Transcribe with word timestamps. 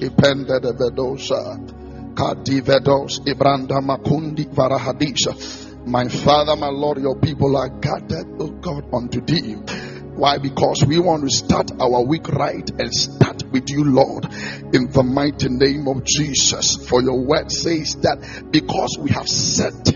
Ipende 0.00 0.60
de 0.60 0.72
vedosa. 0.72 1.34
Ah. 1.34 1.58
Kadivedos 2.14 3.20
ibranda 3.26 3.80
makundi 3.80 4.46
varahadisha. 4.52 5.30
Ah. 5.30 5.64
My 5.86 6.08
Father, 6.08 6.56
my 6.56 6.68
Lord, 6.68 7.02
your 7.02 7.16
people 7.16 7.56
are 7.56 7.68
gathered, 7.68 8.40
O 8.40 8.48
God, 8.48 8.84
unto 8.92 9.20
thee. 9.20 9.56
Why? 10.16 10.38
Because 10.38 10.84
we 10.86 10.98
want 10.98 11.24
to 11.24 11.30
start 11.30 11.72
our 11.80 12.06
week 12.06 12.28
right 12.28 12.70
and 12.78 12.94
start 12.94 13.42
with 13.50 13.68
you, 13.68 13.84
Lord, 13.84 14.24
in 14.72 14.90
the 14.90 15.02
mighty 15.02 15.48
name 15.50 15.88
of 15.88 16.04
Jesus. 16.04 16.76
For 16.76 17.02
your 17.02 17.20
word 17.20 17.50
says 17.50 17.96
that 17.96 18.48
because 18.50 18.96
we 18.98 19.10
have 19.10 19.28
set 19.28 19.92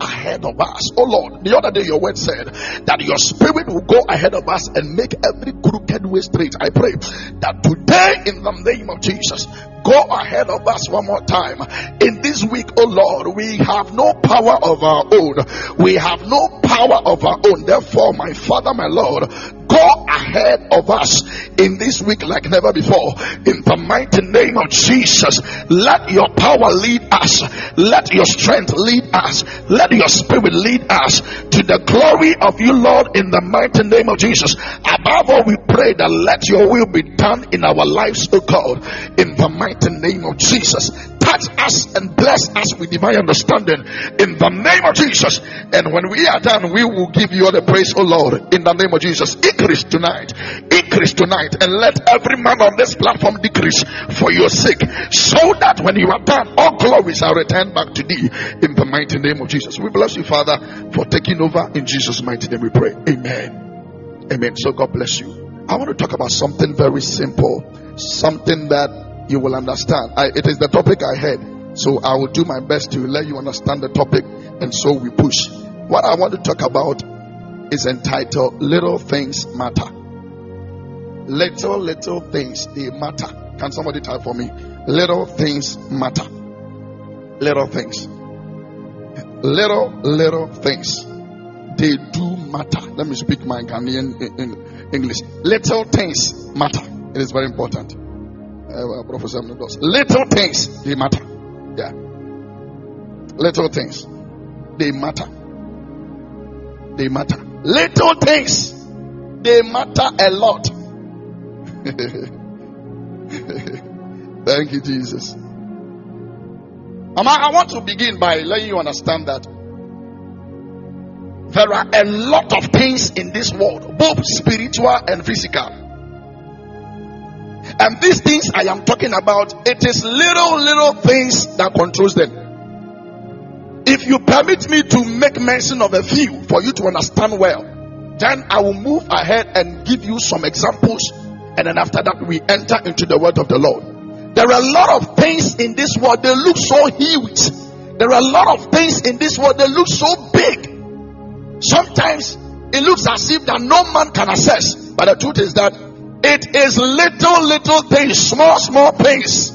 ahead 0.00 0.44
of 0.44 0.60
us. 0.60 0.90
Oh 0.96 1.04
Lord, 1.04 1.44
the 1.44 1.56
other 1.56 1.70
day 1.70 1.86
your 1.86 2.00
word 2.00 2.18
said 2.18 2.48
that 2.86 3.00
your 3.00 3.18
spirit 3.18 3.68
will 3.68 3.82
go 3.82 4.00
ahead 4.08 4.34
of 4.34 4.48
us 4.48 4.68
and 4.68 4.94
make 4.94 5.14
every 5.24 5.52
crooked 5.52 6.06
way 6.06 6.20
straight. 6.20 6.54
I 6.60 6.70
pray 6.70 6.92
that 7.40 7.62
today, 7.62 8.30
in 8.30 8.42
the 8.42 8.52
name 8.52 8.90
of 8.90 9.00
Jesus, 9.00 9.46
go 9.84 10.02
ahead 10.10 10.50
of 10.50 10.66
us 10.66 10.88
one 10.88 11.06
more 11.06 11.22
time. 11.22 11.62
In 12.00 12.20
this 12.22 12.44
week, 12.44 12.66
oh 12.78 12.86
Lord, 12.86 13.36
we 13.36 13.56
have 13.58 13.94
no 13.94 14.14
power 14.14 14.58
of 14.62 14.82
our 14.82 15.04
own. 15.12 15.36
We 15.78 15.94
have 15.94 16.26
no 16.26 16.60
power 16.62 17.00
of 17.04 17.24
our 17.24 17.38
own. 17.46 17.64
Therefore, 17.64 18.12
my 18.12 18.32
Father, 18.32 18.74
my 18.74 18.86
Lord, 18.88 19.30
go 19.68 20.04
ahead 20.08 20.68
of 20.72 20.90
us 20.90 21.22
in 21.58 21.78
this 21.78 22.02
week 22.02 22.22
like 22.22 22.44
never 22.44 22.72
before. 22.72 23.14
In 23.46 23.62
the 23.62 23.76
mighty 23.78 24.22
name 24.22 24.56
of 24.58 24.70
Jesus, 24.70 25.40
let 25.70 26.10
your 26.10 26.28
power 26.34 26.72
lead 26.72 27.02
us. 27.10 27.42
Let 27.76 28.12
your 28.12 28.24
strength 28.38 28.72
lead 28.72 29.04
us. 29.12 29.44
Let 29.68 29.92
your 29.92 30.08
spirit 30.08 30.52
lead 30.52 30.86
us 30.90 31.20
to 31.20 31.62
the 31.62 31.80
glory 31.84 32.36
of 32.36 32.60
you, 32.60 32.72
Lord, 32.72 33.16
in 33.16 33.30
the 33.30 33.40
mighty 33.40 33.82
name 33.88 34.08
of 34.08 34.18
Jesus. 34.18 34.54
Above 34.54 35.30
all, 35.30 35.44
we 35.46 35.56
pray 35.68 35.94
that 35.94 36.10
let 36.10 36.48
your 36.48 36.70
will 36.70 36.86
be 36.86 37.02
done 37.02 37.52
in 37.52 37.64
our 37.64 37.84
lives, 37.84 38.28
O 38.32 38.40
God, 38.40 38.84
in 39.18 39.34
the 39.34 39.48
mighty 39.48 39.90
name 39.90 40.24
of 40.24 40.36
Jesus. 40.38 40.90
Touch 41.26 41.50
us 41.58 41.90
and 41.98 42.14
bless 42.14 42.54
us 42.54 42.78
with 42.78 42.90
divine 42.90 43.18
understanding 43.18 43.82
in 44.22 44.38
the 44.38 44.46
name 44.46 44.84
of 44.86 44.94
Jesus. 44.94 45.42
And 45.74 45.90
when 45.90 46.06
we 46.06 46.22
are 46.28 46.38
done, 46.38 46.70
we 46.70 46.84
will 46.86 47.10
give 47.10 47.32
you 47.32 47.46
all 47.46 47.52
the 47.52 47.66
praise, 47.66 47.94
O 47.98 48.02
Lord, 48.06 48.54
in 48.54 48.62
the 48.62 48.72
name 48.72 48.94
of 48.94 49.02
Jesus. 49.02 49.34
Increase 49.34 49.82
tonight, 49.82 50.30
increase 50.70 51.14
tonight, 51.18 51.58
and 51.58 51.82
let 51.82 51.98
every 52.06 52.38
man 52.38 52.62
on 52.62 52.78
this 52.78 52.94
platform 52.94 53.42
decrease 53.42 53.82
for 54.14 54.30
your 54.30 54.48
sake, 54.48 54.78
so 55.10 55.50
that 55.58 55.82
when 55.82 55.98
you 55.98 56.14
are 56.14 56.22
done, 56.22 56.54
all 56.56 56.78
glories 56.78 57.22
are 57.22 57.34
returned 57.34 57.74
back 57.74 57.90
to 57.98 58.06
thee 58.06 58.30
in 58.62 58.78
the 58.78 58.86
mighty 58.86 59.18
name 59.18 59.42
of 59.42 59.48
Jesus. 59.48 59.80
We 59.80 59.90
bless 59.90 60.14
you, 60.14 60.22
Father, 60.22 60.62
for 60.94 61.06
taking 61.06 61.42
over 61.42 61.72
in 61.74 61.86
Jesus' 61.86 62.22
mighty 62.22 62.46
name. 62.46 62.62
We 62.62 62.70
pray, 62.70 62.94
Amen. 62.94 64.30
Amen. 64.30 64.54
So 64.54 64.70
God 64.70 64.92
bless 64.92 65.18
you. 65.18 65.66
I 65.68 65.74
want 65.74 65.88
to 65.90 65.98
talk 65.98 66.12
about 66.12 66.30
something 66.30 66.76
very 66.76 67.02
simple, 67.02 67.66
something 67.98 68.68
that 68.68 69.05
you 69.28 69.40
will 69.40 69.54
understand. 69.54 70.12
I, 70.16 70.26
it 70.26 70.46
is 70.46 70.58
the 70.58 70.68
topic 70.68 71.00
I 71.02 71.16
had, 71.18 71.78
so 71.78 72.00
I 72.00 72.14
will 72.14 72.28
do 72.28 72.44
my 72.44 72.60
best 72.60 72.92
to 72.92 73.00
let 73.00 73.26
you 73.26 73.36
understand 73.38 73.82
the 73.82 73.88
topic, 73.88 74.24
and 74.24 74.72
so 74.74 74.92
we 74.92 75.10
push. 75.10 75.48
What 75.88 76.04
I 76.04 76.14
want 76.16 76.32
to 76.32 76.38
talk 76.38 76.62
about 76.62 77.02
is 77.72 77.86
entitled 77.86 78.62
Little 78.62 78.98
Things 78.98 79.46
Matter. 79.46 79.90
Little, 81.26 81.78
little 81.78 82.20
things, 82.20 82.66
they 82.68 82.90
matter. 82.90 83.26
Can 83.58 83.72
somebody 83.72 84.00
type 84.00 84.22
for 84.22 84.32
me? 84.32 84.48
Little 84.86 85.26
things 85.26 85.76
matter. 85.90 86.22
Little 87.40 87.66
things. 87.66 88.06
Little, 89.42 89.90
little 90.02 90.46
things. 90.46 91.04
They 91.76 91.96
do 92.12 92.36
matter. 92.36 92.80
Let 92.80 93.06
me 93.08 93.16
speak 93.16 93.44
my 93.44 93.62
Ghanaian 93.62 94.20
in, 94.20 94.40
in 94.40 94.94
English. 94.94 95.18
Little 95.42 95.84
things 95.84 96.48
matter. 96.54 96.82
It 97.14 97.20
is 97.20 97.32
very 97.32 97.46
important. 97.46 98.05
Professor. 99.08 99.40
Little 99.40 100.26
things, 100.26 100.84
they 100.84 100.94
matter. 100.94 101.24
Yeah. 101.76 101.92
Little 103.36 103.68
things, 103.68 104.06
they 104.78 104.92
matter. 104.92 105.26
They 106.96 107.08
matter. 107.08 107.38
Little 107.64 108.14
things, 108.16 108.72
they 109.42 109.62
matter 109.62 110.10
a 110.18 110.30
lot. 110.30 110.66
Thank 114.46 114.72
you, 114.72 114.80
Jesus. 114.80 115.34
I 117.18 117.50
want 117.50 117.70
to 117.70 117.80
begin 117.80 118.18
by 118.18 118.40
letting 118.40 118.68
you 118.68 118.78
understand 118.78 119.28
that 119.28 119.46
there 121.48 121.72
are 121.72 121.86
a 121.92 122.04
lot 122.04 122.52
of 122.52 122.66
things 122.70 123.10
in 123.10 123.32
this 123.32 123.52
world, 123.52 123.96
both 123.98 124.24
spiritual 124.24 124.96
and 125.08 125.24
physical. 125.24 125.85
And 127.78 128.00
these 128.00 128.20
things 128.20 128.50
I 128.54 128.62
am 128.64 128.84
talking 128.84 129.12
about, 129.12 129.68
it 129.68 129.84
is 129.84 130.04
little, 130.04 130.58
little 130.58 130.94
things 130.94 131.56
that 131.56 131.74
controls 131.74 132.14
them. 132.14 133.84
If 133.86 134.06
you 134.06 134.18
permit 134.18 134.68
me 134.68 134.82
to 134.82 135.04
make 135.04 135.38
mention 135.40 135.82
of 135.82 135.92
a 135.92 136.02
few 136.02 136.42
for 136.44 136.62
you 136.62 136.72
to 136.72 136.86
understand 136.86 137.38
well, 137.38 137.62
then 138.18 138.46
I 138.48 138.60
will 138.62 138.74
move 138.74 139.06
ahead 139.10 139.52
and 139.54 139.86
give 139.86 140.04
you 140.04 140.18
some 140.18 140.44
examples. 140.44 141.12
And 141.12 141.66
then 141.66 141.76
after 141.76 142.02
that, 142.02 142.24
we 142.26 142.40
enter 142.40 142.76
into 142.84 143.04
the 143.06 143.18
word 143.18 143.38
of 143.38 143.48
the 143.48 143.58
Lord. 143.58 144.34
There 144.34 144.46
are 144.46 144.60
a 144.60 144.72
lot 144.72 145.02
of 145.02 145.16
things 145.16 145.56
in 145.56 145.74
this 145.74 145.96
world, 145.96 146.22
they 146.22 146.34
look 146.34 146.56
so 146.56 146.86
huge. 146.86 147.50
There 147.98 148.08
are 148.08 148.20
a 148.20 148.24
lot 148.24 148.58
of 148.58 148.72
things 148.72 149.02
in 149.02 149.18
this 149.18 149.38
world, 149.38 149.58
they 149.58 149.68
look 149.68 149.86
so 149.86 150.30
big. 150.32 151.62
Sometimes 151.62 152.36
it 152.72 152.82
looks 152.82 153.06
as 153.06 153.30
if 153.30 153.46
that 153.46 153.60
no 153.60 153.84
man 153.92 154.12
can 154.12 154.28
access. 154.28 154.74
But 154.74 155.06
the 155.06 155.16
truth 155.16 155.38
is 155.38 155.54
that 155.54 155.72
it 156.26 156.56
is 156.56 156.78
little, 156.78 157.46
little 157.46 157.82
things, 157.82 158.18
small, 158.18 158.58
small 158.58 158.92
things 158.92 159.50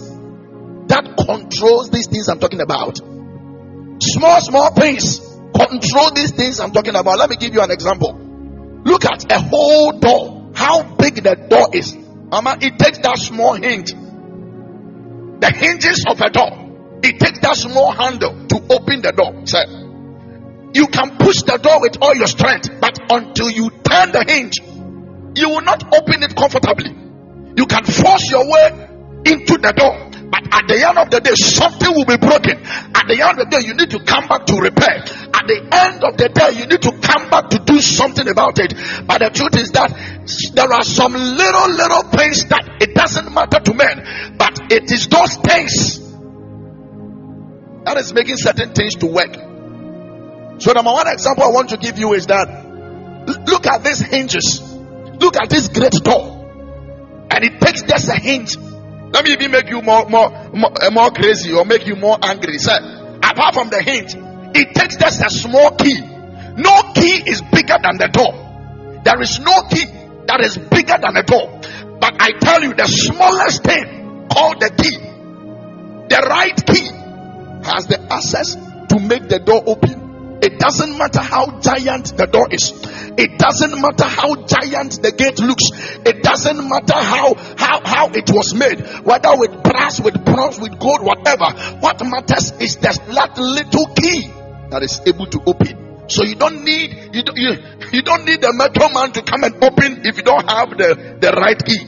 that 0.87 1.03
controls 1.17 1.89
these 1.89 2.07
things 2.07 2.29
I'm 2.29 2.39
talking 2.39 2.61
about. 2.61 2.97
Small, 2.97 4.41
small 4.41 4.71
things 4.73 5.19
control 5.53 6.11
these 6.11 6.31
things 6.31 6.59
I'm 6.59 6.71
talking 6.71 6.95
about. 6.95 7.19
Let 7.19 7.29
me 7.29 7.35
give 7.35 7.53
you 7.53 7.61
an 7.61 7.71
example. 7.71 8.17
Look 8.85 9.05
at 9.05 9.31
a 9.31 9.39
whole 9.39 9.99
door. 9.99 10.51
How 10.55 10.95
big 10.95 11.15
the 11.15 11.35
door 11.35 11.69
is. 11.73 11.95
Mama, 11.95 12.57
it 12.61 12.79
takes 12.79 12.99
that 12.99 13.17
small 13.17 13.53
hinge. 13.53 13.91
The 13.91 15.51
hinges 15.53 16.05
of 16.07 16.21
a 16.21 16.29
door. 16.29 16.99
It 17.03 17.19
takes 17.19 17.39
that 17.39 17.57
small 17.57 17.91
handle 17.91 18.47
to 18.47 18.55
open 18.69 19.01
the 19.01 19.11
door. 19.11 19.45
Sir, 19.45 19.65
you 20.73 20.87
can 20.87 21.17
push 21.17 21.41
the 21.41 21.57
door 21.57 21.81
with 21.81 21.97
all 22.01 22.15
your 22.15 22.27
strength, 22.27 22.69
but 22.79 22.97
until 23.11 23.49
you 23.49 23.69
turn 23.69 24.11
the 24.11 24.23
hinge, 24.25 24.59
you 25.35 25.49
will 25.49 25.61
not 25.61 25.83
open 25.93 26.23
it 26.23 26.35
comfortably. 26.35 26.91
You 27.55 27.65
can 27.65 27.83
force 27.83 28.29
your 28.31 28.47
way 28.47 28.87
into 29.25 29.57
the 29.57 29.73
door, 29.75 30.11
but 30.31 30.43
at 30.51 30.67
the 30.67 30.87
end 30.87 30.97
of 30.97 31.09
the 31.11 31.19
day, 31.19 31.35
something 31.35 31.91
will 31.91 32.05
be 32.05 32.17
broken. 32.17 32.63
At 32.95 33.07
the 33.07 33.19
end 33.19 33.39
of 33.39 33.49
the 33.49 33.51
day, 33.51 33.67
you 33.67 33.73
need 33.75 33.91
to 33.91 33.99
come 34.03 34.27
back 34.27 34.45
to 34.47 34.55
repair. 34.55 35.03
At 35.35 35.45
the 35.47 35.59
end 35.59 36.03
of 36.03 36.17
the 36.17 36.29
day, 36.29 36.59
you 36.59 36.65
need 36.67 36.81
to 36.81 36.91
come 36.99 37.29
back 37.29 37.49
to 37.51 37.59
do 37.59 37.79
something 37.79 38.27
about 38.27 38.59
it. 38.59 38.73
But 39.05 39.19
the 39.19 39.29
truth 39.29 39.59
is 39.59 39.71
that 39.71 39.91
there 40.55 40.71
are 40.71 40.83
some 40.83 41.13
little, 41.13 41.69
little 41.69 42.03
things 42.11 42.45
that 42.47 42.77
it 42.79 42.95
doesn't 42.95 43.33
matter 43.33 43.59
to 43.59 43.73
men, 43.73 44.35
but 44.37 44.71
it 44.71 44.91
is 44.91 45.07
those 45.07 45.35
things 45.37 45.99
that 47.83 47.97
is 47.97 48.13
making 48.13 48.37
certain 48.37 48.73
things 48.73 48.95
to 48.95 49.07
work. 49.07 49.33
So, 50.61 50.71
number 50.73 50.91
one 50.91 51.07
example 51.07 51.43
I 51.43 51.49
want 51.49 51.69
to 51.69 51.77
give 51.77 51.97
you 51.97 52.13
is 52.13 52.27
that 52.27 52.47
look 53.47 53.65
at 53.65 53.83
these 53.83 53.99
hinges, 53.99 54.61
look 55.21 55.37
at 55.37 55.49
this 55.49 55.69
great 55.69 55.93
door, 56.03 57.29
and 57.31 57.43
it 57.45 57.61
takes 57.61 57.83
just 57.83 58.09
a 58.09 58.15
hinge 58.15 58.57
let 59.11 59.25
me 59.25 59.33
even 59.33 59.51
make 59.51 59.69
you 59.69 59.81
more, 59.81 60.07
more, 60.07 60.29
more, 60.53 60.71
eh, 60.81 60.89
more 60.89 61.11
crazy 61.11 61.51
or 61.51 61.65
make 61.65 61.85
you 61.85 61.95
more 61.97 62.17
angry. 62.23 62.57
Sir, 62.57 63.19
apart 63.21 63.53
from 63.53 63.69
the 63.69 63.81
hinge, 63.83 64.15
it 64.55 64.73
takes 64.73 64.95
just 64.95 65.21
a 65.21 65.29
small 65.29 65.71
key. 65.75 65.99
No 65.99 66.93
key 66.93 67.21
is 67.27 67.41
bigger 67.41 67.75
than 67.81 67.97
the 67.97 68.07
door. 68.07 69.01
There 69.03 69.21
is 69.21 69.39
no 69.39 69.63
key 69.63 69.85
that 70.27 70.39
is 70.41 70.57
bigger 70.57 70.95
than 71.01 71.17
a 71.17 71.23
door. 71.23 71.59
But 71.99 72.21
I 72.21 72.31
tell 72.39 72.63
you, 72.63 72.73
the 72.73 72.87
smallest 72.87 73.63
thing 73.63 74.27
called 74.31 74.61
the 74.61 74.69
key, 74.69 74.97
the 76.07 76.27
right 76.29 76.65
key, 76.65 76.87
has 77.67 77.87
the 77.87 77.99
access 78.09 78.55
to 78.55 78.99
make 78.99 79.27
the 79.27 79.39
door 79.39 79.61
open. 79.65 80.00
It 80.41 80.57
doesn't 80.57 80.97
matter 80.97 81.21
how 81.21 81.59
giant 81.59 82.17
the 82.17 82.25
door 82.25 82.47
is. 82.49 82.73
It 83.17 83.37
doesn't 83.37 83.79
matter 83.79 84.05
how 84.05 84.35
giant 84.45 85.01
the 85.01 85.11
gate 85.11 85.39
looks. 85.39 85.69
It 86.03 86.23
doesn't 86.23 86.57
matter 86.57 86.97
how, 86.97 87.35
how, 87.57 87.81
how 87.85 88.09
it 88.09 88.29
was 88.31 88.55
made. 88.55 88.81
Whether 89.05 89.37
with 89.37 89.61
brass, 89.61 90.01
with 90.01 90.25
bronze, 90.25 90.59
with 90.59 90.79
gold, 90.79 91.03
whatever. 91.03 91.45
What 91.77 92.01
matters 92.03 92.51
is 92.59 92.77
that 92.77 92.97
little 93.37 93.93
key 93.93 94.31
that 94.71 94.81
is 94.81 95.01
able 95.05 95.27
to 95.27 95.41
open. 95.45 96.09
So 96.09 96.23
you 96.23 96.35
don't 96.35 96.63
need, 96.63 97.13
you 97.13 97.21
don't, 97.21 97.37
you, 97.37 97.51
you 97.93 98.01
don't 98.01 98.25
need 98.25 98.41
the 98.41 98.51
metal 98.51 98.89
man 98.89 99.11
to 99.13 99.21
come 99.21 99.43
and 99.43 99.63
open 99.63 100.05
if 100.05 100.17
you 100.17 100.23
don't 100.23 100.49
have 100.49 100.71
the, 100.71 101.17
the 101.21 101.31
right 101.31 101.63
key. 101.63 101.85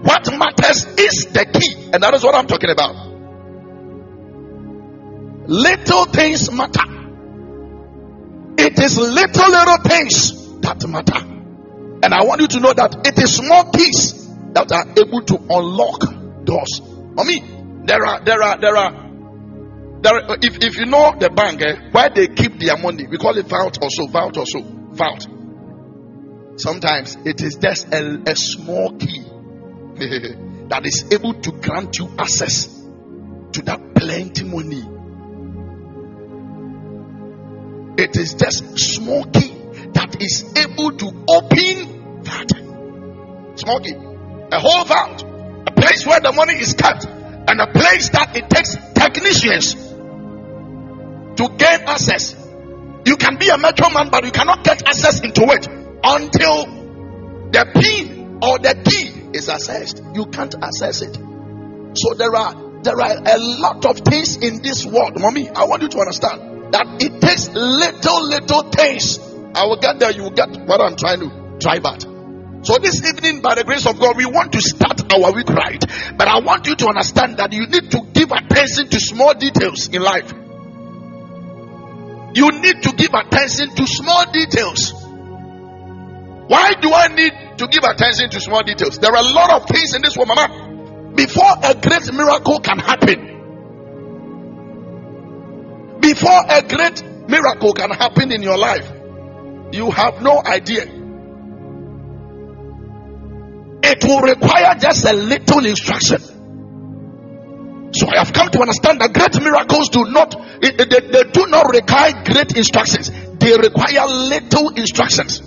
What 0.00 0.26
matters 0.32 0.86
is 0.98 1.26
the 1.30 1.44
key. 1.44 1.90
And 1.92 2.02
that 2.02 2.14
is 2.14 2.24
what 2.24 2.34
I'm 2.34 2.46
talking 2.46 2.70
about. 2.70 3.12
Little 5.46 6.06
things 6.06 6.50
matter. 6.50 7.01
It 8.62 8.78
is 8.78 8.96
little, 8.96 9.50
little 9.50 9.76
things 9.78 10.60
that 10.60 10.86
matter. 10.86 11.18
And 11.18 12.14
I 12.14 12.22
want 12.22 12.40
you 12.42 12.46
to 12.46 12.60
know 12.60 12.72
that 12.72 13.06
it 13.06 13.18
is 13.18 13.34
small 13.34 13.70
keys 13.72 14.28
that 14.52 14.70
are 14.70 14.86
able 14.96 15.22
to 15.22 15.36
unlock 15.50 16.44
doors. 16.44 16.80
I 17.18 17.24
mean, 17.24 17.86
there 17.86 18.06
are, 18.06 18.20
there 18.24 18.40
are, 18.40 18.58
there 18.60 18.76
are, 18.76 18.92
there 20.00 20.14
are, 20.14 20.36
if, 20.42 20.62
if 20.62 20.76
you 20.78 20.86
know 20.86 21.12
the 21.18 21.30
bank, 21.30 21.60
eh, 21.62 21.90
where 21.90 22.10
they 22.10 22.28
keep 22.28 22.60
their 22.60 22.76
money, 22.76 23.06
we 23.08 23.18
call 23.18 23.36
it 23.36 23.46
vault 23.46 23.78
or 23.82 23.90
so, 23.90 24.06
vault 24.06 24.36
or 24.36 24.46
so, 24.46 24.62
vault. 24.62 25.26
Sometimes 26.56 27.16
it 27.24 27.40
is 27.40 27.56
just 27.56 27.92
a, 27.92 28.22
a 28.26 28.36
small 28.36 28.96
key 28.96 29.22
that 30.68 30.82
is 30.84 31.04
able 31.10 31.34
to 31.34 31.50
grant 31.50 31.98
you 31.98 32.08
access 32.16 32.66
to 32.66 33.62
that 33.62 33.94
plenty 33.96 34.44
money. 34.44 34.82
It 38.02 38.16
is 38.16 38.34
just 38.34 38.76
small 38.76 39.22
key 39.26 39.54
that 39.94 40.16
is 40.20 40.42
able 40.56 40.90
to 40.90 41.06
open 41.28 42.22
that 42.24 42.48
small 43.54 43.78
key, 43.78 43.94
a 43.94 44.58
whole 44.58 44.84
vault, 44.84 45.22
a 45.68 45.70
place 45.70 46.04
where 46.04 46.18
the 46.18 46.32
money 46.32 46.54
is 46.54 46.74
kept, 46.74 47.04
and 47.06 47.60
a 47.60 47.68
place 47.68 48.08
that 48.08 48.36
it 48.36 48.50
takes 48.50 48.74
technicians 48.94 49.74
to 51.36 51.48
gain 51.56 51.86
access. 51.86 52.34
You 53.06 53.16
can 53.16 53.36
be 53.36 53.50
a 53.50 53.58
metro 53.58 53.88
man, 53.90 54.10
but 54.10 54.24
you 54.24 54.32
cannot 54.32 54.64
get 54.64 54.84
access 54.84 55.20
into 55.20 55.42
it 55.42 55.68
until 56.02 56.66
the 57.52 57.70
pin 57.72 58.40
or 58.42 58.58
the 58.58 58.82
key 58.82 59.38
is 59.38 59.46
accessed. 59.46 60.16
You 60.16 60.26
can't 60.26 60.56
access 60.60 61.02
it. 61.02 61.14
So 61.94 62.14
there 62.14 62.34
are 62.34 62.82
there 62.82 63.00
are 63.00 63.16
a 63.24 63.38
lot 63.38 63.86
of 63.86 63.98
things 64.00 64.38
in 64.38 64.60
this 64.60 64.84
world, 64.84 65.20
mommy. 65.20 65.48
I 65.48 65.66
want 65.66 65.82
you 65.82 65.88
to 65.88 65.98
understand 66.00 66.51
that 66.72 66.86
it 67.00 67.20
takes 67.20 67.48
little 67.48 68.24
little 68.28 68.70
things. 68.70 69.18
I 69.54 69.66
will 69.66 69.76
get 69.76 69.98
there. 70.00 70.10
You 70.10 70.24
will 70.24 70.36
get 70.36 70.48
what 70.66 70.80
I'm 70.80 70.96
trying 70.96 71.20
to 71.20 71.58
drive 71.60 71.84
at. 71.84 72.02
So 72.64 72.78
this 72.78 73.04
evening, 73.04 73.42
by 73.42 73.56
the 73.56 73.64
grace 73.64 73.86
of 73.86 73.98
God, 73.98 74.16
we 74.16 74.24
want 74.24 74.52
to 74.52 74.60
start 74.60 75.02
our 75.12 75.32
week 75.32 75.48
right. 75.50 75.82
But 76.16 76.28
I 76.28 76.40
want 76.40 76.66
you 76.66 76.76
to 76.76 76.86
understand 76.88 77.38
that 77.38 77.52
you 77.52 77.66
need 77.66 77.90
to 77.90 78.00
give 78.14 78.30
attention 78.30 78.88
to 78.88 79.00
small 79.00 79.34
details 79.34 79.88
in 79.88 80.00
life. 80.00 80.32
You 82.34 82.48
need 82.62 82.82
to 82.82 82.92
give 82.96 83.12
attention 83.12 83.74
to 83.74 83.86
small 83.86 84.30
details. 84.30 84.94
Why 86.46 86.74
do 86.80 86.92
I 86.92 87.08
need 87.08 87.58
to 87.58 87.66
give 87.66 87.82
attention 87.82 88.30
to 88.30 88.40
small 88.40 88.62
details? 88.62 88.98
There 88.98 89.10
are 89.10 89.24
a 89.24 89.32
lot 89.32 89.50
of 89.50 89.68
things 89.68 89.94
in 89.94 90.02
this 90.02 90.16
world, 90.16 90.28
mama. 90.28 91.12
Before 91.14 91.52
a 91.64 91.74
great 91.74 92.12
miracle 92.14 92.60
can 92.60 92.78
happen, 92.78 93.31
before 96.02 96.42
a 96.48 96.62
great 96.62 97.02
miracle 97.28 97.72
can 97.72 97.90
happen 97.90 98.32
in 98.32 98.42
your 98.42 98.58
life, 98.58 98.90
you 99.72 99.90
have 99.90 100.20
no 100.20 100.42
idea. 100.44 100.82
It 103.84 104.04
will 104.04 104.20
require 104.20 104.74
just 104.78 105.06
a 105.06 105.12
little 105.12 105.64
instruction. 105.64 106.20
So 107.94 108.08
I 108.08 108.18
have 108.18 108.32
come 108.32 108.48
to 108.50 108.60
understand 108.60 109.00
that 109.00 109.12
great 109.12 109.40
miracles 109.42 109.90
do 109.90 110.04
not, 110.06 110.34
they, 110.60 110.72
they, 110.72 111.24
do 111.30 111.46
not 111.46 111.66
require 111.72 112.24
great 112.24 112.56
instructions. 112.56 113.10
They 113.38 113.52
require 113.56 114.06
little 114.06 114.70
instructions. 114.70 115.42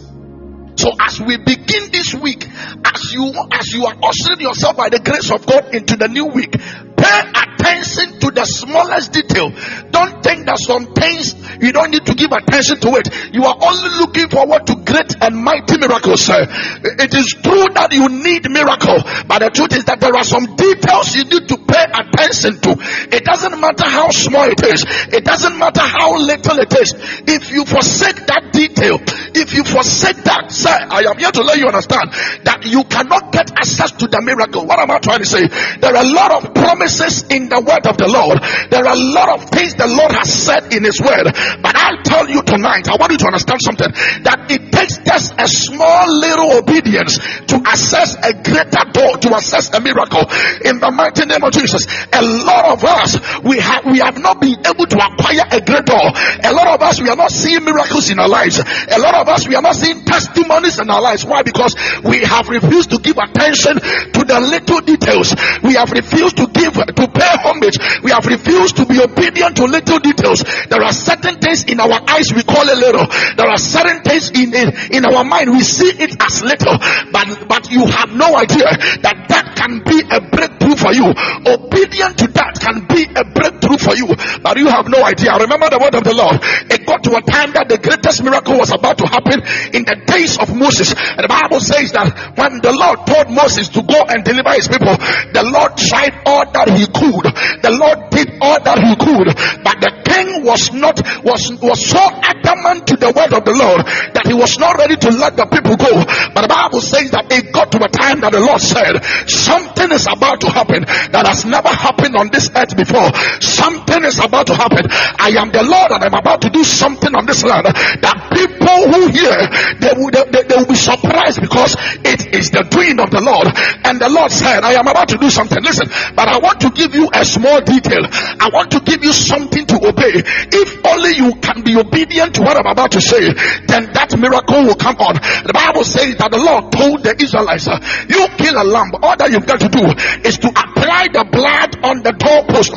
So 0.78 0.92
as 1.00 1.20
we 1.22 1.38
begin 1.38 1.92
this 1.92 2.14
week, 2.14 2.46
as 2.46 3.14
you 3.14 3.34
as 3.52 3.72
you 3.74 3.86
are 3.86 3.96
ushering 4.04 4.42
yourself 4.42 4.76
by 4.76 4.90
the 4.90 5.00
grace 5.00 5.32
of 5.32 5.46
God 5.46 5.74
into 5.74 5.96
the 5.96 6.08
new 6.08 6.26
week, 6.26 6.52
pay 6.52 7.20
attention 7.32 8.20
to 8.20 8.25
the 8.36 8.46
smallest 8.46 9.14
detail. 9.14 9.50
Don't 9.92 10.22
think 10.22 10.46
that 10.46 10.60
some 10.60 10.94
things 10.94 11.34
you 11.62 11.72
don't 11.72 11.92
need 11.92 12.06
to 12.06 12.14
give 12.14 12.32
attention 12.32 12.80
to 12.84 12.90
it. 13.00 13.08
You 13.34 13.44
are 13.46 13.58
only 13.58 13.90
looking 13.98 14.30
forward 14.30 14.68
to 14.68 14.76
great 14.84 15.16
and 15.22 15.36
mighty 15.36 15.78
miracles. 15.78 16.28
Sir. 16.28 16.46
It 16.84 17.14
is 17.14 17.28
true 17.40 17.68
that 17.76 17.92
you 17.92 18.08
need 18.10 18.50
miracle, 18.50 19.00
but 19.28 19.40
the 19.40 19.50
truth 19.50 19.74
is 19.76 19.86
that 19.86 20.00
there 20.00 20.16
are 20.16 20.28
some 20.28 20.56
details 20.56 21.16
you 21.16 21.24
need 21.24 21.48
to 21.48 21.58
pay 21.64 21.86
attention 21.88 22.60
to. 22.62 22.72
It 23.12 23.24
doesn't 23.24 23.60
matter 23.60 23.88
how 23.88 24.10
small 24.12 24.48
it 24.52 24.62
is. 24.64 24.84
It 25.12 25.24
doesn't 25.24 25.58
matter 25.58 25.82
how 25.82 26.18
little 26.18 26.60
it 26.60 26.74
is. 26.76 26.94
If 27.28 27.52
you 27.52 27.66
forsake 27.66 28.26
that 28.28 28.52
detail, 28.52 29.00
if 29.36 29.54
you 29.54 29.64
forsake 29.64 30.24
that, 30.24 30.52
sir, 30.52 30.74
I 30.74 31.08
am 31.08 31.18
here 31.18 31.32
to 31.32 31.44
let 31.44 31.58
you 31.58 31.68
understand 31.68 32.12
that 32.44 32.66
you 32.66 32.84
cannot 32.86 33.32
get 33.32 33.52
access 33.52 33.92
to 34.02 34.08
the 34.08 34.22
miracle. 34.22 34.66
What 34.66 34.80
am 34.80 34.92
I 34.92 35.00
trying 35.00 35.20
to 35.20 35.30
say? 35.30 35.48
There 35.48 35.96
are 35.96 36.04
a 36.04 36.10
lot 36.10 36.32
of 36.32 36.54
promises 36.54 37.24
in 37.30 37.50
the 37.50 37.62
word 37.62 37.86
of 37.86 37.98
the 37.98 38.08
Lord. 38.08 38.25
There 38.70 38.86
are 38.86 38.96
a 38.96 39.04
lot 39.14 39.30
of 39.38 39.50
things 39.50 39.76
the 39.76 39.88
Lord 39.88 40.12
has 40.14 40.32
said 40.32 40.74
in 40.74 40.84
his 40.84 41.02
word. 41.02 41.30
But 41.62 41.74
I'll 41.76 42.02
tell 42.02 42.30
you 42.30 42.42
tonight, 42.42 42.88
I 42.90 42.98
want 42.98 43.12
you 43.12 43.20
to 43.20 43.28
understand 43.28 43.62
something 43.62 43.92
that 44.26 44.50
it 44.50 44.72
takes 44.72 44.98
just 45.04 45.34
a 45.38 45.48
small 45.48 46.06
little 46.10 46.58
obedience 46.58 47.18
to 47.52 47.62
access 47.66 48.16
a 48.16 48.34
greater 48.34 48.86
door, 48.94 49.18
to 49.22 49.30
access 49.36 49.74
a 49.74 49.80
miracle 49.82 50.26
in 50.64 50.80
the 50.80 50.92
mighty 50.94 51.26
name 51.26 51.44
of 51.44 51.52
Jesus. 51.52 51.86
A 52.14 52.22
lot 52.22 52.74
of 52.74 52.84
us, 52.84 53.20
we 53.44 53.60
have, 53.60 53.86
we 53.86 54.00
have 54.00 54.18
not 54.18 54.40
been 54.42 54.58
able 54.66 54.86
to 54.86 54.98
acquire 54.98 55.46
a 55.52 55.60
great 55.62 55.86
door. 55.86 56.08
A 56.44 56.52
lot 56.54 56.68
of 56.74 56.82
us, 56.82 57.02
we 57.02 57.10
are 57.10 57.20
not 57.20 57.32
seeing 57.32 57.64
miracles 57.64 58.10
in 58.10 58.20
our 58.20 58.30
lives. 58.30 58.60
A 58.60 59.00
lot 59.00 59.16
of 59.16 59.28
us, 59.28 59.48
we 59.48 59.56
are 59.56 59.62
not 59.62 59.76
seeing 59.76 60.04
testimonies 60.06 60.80
in 60.80 60.90
our 60.90 61.02
lives. 61.02 61.26
Why? 61.26 61.44
Because 61.44 61.76
we 62.04 62.24
have 62.24 62.48
refused 62.50 62.90
to 62.92 63.00
give 63.00 63.18
attention 63.18 63.80
to 63.80 64.22
the 64.24 64.40
little 64.40 64.82
details. 64.82 65.36
We 65.64 65.76
have 65.76 65.92
refused 65.92 66.38
to 66.38 66.48
give, 66.48 66.74
to 66.74 67.06
pay 67.12 67.34
homage. 67.44 67.78
We 68.04 68.12
have 68.16 68.26
refused 68.26 68.78
to 68.78 68.86
be 68.88 69.04
obedient 69.04 69.60
to 69.60 69.66
little 69.68 70.00
details. 70.00 70.40
There 70.72 70.80
are 70.80 70.96
certain 70.96 71.36
things 71.44 71.68
in 71.68 71.80
our 71.84 72.00
eyes 72.08 72.32
we 72.32 72.44
call 72.44 72.64
a 72.64 72.78
little. 72.80 73.04
There 73.36 73.50
are 73.52 73.60
certain 73.60 74.02
things 74.08 74.32
in, 74.32 74.56
in, 74.56 75.04
our 75.04 75.24
mind 75.24 75.52
we 75.52 75.62
see 75.62 75.92
it 75.92 76.16
as 76.24 76.42
little. 76.42 76.80
But, 77.12 77.48
but 77.48 77.72
you 77.72 77.86
have 77.86 78.16
no 78.16 78.36
idea 78.40 78.72
that 79.04 79.28
that 79.28 79.56
can 79.60 79.84
be 79.84 80.00
a 80.00 80.24
breakthrough 80.24 80.80
for 80.80 80.96
you. 80.96 81.12
Obedient 81.44 82.18
to 82.24 82.28
that 82.32 82.56
can 82.64 82.88
be 82.88 83.04
a 83.04 83.24
breakthrough 83.28 83.78
for 83.78 83.96
you. 83.96 84.08
But 84.40 84.56
you 84.58 84.72
have 84.72 84.88
no 84.88 85.04
idea. 85.04 85.36
Remember 85.36 85.68
the 85.68 85.80
word 85.80 85.96
of 85.96 86.04
the 86.08 86.16
Lord. 86.16 86.40
It 86.72 86.88
got 86.88 87.04
to 87.04 87.20
a 87.20 87.22
time 87.22 87.52
that 87.52 87.68
the 87.68 87.78
greatest 87.78 88.24
miracle 88.24 88.56
was 88.56 88.72
about 88.72 88.98
to 89.04 89.08
happen 89.12 89.44
in 89.76 89.84
the 89.84 90.00
days 90.08 90.40
of 90.40 90.56
Moses. 90.56 90.96
And 90.96 91.28
the 91.28 91.32
Bible 91.32 91.60
says 91.60 91.92
that 91.92 92.38
when 92.40 92.64
the 92.64 92.72
Lord 92.72 93.04
told 93.04 93.28
Moses 93.36 93.68
to 93.76 93.84
go 93.84 94.00
and 94.08 94.24
deliver 94.24 94.56
his 94.56 94.72
people, 94.72 94.96
the 95.36 95.44
Lord 95.44 95.76
tried 95.76 96.16
all 96.26 96.48
that 96.48 96.72
he 96.72 96.88
could. 96.88 97.28
The 97.66 97.74
Lord 97.76 98.05
did 98.12 98.38
all 98.42 98.60
that 98.60 98.80
he 98.80 98.94
could. 98.96 99.28
But 99.64 99.78
the 99.82 99.92
king 100.06 100.44
was 100.44 100.72
not, 100.74 101.00
was, 101.24 101.52
was 101.62 101.80
so 101.86 102.00
adamant 102.00 102.88
to 102.88 102.96
the 102.98 103.12
word 103.12 103.34
of 103.34 103.44
the 103.44 103.56
Lord 103.56 103.86
that 104.16 104.26
he 104.28 104.34
was 104.34 104.58
not 104.58 104.78
ready 104.78 104.96
to 104.96 105.10
let 105.12 105.36
the 105.36 105.46
people 105.46 105.76
go. 105.76 105.92
But 106.34 106.42
the 106.48 106.52
Bible 106.52 106.82
says 106.82 107.12
that 107.12 107.32
it 107.32 107.52
got 107.52 107.72
to 107.72 107.80
a 107.84 107.90
time 107.90 108.22
that 108.22 108.32
the 108.32 108.44
Lord 108.44 108.62
said, 108.62 109.00
something 109.30 109.92
is 109.92 110.08
about 110.08 110.42
to 110.42 110.50
happen 110.50 110.84
that 110.86 111.26
has 111.26 111.46
never 111.46 111.70
happened 111.70 112.16
on 112.16 112.30
this 112.32 112.50
earth 112.56 112.76
before. 112.76 113.12
Something 113.40 114.04
is 114.04 114.20
about 114.20 114.48
to 114.48 114.56
happen. 114.56 114.86
I 114.92 115.36
am 115.38 115.52
the 115.52 115.64
Lord 115.64 115.92
and 115.92 116.04
I'm 116.04 116.18
about 116.18 116.42
to 116.44 116.50
do 116.50 116.64
something 116.64 117.14
on 117.16 117.26
this 117.26 117.44
land 117.44 117.66
that 117.66 118.18
people 118.34 118.80
who 118.92 119.08
hear, 119.12 119.36
they 119.80 119.94
will, 119.96 120.12
they, 120.12 120.26
they, 120.32 120.44
they 120.48 120.58
will 120.58 120.70
be 120.70 120.80
surprised 120.80 121.40
because 121.40 121.76
it 122.04 122.34
is 122.34 122.52
the 122.52 122.64
doing 122.68 123.00
of 123.00 123.12
the 123.12 123.22
Lord. 123.22 123.48
And 123.86 124.00
the 124.00 124.10
Lord 124.10 124.32
said, 124.32 124.64
I 124.64 124.74
am 124.76 124.88
about 124.88 125.10
to 125.10 125.18
do 125.18 125.30
something. 125.30 125.62
Listen, 125.64 125.88
but 126.16 126.28
I 126.28 126.40
want 126.40 126.62
to 126.62 126.70
give 126.72 126.96
you 126.96 127.10
a 127.14 127.24
small 127.24 127.62
detail. 127.62 127.95
I 128.04 128.50
want 128.52 128.72
to 128.72 128.80
give 128.82 129.04
you 129.04 129.14
something 129.14 129.66
to 129.66 129.78
obey. 129.88 130.20
If 130.52 130.70
only 130.84 131.16
you 131.16 131.36
can 131.40 131.64
be 131.64 131.78
obedient 131.80 132.36
to 132.36 132.42
what 132.42 132.58
I'm 132.58 132.68
about 132.68 132.92
to 132.94 133.02
say, 133.02 133.32
then 133.70 133.94
that 133.94 134.12
miracle 134.18 134.66
will 134.66 134.76
come 134.76 134.98
on. 134.98 135.16
The 135.16 135.54
Bible 135.54 135.84
says 135.86 136.18
that 136.18 136.32
the 136.32 136.42
Lord 136.42 136.72
told 136.74 137.04
the 137.04 137.16
Israelites, 137.16 137.70
you 138.10 138.28
kill 138.36 138.56
a 138.58 138.66
lamb. 138.66 138.92
All 139.02 139.16
that 139.16 139.32
you've 139.32 139.48
got 139.48 139.60
to 139.62 139.70
do 139.70 139.86
is 140.28 140.38
to 140.40 140.50
apply 140.50 141.14
the 141.14 141.24
blood 141.30 141.72
on 141.86 142.02
the 142.02 142.12
doorpost. 142.12 142.74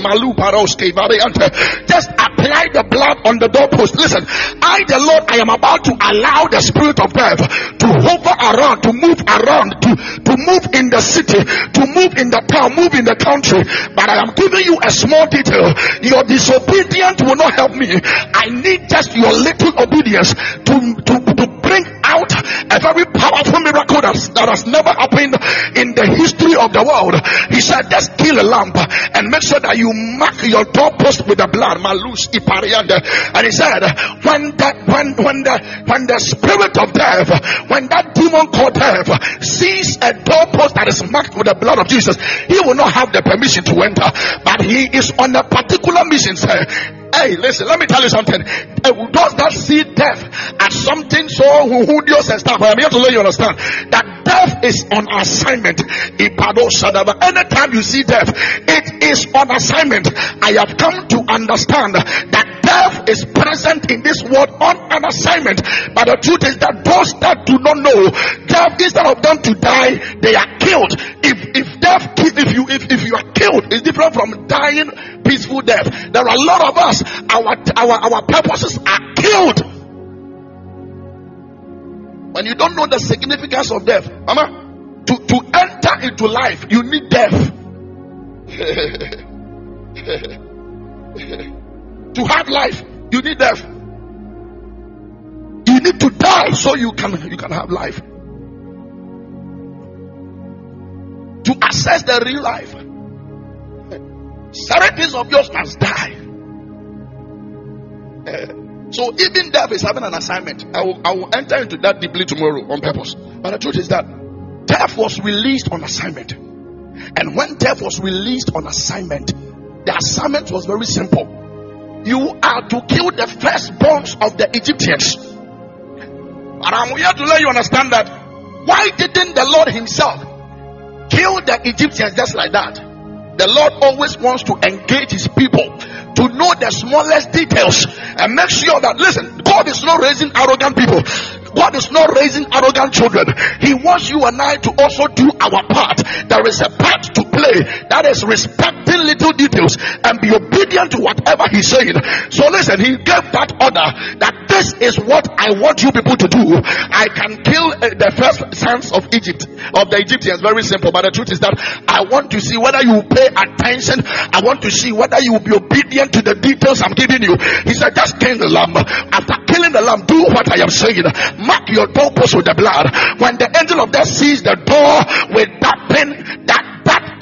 Just 1.88 2.08
apply 2.10 2.64
the 2.72 2.84
blood 2.84 3.16
on 3.24 3.38
the 3.38 3.48
doorpost. 3.48 3.96
Listen, 3.96 4.24
I, 4.62 4.84
the 4.86 4.98
Lord, 5.00 5.24
I 5.28 5.38
am 5.40 5.48
about 5.48 5.84
to 5.84 5.92
allow 5.94 6.46
the 6.48 6.60
spirit 6.60 7.00
of 7.00 7.12
death 7.12 7.40
to 7.40 7.88
hover 7.88 8.34
around, 8.36 8.82
to 8.84 8.92
move 8.92 9.20
around, 9.24 9.80
to, 9.82 9.90
to 10.22 10.32
move 10.36 10.64
in 10.74 10.90
the 10.90 11.00
city, 11.00 11.40
to 11.40 11.82
move 11.88 12.14
in 12.18 12.30
the 12.30 12.42
town, 12.48 12.76
move 12.76 12.94
in 12.94 13.04
the 13.04 13.16
country. 13.16 13.62
But 13.94 14.08
I 14.08 14.20
am 14.22 14.34
giving 14.34 14.64
you 14.64 14.78
a 14.80 14.90
small 14.98 15.26
detail. 15.30 15.70
Your 16.02 16.24
disobedience 16.24 17.22
will 17.22 17.36
not 17.36 17.54
help 17.54 17.72
me. 17.72 17.94
I 17.94 18.50
need 18.50 18.88
just 18.88 19.14
your 19.14 19.32
little 19.32 19.72
obedience 19.78 20.34
to, 20.34 20.74
to, 21.06 21.14
to 21.38 21.44
bring 21.62 21.84
out 22.02 22.32
a 22.32 22.78
very 22.80 23.04
powerful 23.04 23.60
miracle 23.60 24.00
that, 24.00 24.16
that 24.34 24.48
has 24.48 24.66
never 24.66 24.90
happened 24.90 25.36
in 25.76 25.94
the 25.94 26.06
history 26.16 26.56
of 26.56 26.72
the 26.72 26.80
world. 26.82 27.14
He 27.52 27.60
said, 27.60 27.92
just 27.92 28.16
kill 28.16 28.40
a 28.40 28.46
lamp 28.46 28.74
and 28.80 29.28
make 29.28 29.44
sure 29.44 29.60
that 29.60 29.76
you 29.76 29.92
mark 29.92 30.40
your 30.42 30.64
doorpost 30.64 31.28
with 31.28 31.38
the 31.38 31.46
blood. 31.46 31.78
Malus 31.84 32.32
iparianda. 32.32 33.04
And 33.36 33.42
he 33.44 33.52
said, 33.52 33.84
when 34.24 34.56
the, 34.56 34.68
when, 34.88 35.06
when 35.20 35.38
the, 35.44 35.56
when 35.86 36.08
the 36.08 36.18
spirit 36.18 36.74
of 36.80 36.96
death, 36.96 37.28
when 37.68 37.86
that 37.92 38.16
demon 38.16 38.48
called 38.48 38.74
death 38.74 39.12
sees 39.44 40.00
a 40.00 40.16
doorpost 40.16 40.74
that 40.74 40.88
is 40.88 41.04
marked 41.12 41.36
with 41.36 41.46
the 41.46 41.54
blood 41.54 41.78
of 41.78 41.86
Jesus, 41.86 42.16
he 42.48 42.58
will 42.64 42.74
not 42.74 42.92
have 42.96 43.12
the 43.12 43.20
permission 43.20 43.62
to 43.68 43.76
enter. 43.84 44.08
But 44.42 44.64
he 44.64 44.87
is 44.94 45.12
on 45.18 45.34
a 45.36 45.42
particular 45.44 46.04
mission, 46.04 46.36
sir 46.36 46.64
Hey, 47.14 47.36
listen, 47.36 47.66
let 47.66 47.78
me 47.78 47.86
tell 47.86 48.02
you 48.02 48.08
something. 48.08 48.40
Eh, 48.42 48.92
those 49.12 49.34
that 49.34 49.52
see 49.52 49.82
death 49.84 50.22
as 50.60 50.74
something 50.74 51.28
so 51.28 51.44
hudious 51.68 52.30
and 52.30 52.40
stuff, 52.40 52.60
but 52.60 52.72
I'm 52.72 52.78
here 52.78 52.90
to 52.90 52.98
let 52.98 53.12
you 53.12 53.18
understand 53.20 53.58
that 53.92 54.24
death 54.24 54.64
is 54.64 54.84
on 54.92 55.08
assignment. 55.10 55.80
Anytime 56.20 57.72
you 57.72 57.82
see 57.82 58.02
death, 58.02 58.30
it 58.68 59.02
is 59.02 59.26
on 59.34 59.50
assignment. 59.50 60.08
I 60.42 60.52
have 60.60 60.76
come 60.76 61.08
to 61.08 61.18
understand 61.28 61.94
that 61.94 62.60
death 62.62 63.08
is 63.08 63.24
present 63.24 63.90
in 63.90 64.02
this 64.02 64.22
world 64.22 64.50
on 64.60 64.76
an 64.92 65.04
assignment. 65.08 65.62
But 65.94 66.06
the 66.06 66.18
truth 66.20 66.44
is 66.44 66.58
that 66.58 66.84
those 66.84 67.12
that 67.20 67.46
do 67.46 67.58
not 67.58 67.76
know 67.80 68.10
death, 68.46 68.80
instead 68.80 69.06
of 69.06 69.22
them 69.22 69.40
to 69.42 69.54
die, 69.54 69.96
they 70.20 70.34
are 70.36 70.50
killed. 70.60 70.92
If 71.24 71.38
if 71.56 71.80
death, 71.80 72.12
if 72.18 72.52
you 72.52 72.68
if, 72.68 72.92
if 72.92 73.06
you 73.06 73.16
are 73.16 73.32
killed, 73.32 73.72
it's 73.72 73.82
different 73.82 74.14
from 74.14 74.46
dying 74.46 74.92
peaceful 75.28 75.60
death. 75.60 76.12
There 76.12 76.22
are 76.22 76.34
a 76.34 76.42
lot 76.48 76.68
of 76.68 76.76
us, 76.78 76.97
our 77.02 77.56
our 77.76 77.92
our 77.92 78.22
purposes 78.22 78.78
are 78.78 79.14
killed. 79.14 79.60
When 82.34 82.46
you 82.46 82.54
don't 82.54 82.76
know 82.76 82.86
the 82.86 82.98
significance 82.98 83.70
of 83.72 83.84
death, 83.84 84.08
Mama, 84.26 85.02
to, 85.06 85.16
to 85.16 85.40
enter 85.54 86.00
into 86.02 86.26
life, 86.26 86.66
you 86.70 86.82
need 86.82 87.08
death. 87.08 87.32
to 92.14 92.24
have 92.26 92.48
life, 92.48 92.84
you 93.10 93.22
need 93.22 93.38
death. 93.38 93.64
You 95.66 95.80
need 95.80 96.00
to 96.00 96.10
die 96.10 96.50
so 96.50 96.76
you 96.76 96.92
can 96.92 97.30
you 97.30 97.36
can 97.36 97.50
have 97.50 97.70
life. 97.70 98.00
To 101.44 101.56
access 101.62 102.02
the 102.02 102.22
real 102.24 102.42
life, 102.42 102.70
certain 104.52 104.96
things 104.96 105.14
of 105.14 105.30
yours 105.30 105.50
must 105.52 105.78
die. 105.78 106.27
Eh, 108.26 108.46
so 108.90 109.12
even 109.12 109.50
death 109.50 109.72
is 109.72 109.82
having 109.82 110.02
an 110.02 110.14
assignment. 110.14 110.64
I 110.74 110.82
will, 110.82 111.00
I 111.04 111.14
will 111.14 111.28
enter 111.34 111.56
into 111.56 111.76
that 111.78 112.00
deeply 112.00 112.24
tomorrow 112.24 112.70
on 112.72 112.80
purpose. 112.80 113.14
But 113.14 113.50
the 113.50 113.58
truth 113.58 113.76
is 113.76 113.88
that 113.88 114.06
death 114.66 114.96
was 114.96 115.20
released 115.20 115.70
on 115.70 115.84
assignment. 115.84 116.32
And 116.32 117.36
when 117.36 117.56
death 117.56 117.82
was 117.82 118.00
released 118.00 118.50
on 118.54 118.66
assignment, 118.66 119.28
the 119.84 119.96
assignment 119.96 120.50
was 120.50 120.66
very 120.66 120.86
simple. 120.86 122.02
You 122.04 122.38
are 122.42 122.68
to 122.68 122.80
kill 122.88 123.10
the 123.10 123.28
firstborns 123.28 124.16
of 124.24 124.38
the 124.38 124.48
Egyptians. 124.54 125.16
But 125.16 126.74
I'm 126.74 126.96
here 126.96 127.12
to 127.12 127.24
let 127.24 127.40
you 127.40 127.48
understand 127.48 127.92
that 127.92 128.08
why 128.66 128.90
didn't 128.96 129.34
the 129.34 129.44
Lord 129.44 129.68
Himself 129.68 130.20
kill 131.10 131.40
the 131.40 131.60
Egyptians 131.64 132.14
just 132.14 132.34
like 132.34 132.52
that? 132.52 132.76
The 133.38 133.46
Lord 133.46 133.72
always 133.82 134.18
wants 134.18 134.42
to 134.44 134.54
engage 134.54 135.12
His 135.12 135.28
people 135.28 135.78
to 136.18 136.28
know 136.34 136.50
the 136.58 136.70
smallest 136.70 137.30
details 137.30 137.86
and 138.18 138.34
make 138.34 138.50
sure 138.50 138.80
that 138.80 138.98
listen, 138.98 139.38
God 139.38 139.68
is 139.68 139.82
not 139.84 140.02
raising 140.02 140.34
arrogant 140.34 140.76
people. 140.76 141.02
God 141.58 141.74
is 141.74 141.90
not 141.90 142.14
raising 142.14 142.46
arrogant 142.54 142.94
children. 142.94 143.26
He 143.58 143.74
wants 143.74 144.08
you 144.08 144.22
and 144.22 144.40
I 144.40 144.56
to 144.62 144.70
also 144.78 145.10
do 145.10 145.26
our 145.42 145.66
part. 145.66 145.98
There 146.30 146.46
is 146.46 146.62
a 146.62 146.70
part 146.70 147.02
to 147.18 147.22
play 147.26 147.66
that 147.90 148.06
is 148.06 148.22
respecting 148.22 149.02
little 149.02 149.34
details 149.34 149.74
and 150.06 150.22
be 150.22 150.30
obedient 150.30 150.94
to 150.94 151.02
whatever 151.02 151.50
He's 151.50 151.66
saying. 151.66 151.98
So 152.30 152.46
listen, 152.54 152.78
He 152.78 152.94
gave 152.96 153.26
that 153.34 153.58
order 153.58 153.88
that 154.22 154.46
this 154.46 154.74
is 154.78 154.98
what 155.02 155.26
I 155.34 155.58
want 155.58 155.82
you 155.82 155.90
people 155.90 156.14
to 156.16 156.28
do. 156.28 156.62
I 156.62 157.10
can 157.10 157.42
kill 157.42 157.74
uh, 157.74 157.90
the 157.94 158.10
first 158.14 158.54
sons 158.54 158.92
of 158.94 159.10
Egypt, 159.10 159.46
of 159.74 159.90
the 159.90 159.98
Egyptians. 159.98 160.40
Very 160.40 160.62
simple. 160.62 160.92
But 160.92 161.10
the 161.10 161.10
truth 161.10 161.32
is 161.32 161.40
that 161.40 161.58
I 161.86 162.06
want 162.06 162.30
to 162.32 162.40
see 162.40 162.56
whether 162.56 162.82
you 162.82 163.02
pay 163.02 163.26
attention. 163.34 164.06
I 164.06 164.42
want 164.46 164.62
to 164.62 164.70
see 164.70 164.92
whether 164.92 165.18
you 165.18 165.34
will 165.34 165.46
be 165.46 165.54
obedient 165.54 166.14
to 166.14 166.22
the 166.22 166.34
details 166.38 166.82
I'm 166.82 166.94
giving 166.94 167.22
you. 167.22 167.34
He 167.66 167.74
said, 167.74 167.94
just 167.94 168.18
kill 168.18 168.38
the 168.38 168.48
lamb. 168.48 168.76
After 168.78 169.34
killing 169.46 169.72
the 169.72 169.82
lamb, 169.82 170.06
do 170.06 170.22
what 170.30 170.46
I 170.50 170.62
am 170.62 170.70
saying. 170.70 171.02
Mark 171.48 171.64
your 171.72 171.88
doorpost 171.88 172.36
with 172.36 172.44
the 172.44 172.54
blood. 172.54 172.92
When 173.18 173.40
the 173.40 173.48
angel 173.48 173.80
of 173.80 173.90
death 173.90 174.06
sees 174.08 174.42
the 174.44 174.54
door 174.54 174.92
with 175.32 175.48
that 175.64 175.78
that 175.88 176.12
that 176.46 176.57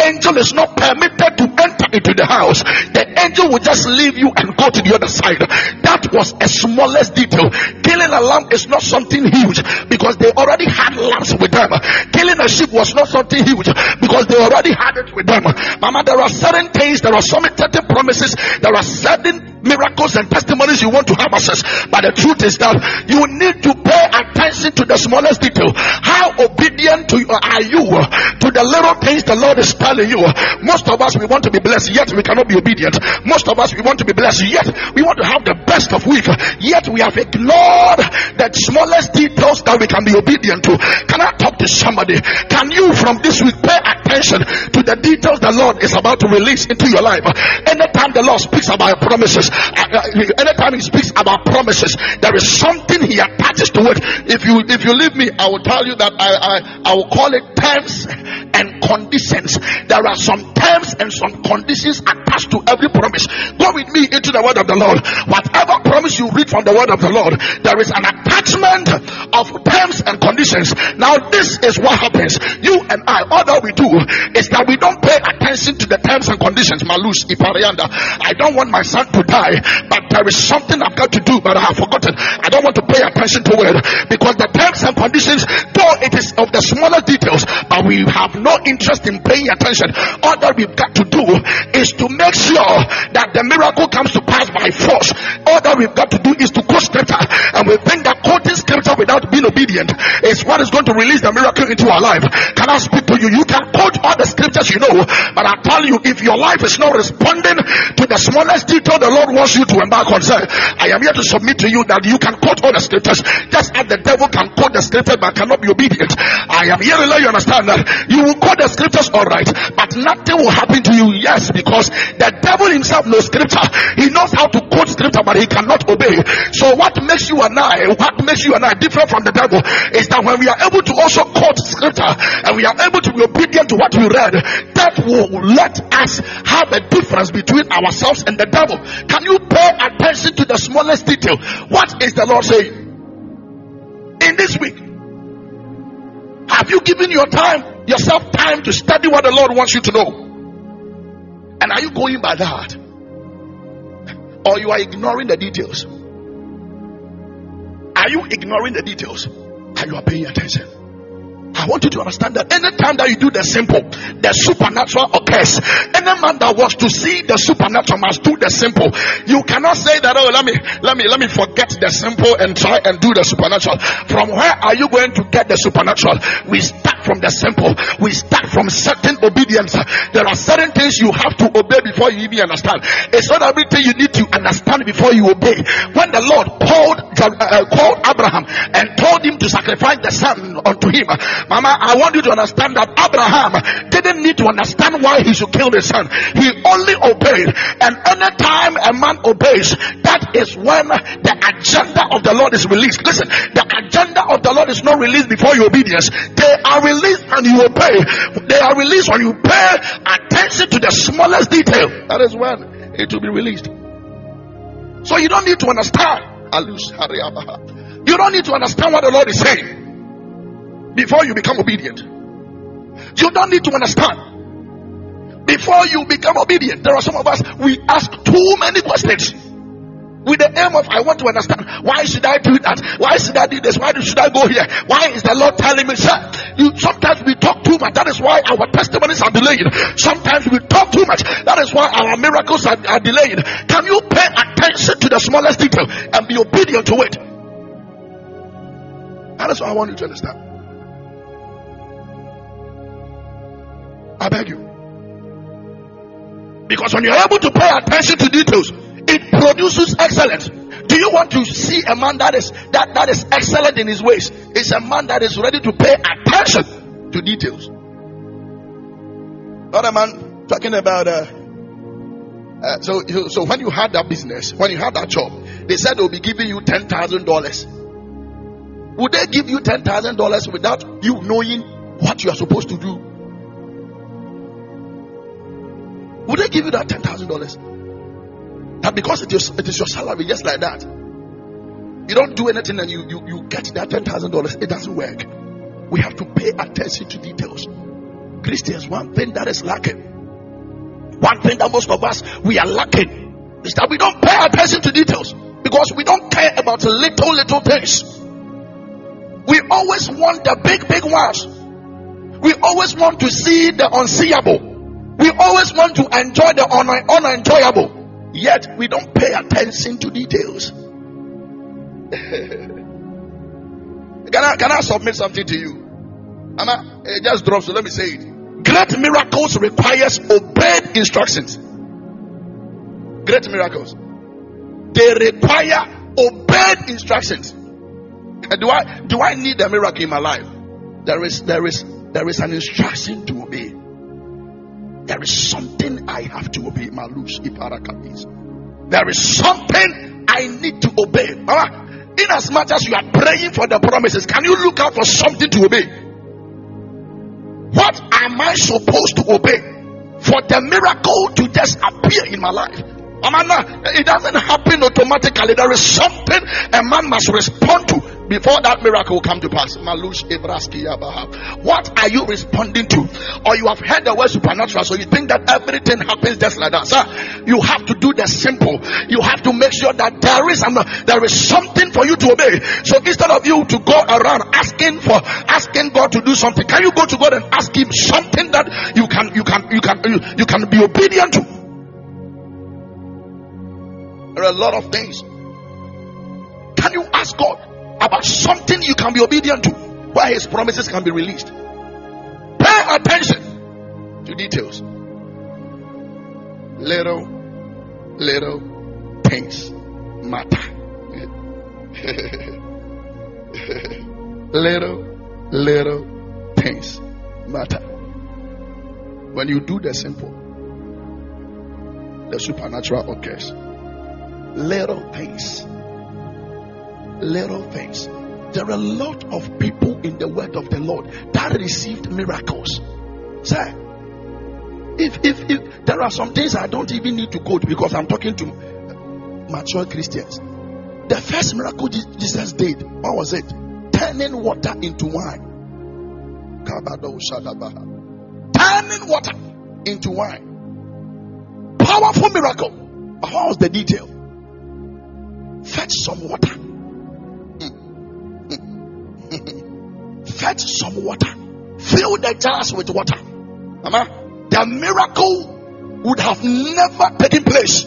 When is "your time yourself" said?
147.11-148.31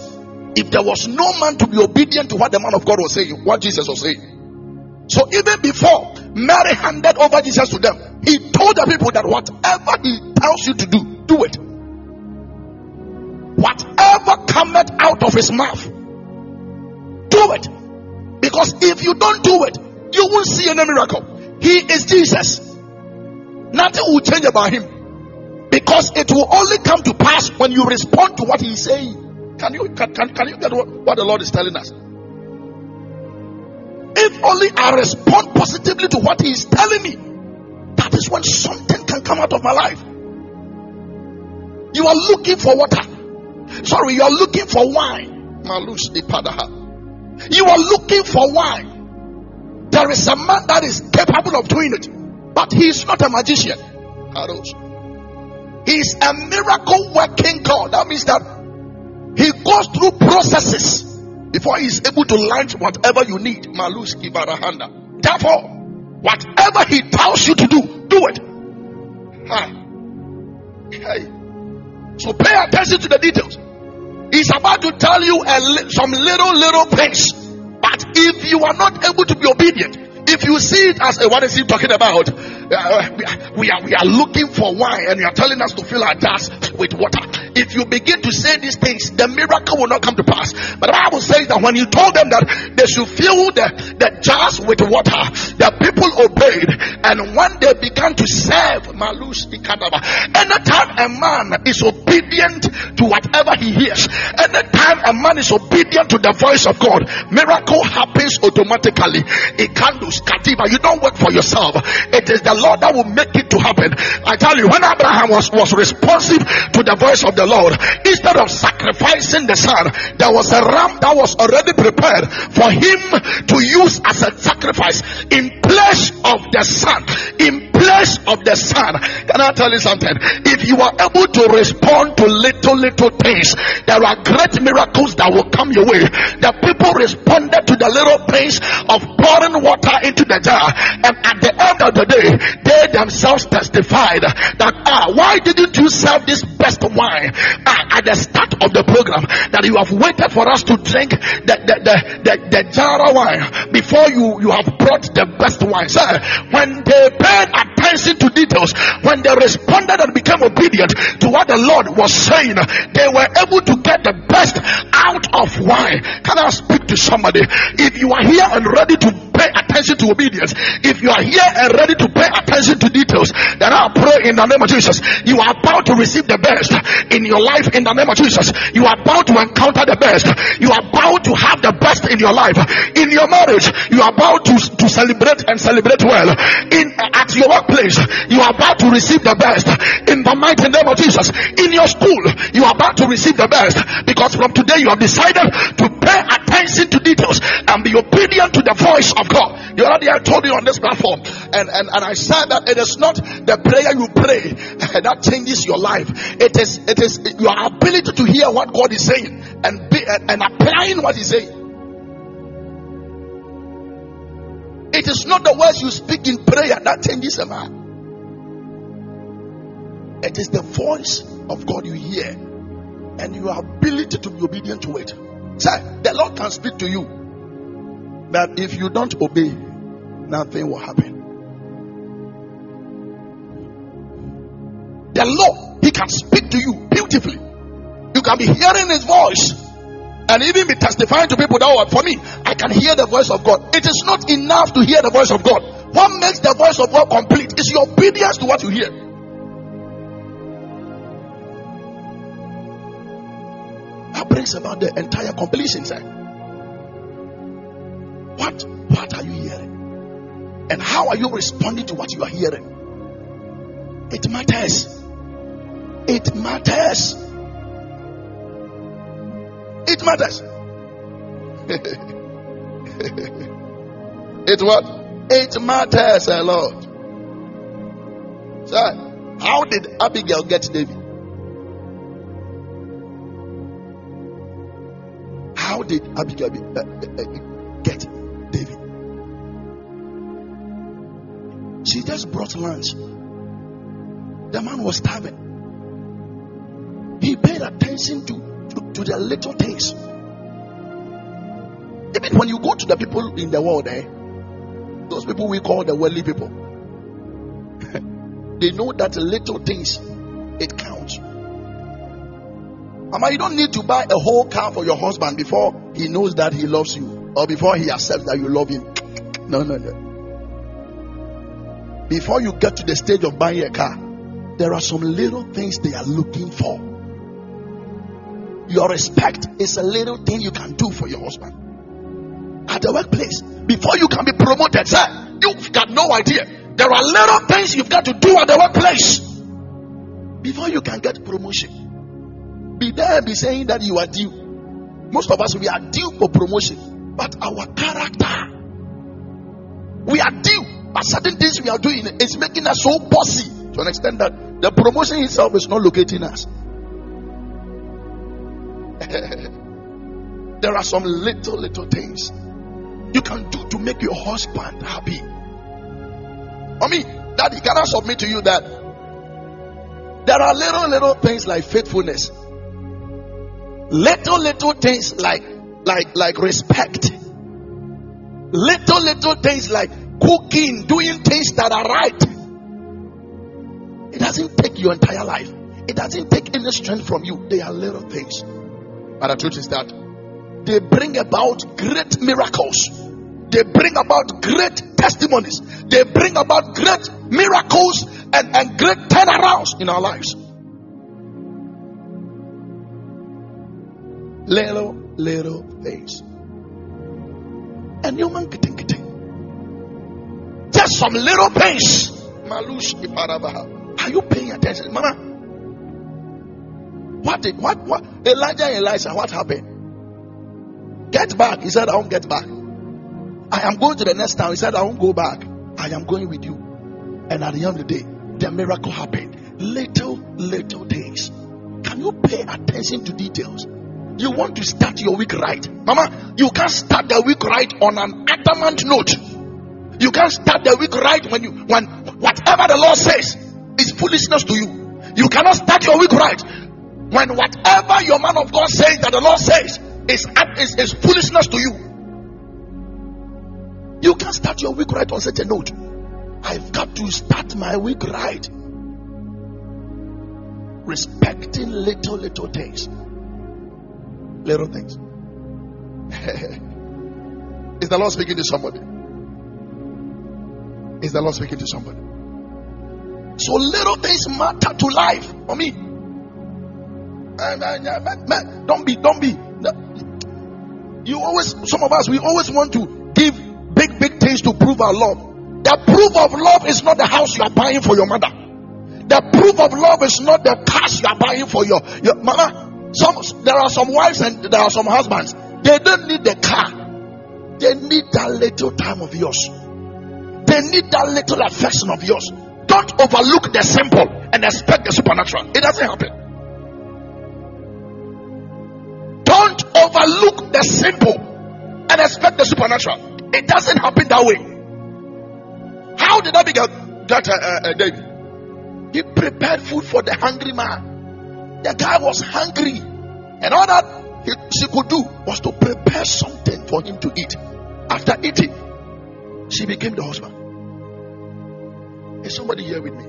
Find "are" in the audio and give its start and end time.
42.07-42.15, 44.23-44.31, 47.65-47.77, 78.63-78.73, 83.71-83.81, 83.95-84.05, 85.25-85.33, 130.83-130.93, 134.03-134.19, 168.13-168.23, 171.09-171.23, 175.39-175.55, 178.85-178.99, 180.69-180.83, 184.03-184.11, 188.41-188.51, 192.63-192.75, 259.15-259.23, 261.09-261.15, 262.23-262.29, 324.73-324.81, 325.93-326.03, 336.87-337.03, 343.97-344.07, 345.67-345.79, 350.21-350.31, 351.69-351.79, 360.75-360.83, 370.39-370.53, 381.71-381.83, 387.61-387.73, 412.49-414.09, 487.43-487.49, 491.07-491.17, 493.55-493.69, 494.61-494.69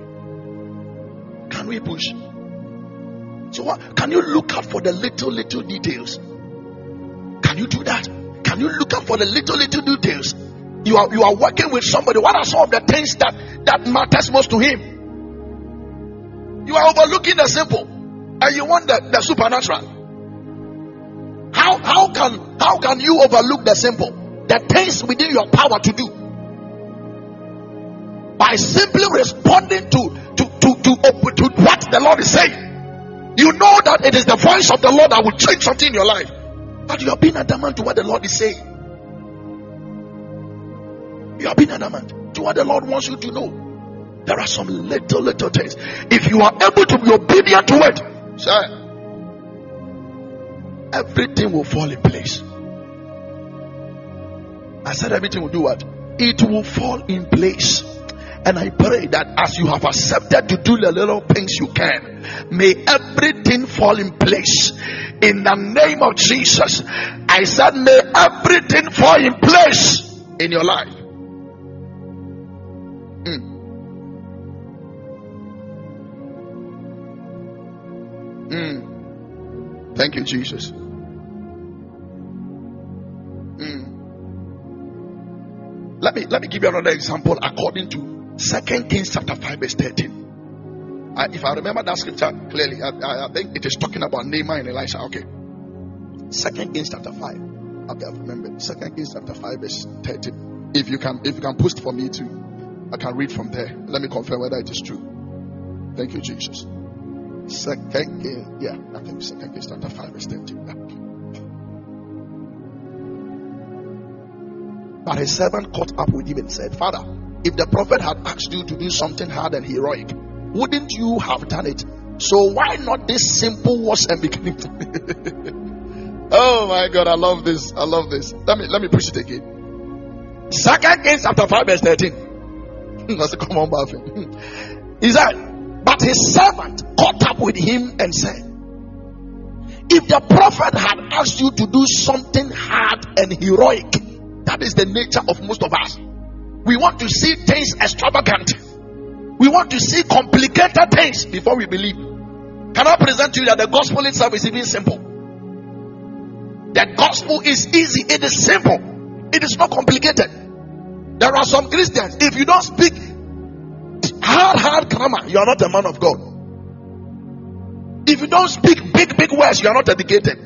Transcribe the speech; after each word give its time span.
Can 1.51 1.67
we 1.67 1.81
push? 1.81 2.07
So 3.53 3.65
what, 3.65 3.97
can 3.97 4.13
you 4.13 4.23
look 4.23 4.55
out 4.55 4.67
for 4.67 4.81
the 4.81 4.93
little, 4.93 5.33
little 5.33 5.63
details? 5.63 6.19
Can 7.51 7.59
you 7.59 7.67
do 7.67 7.83
that? 7.83 8.07
Can 8.45 8.61
you 8.61 8.69
look 8.69 8.95
up 8.95 9.09
for 9.09 9.17
the 9.17 9.27
little, 9.27 9.57
little 9.57 9.83
details? 9.83 10.37
You 10.85 10.97
are 10.99 11.13
you 11.13 11.25
are 11.25 11.35
working 11.35 11.73
with 11.73 11.83
somebody. 11.83 12.21
What 12.21 12.37
are 12.37 12.45
some 12.45 12.61
of 12.63 12.71
the 12.71 12.79
things 12.79 13.17
that 13.17 13.35
that 13.65 13.89
matters 13.89 14.31
most 14.31 14.51
to 14.51 14.61
him? 14.61 14.79
You 16.69 16.77
are 16.77 16.91
overlooking 16.91 17.39
the 17.39 17.49
simple, 17.49 17.89
and 18.41 18.55
you 18.55 18.65
want 18.67 18.87
the, 18.87 19.01
the 19.11 19.21
supernatural. 19.21 19.81
How 21.53 21.79
how 21.83 22.13
can 22.13 22.57
how 22.61 22.79
can 22.79 23.01
you 23.01 23.21
overlook 23.21 23.65
the 23.65 23.75
simple? 23.75 24.13
The 24.47 24.61
things 24.71 25.03
within 25.03 25.33
your 25.33 25.49
power 25.49 25.81
to 25.81 25.93
do 25.93 26.07
by 28.39 28.55
simply 28.55 29.07
responding 29.11 29.91
to 29.91 30.09
to 30.37 30.45
to 30.45 30.75
to, 30.87 30.97
to 31.35 31.51
what 31.67 31.81
the 31.91 31.99
Lord 32.01 32.21
is 32.21 32.31
saying. 32.31 33.35
You 33.37 33.51
know 33.55 33.81
that 33.87 34.05
it 34.05 34.15
is 34.15 34.25
the 34.25 34.37
voice 34.37 34.71
of 34.71 34.81
the 34.81 34.93
Lord 34.93 35.11
that 35.11 35.25
will 35.25 35.37
change 35.37 35.65
something 35.65 35.89
in 35.89 35.95
your 35.95 36.07
life. 36.07 36.31
But 36.90 37.03
you 37.03 37.11
are 37.11 37.16
being 37.16 37.37
adamant 37.37 37.76
to 37.76 37.85
what 37.85 37.94
the 37.94 38.03
Lord 38.03 38.24
is 38.24 38.37
saying. 38.37 38.59
You 41.38 41.46
are 41.46 41.55
being 41.55 41.70
adamant 41.70 42.35
to 42.35 42.42
what 42.42 42.57
the 42.57 42.64
Lord 42.64 42.85
wants 42.85 43.07
you 43.07 43.16
to 43.16 43.31
know. 43.31 44.22
There 44.24 44.40
are 44.40 44.46
some 44.48 44.66
little, 44.66 45.22
little 45.22 45.50
things. 45.50 45.76
If 46.11 46.29
you 46.29 46.40
are 46.40 46.53
able 46.53 46.85
to 46.87 46.98
be 46.98 47.12
obedient 47.12 47.68
to 47.68 47.74
it, 47.76 48.40
sir, 48.40 48.76
everything 50.92 51.53
will 51.53 51.62
fall 51.62 51.92
in 51.92 52.03
place. 52.03 52.42
I 54.85 54.92
said 54.92 55.12
everything 55.12 55.42
will 55.42 55.48
do 55.48 55.61
what? 55.61 55.85
It 56.18 56.42
will 56.42 56.64
fall 56.64 57.05
in 57.05 57.26
place. 57.26 57.85
And 58.44 58.59
I 58.59 58.70
pray 58.70 59.07
that 59.07 59.35
as 59.37 59.59
you 59.59 59.66
have 59.66 59.85
accepted 59.85 60.48
to 60.48 60.57
do 60.57 60.79
the 60.79 60.90
little 60.90 61.20
things 61.20 61.55
you 61.57 61.68
can, 61.68 62.26
may 62.50 62.74
everything 62.87 63.66
fall 63.66 64.00
in 64.00 64.11
place. 64.18 64.72
In 65.23 65.45
the 65.45 65.55
name 65.55 66.03
of 66.03 66.17
Jesus, 66.17 66.83
I 67.29 67.45
said, 67.45 67.75
may 67.75 68.01
everything 68.15 68.91
fall 68.91 69.23
in 69.25 69.35
place 69.35 70.01
in 70.41 70.51
your 70.51 70.65
life. 70.65 70.95
Mm. 73.25 73.51
Mm. 78.49 79.97
Thank 79.97 80.15
you, 80.15 80.25
Jesus. 80.25 80.73
Mm. 83.61 84.01
Let 86.01 86.15
me 86.15 86.25
let 86.25 86.41
me 86.41 86.49
give 86.49 86.63
you 86.63 86.71
another 86.71 86.91
example 86.91 87.39
according 87.43 87.91
to 87.91 88.33
Second 88.39 88.89
Kings 88.89 89.11
chapter 89.11 89.37
5, 89.37 89.59
verse 89.61 89.75
13. 89.75 90.30
Uh, 91.16 91.29
if 91.33 91.44
I 91.44 91.55
remember 91.55 91.83
that 91.83 91.99
scripture 91.99 92.31
clearly, 92.51 92.83
I, 92.83 92.90
I, 92.90 93.27
I, 93.27 93.33
think 93.33 93.57
it 93.57 93.66
is 93.66 93.75
talking 93.75 94.03
about 94.03 94.27
Nehemiah 94.27 94.61
and 94.61 94.68
Elisha. 94.68 95.01
Okay. 95.03 95.25
Second 96.31 96.73
Kings 96.73 96.90
chapter 96.90 97.12
5. 97.12 97.20
Okay, 97.90 98.07
I've 98.07 98.18
remembered. 98.18 98.62
Second 98.62 98.94
Kings 98.94 99.12
chapter 99.12 99.35
5, 99.35 99.61
verse 99.61 99.87
13. 100.05 100.70
If 100.75 100.88
you 100.88 100.99
can 100.99 101.20
if 101.25 101.35
you 101.35 101.40
can 101.40 101.57
post 101.57 101.83
for 101.83 101.92
me 101.92 102.09
too, 102.09 102.88
I 102.92 102.96
can 102.96 103.16
read 103.16 103.33
from 103.33 103.51
there. 103.51 103.75
Let 103.87 104.03
me 104.03 104.09
confirm 104.09 104.40
whether 104.40 104.59
it 104.59 104.70
is 104.70 104.81
true. 104.85 105.92
Thank 105.96 106.14
you, 106.14 106.20
Jesus. 106.20 106.66
Second 107.49 108.23
King, 108.23 108.59
yeah, 108.61 108.79
I 108.94 109.03
think 109.03 109.20
Second 109.20 109.53
Kings 109.53 109.66
chapter 109.66 109.88
5, 109.88 110.12
verse 110.12 110.27
13. 110.27 110.66
Yeah. 110.66 110.75
But 115.05 115.18
his 115.18 115.37
servant 115.37 115.75
caught 115.75 115.99
up 115.99 116.11
with 116.11 116.29
him 116.29 116.38
and 116.38 116.53
said, 116.53 116.77
Father, 116.77 117.01
if 117.42 117.57
the 117.57 117.66
prophet 117.66 118.01
had 118.01 118.18
asked 118.27 118.53
you 118.53 118.64
to 118.64 118.77
do 118.77 118.90
something 118.90 119.29
hard 119.29 119.55
and 119.55 119.66
heroic, 119.66 120.12
wouldn't 120.53 120.93
you 120.93 121.19
have 121.19 121.49
done 121.49 121.67
it? 121.67 121.85
So 122.19 122.53
why 122.53 122.77
not 122.77 123.09
this 123.09 123.39
simple 123.39 123.81
wash 123.81 124.07
and 124.09 124.21
beginning? 124.21 124.57
oh 126.33 126.67
my 126.67 126.89
God, 126.89 127.09
I 127.09 127.15
love 127.15 127.45
this. 127.45 127.73
I 127.73 127.85
love 127.85 128.11
this. 128.11 128.33
Let 128.33 128.59
me 128.59 128.67
let 128.69 128.83
me 128.83 128.89
push 128.89 129.09
it 129.09 129.17
again. 129.17 130.51
Second 130.51 131.05
Kings 131.05 131.23
chapter 131.23 131.47
5, 131.47 131.67
verse 131.67 131.81
13. 131.81 133.07
That's 133.19 133.33
a 133.33 133.37
common 133.37 133.71
bathroom. 133.71 134.37
He 135.01 135.11
said, 135.13 135.85
But 135.85 136.03
his 136.03 136.35
servant 136.35 136.83
caught 136.99 137.23
up 137.27 137.39
with 137.39 137.57
him 137.57 137.97
and 137.99 138.15
said, 138.15 138.45
If 139.89 140.09
the 140.09 140.21
prophet 140.21 140.77
had 140.77 140.99
asked 141.13 141.41
you 141.41 141.51
to 141.53 141.67
do 141.67 141.87
something 141.87 142.51
hard 142.51 143.19
and 143.19 143.33
heroic, 143.33 143.93
that 144.45 144.63
is 144.63 144.75
the 144.75 144.85
nature 144.85 145.23
of 145.27 145.41
most 145.43 145.63
of 145.63 145.73
us. 145.73 145.97
We 145.97 146.77
want 146.77 146.99
to 147.01 147.09
see 147.09 147.35
things 147.35 147.75
extravagant. 147.77 148.53
We 149.40 149.48
want 149.48 149.70
to 149.70 149.81
see 149.81 150.03
complicated 150.03 150.90
things 150.92 151.24
before 151.24 151.57
we 151.57 151.64
believe. 151.64 151.96
Can 151.96 152.87
I 152.87 152.96
present 152.96 153.33
to 153.35 153.40
you 153.40 153.46
that 153.46 153.57
the 153.57 153.68
gospel 153.68 154.05
itself 154.05 154.35
is 154.35 154.46
even 154.46 154.66
simple? 154.66 154.98
The 156.74 156.94
gospel 156.94 157.40
is 157.40 157.66
easy, 157.68 158.05
it 158.07 158.22
is 158.22 158.44
simple, 158.44 159.31
it 159.33 159.42
is 159.42 159.57
not 159.57 159.70
complicated. 159.70 160.31
There 161.18 161.35
are 161.35 161.44
some 161.44 161.70
Christians, 161.70 162.18
if 162.20 162.37
you 162.37 162.44
don't 162.44 162.62
speak 162.62 162.92
hard, 164.22 164.61
hard 164.61 164.90
grammar, 164.90 165.26
you 165.26 165.38
are 165.38 165.46
not 165.46 165.62
a 165.62 165.70
man 165.70 165.87
of 165.87 165.98
God. 165.98 166.20
If 168.07 168.20
you 168.20 168.26
don't 168.26 168.48
speak 168.48 168.92
big, 168.92 169.16
big 169.16 169.33
words, 169.33 169.62
you 169.62 169.70
are 169.70 169.74
not 169.74 169.88
educated. 169.88 170.38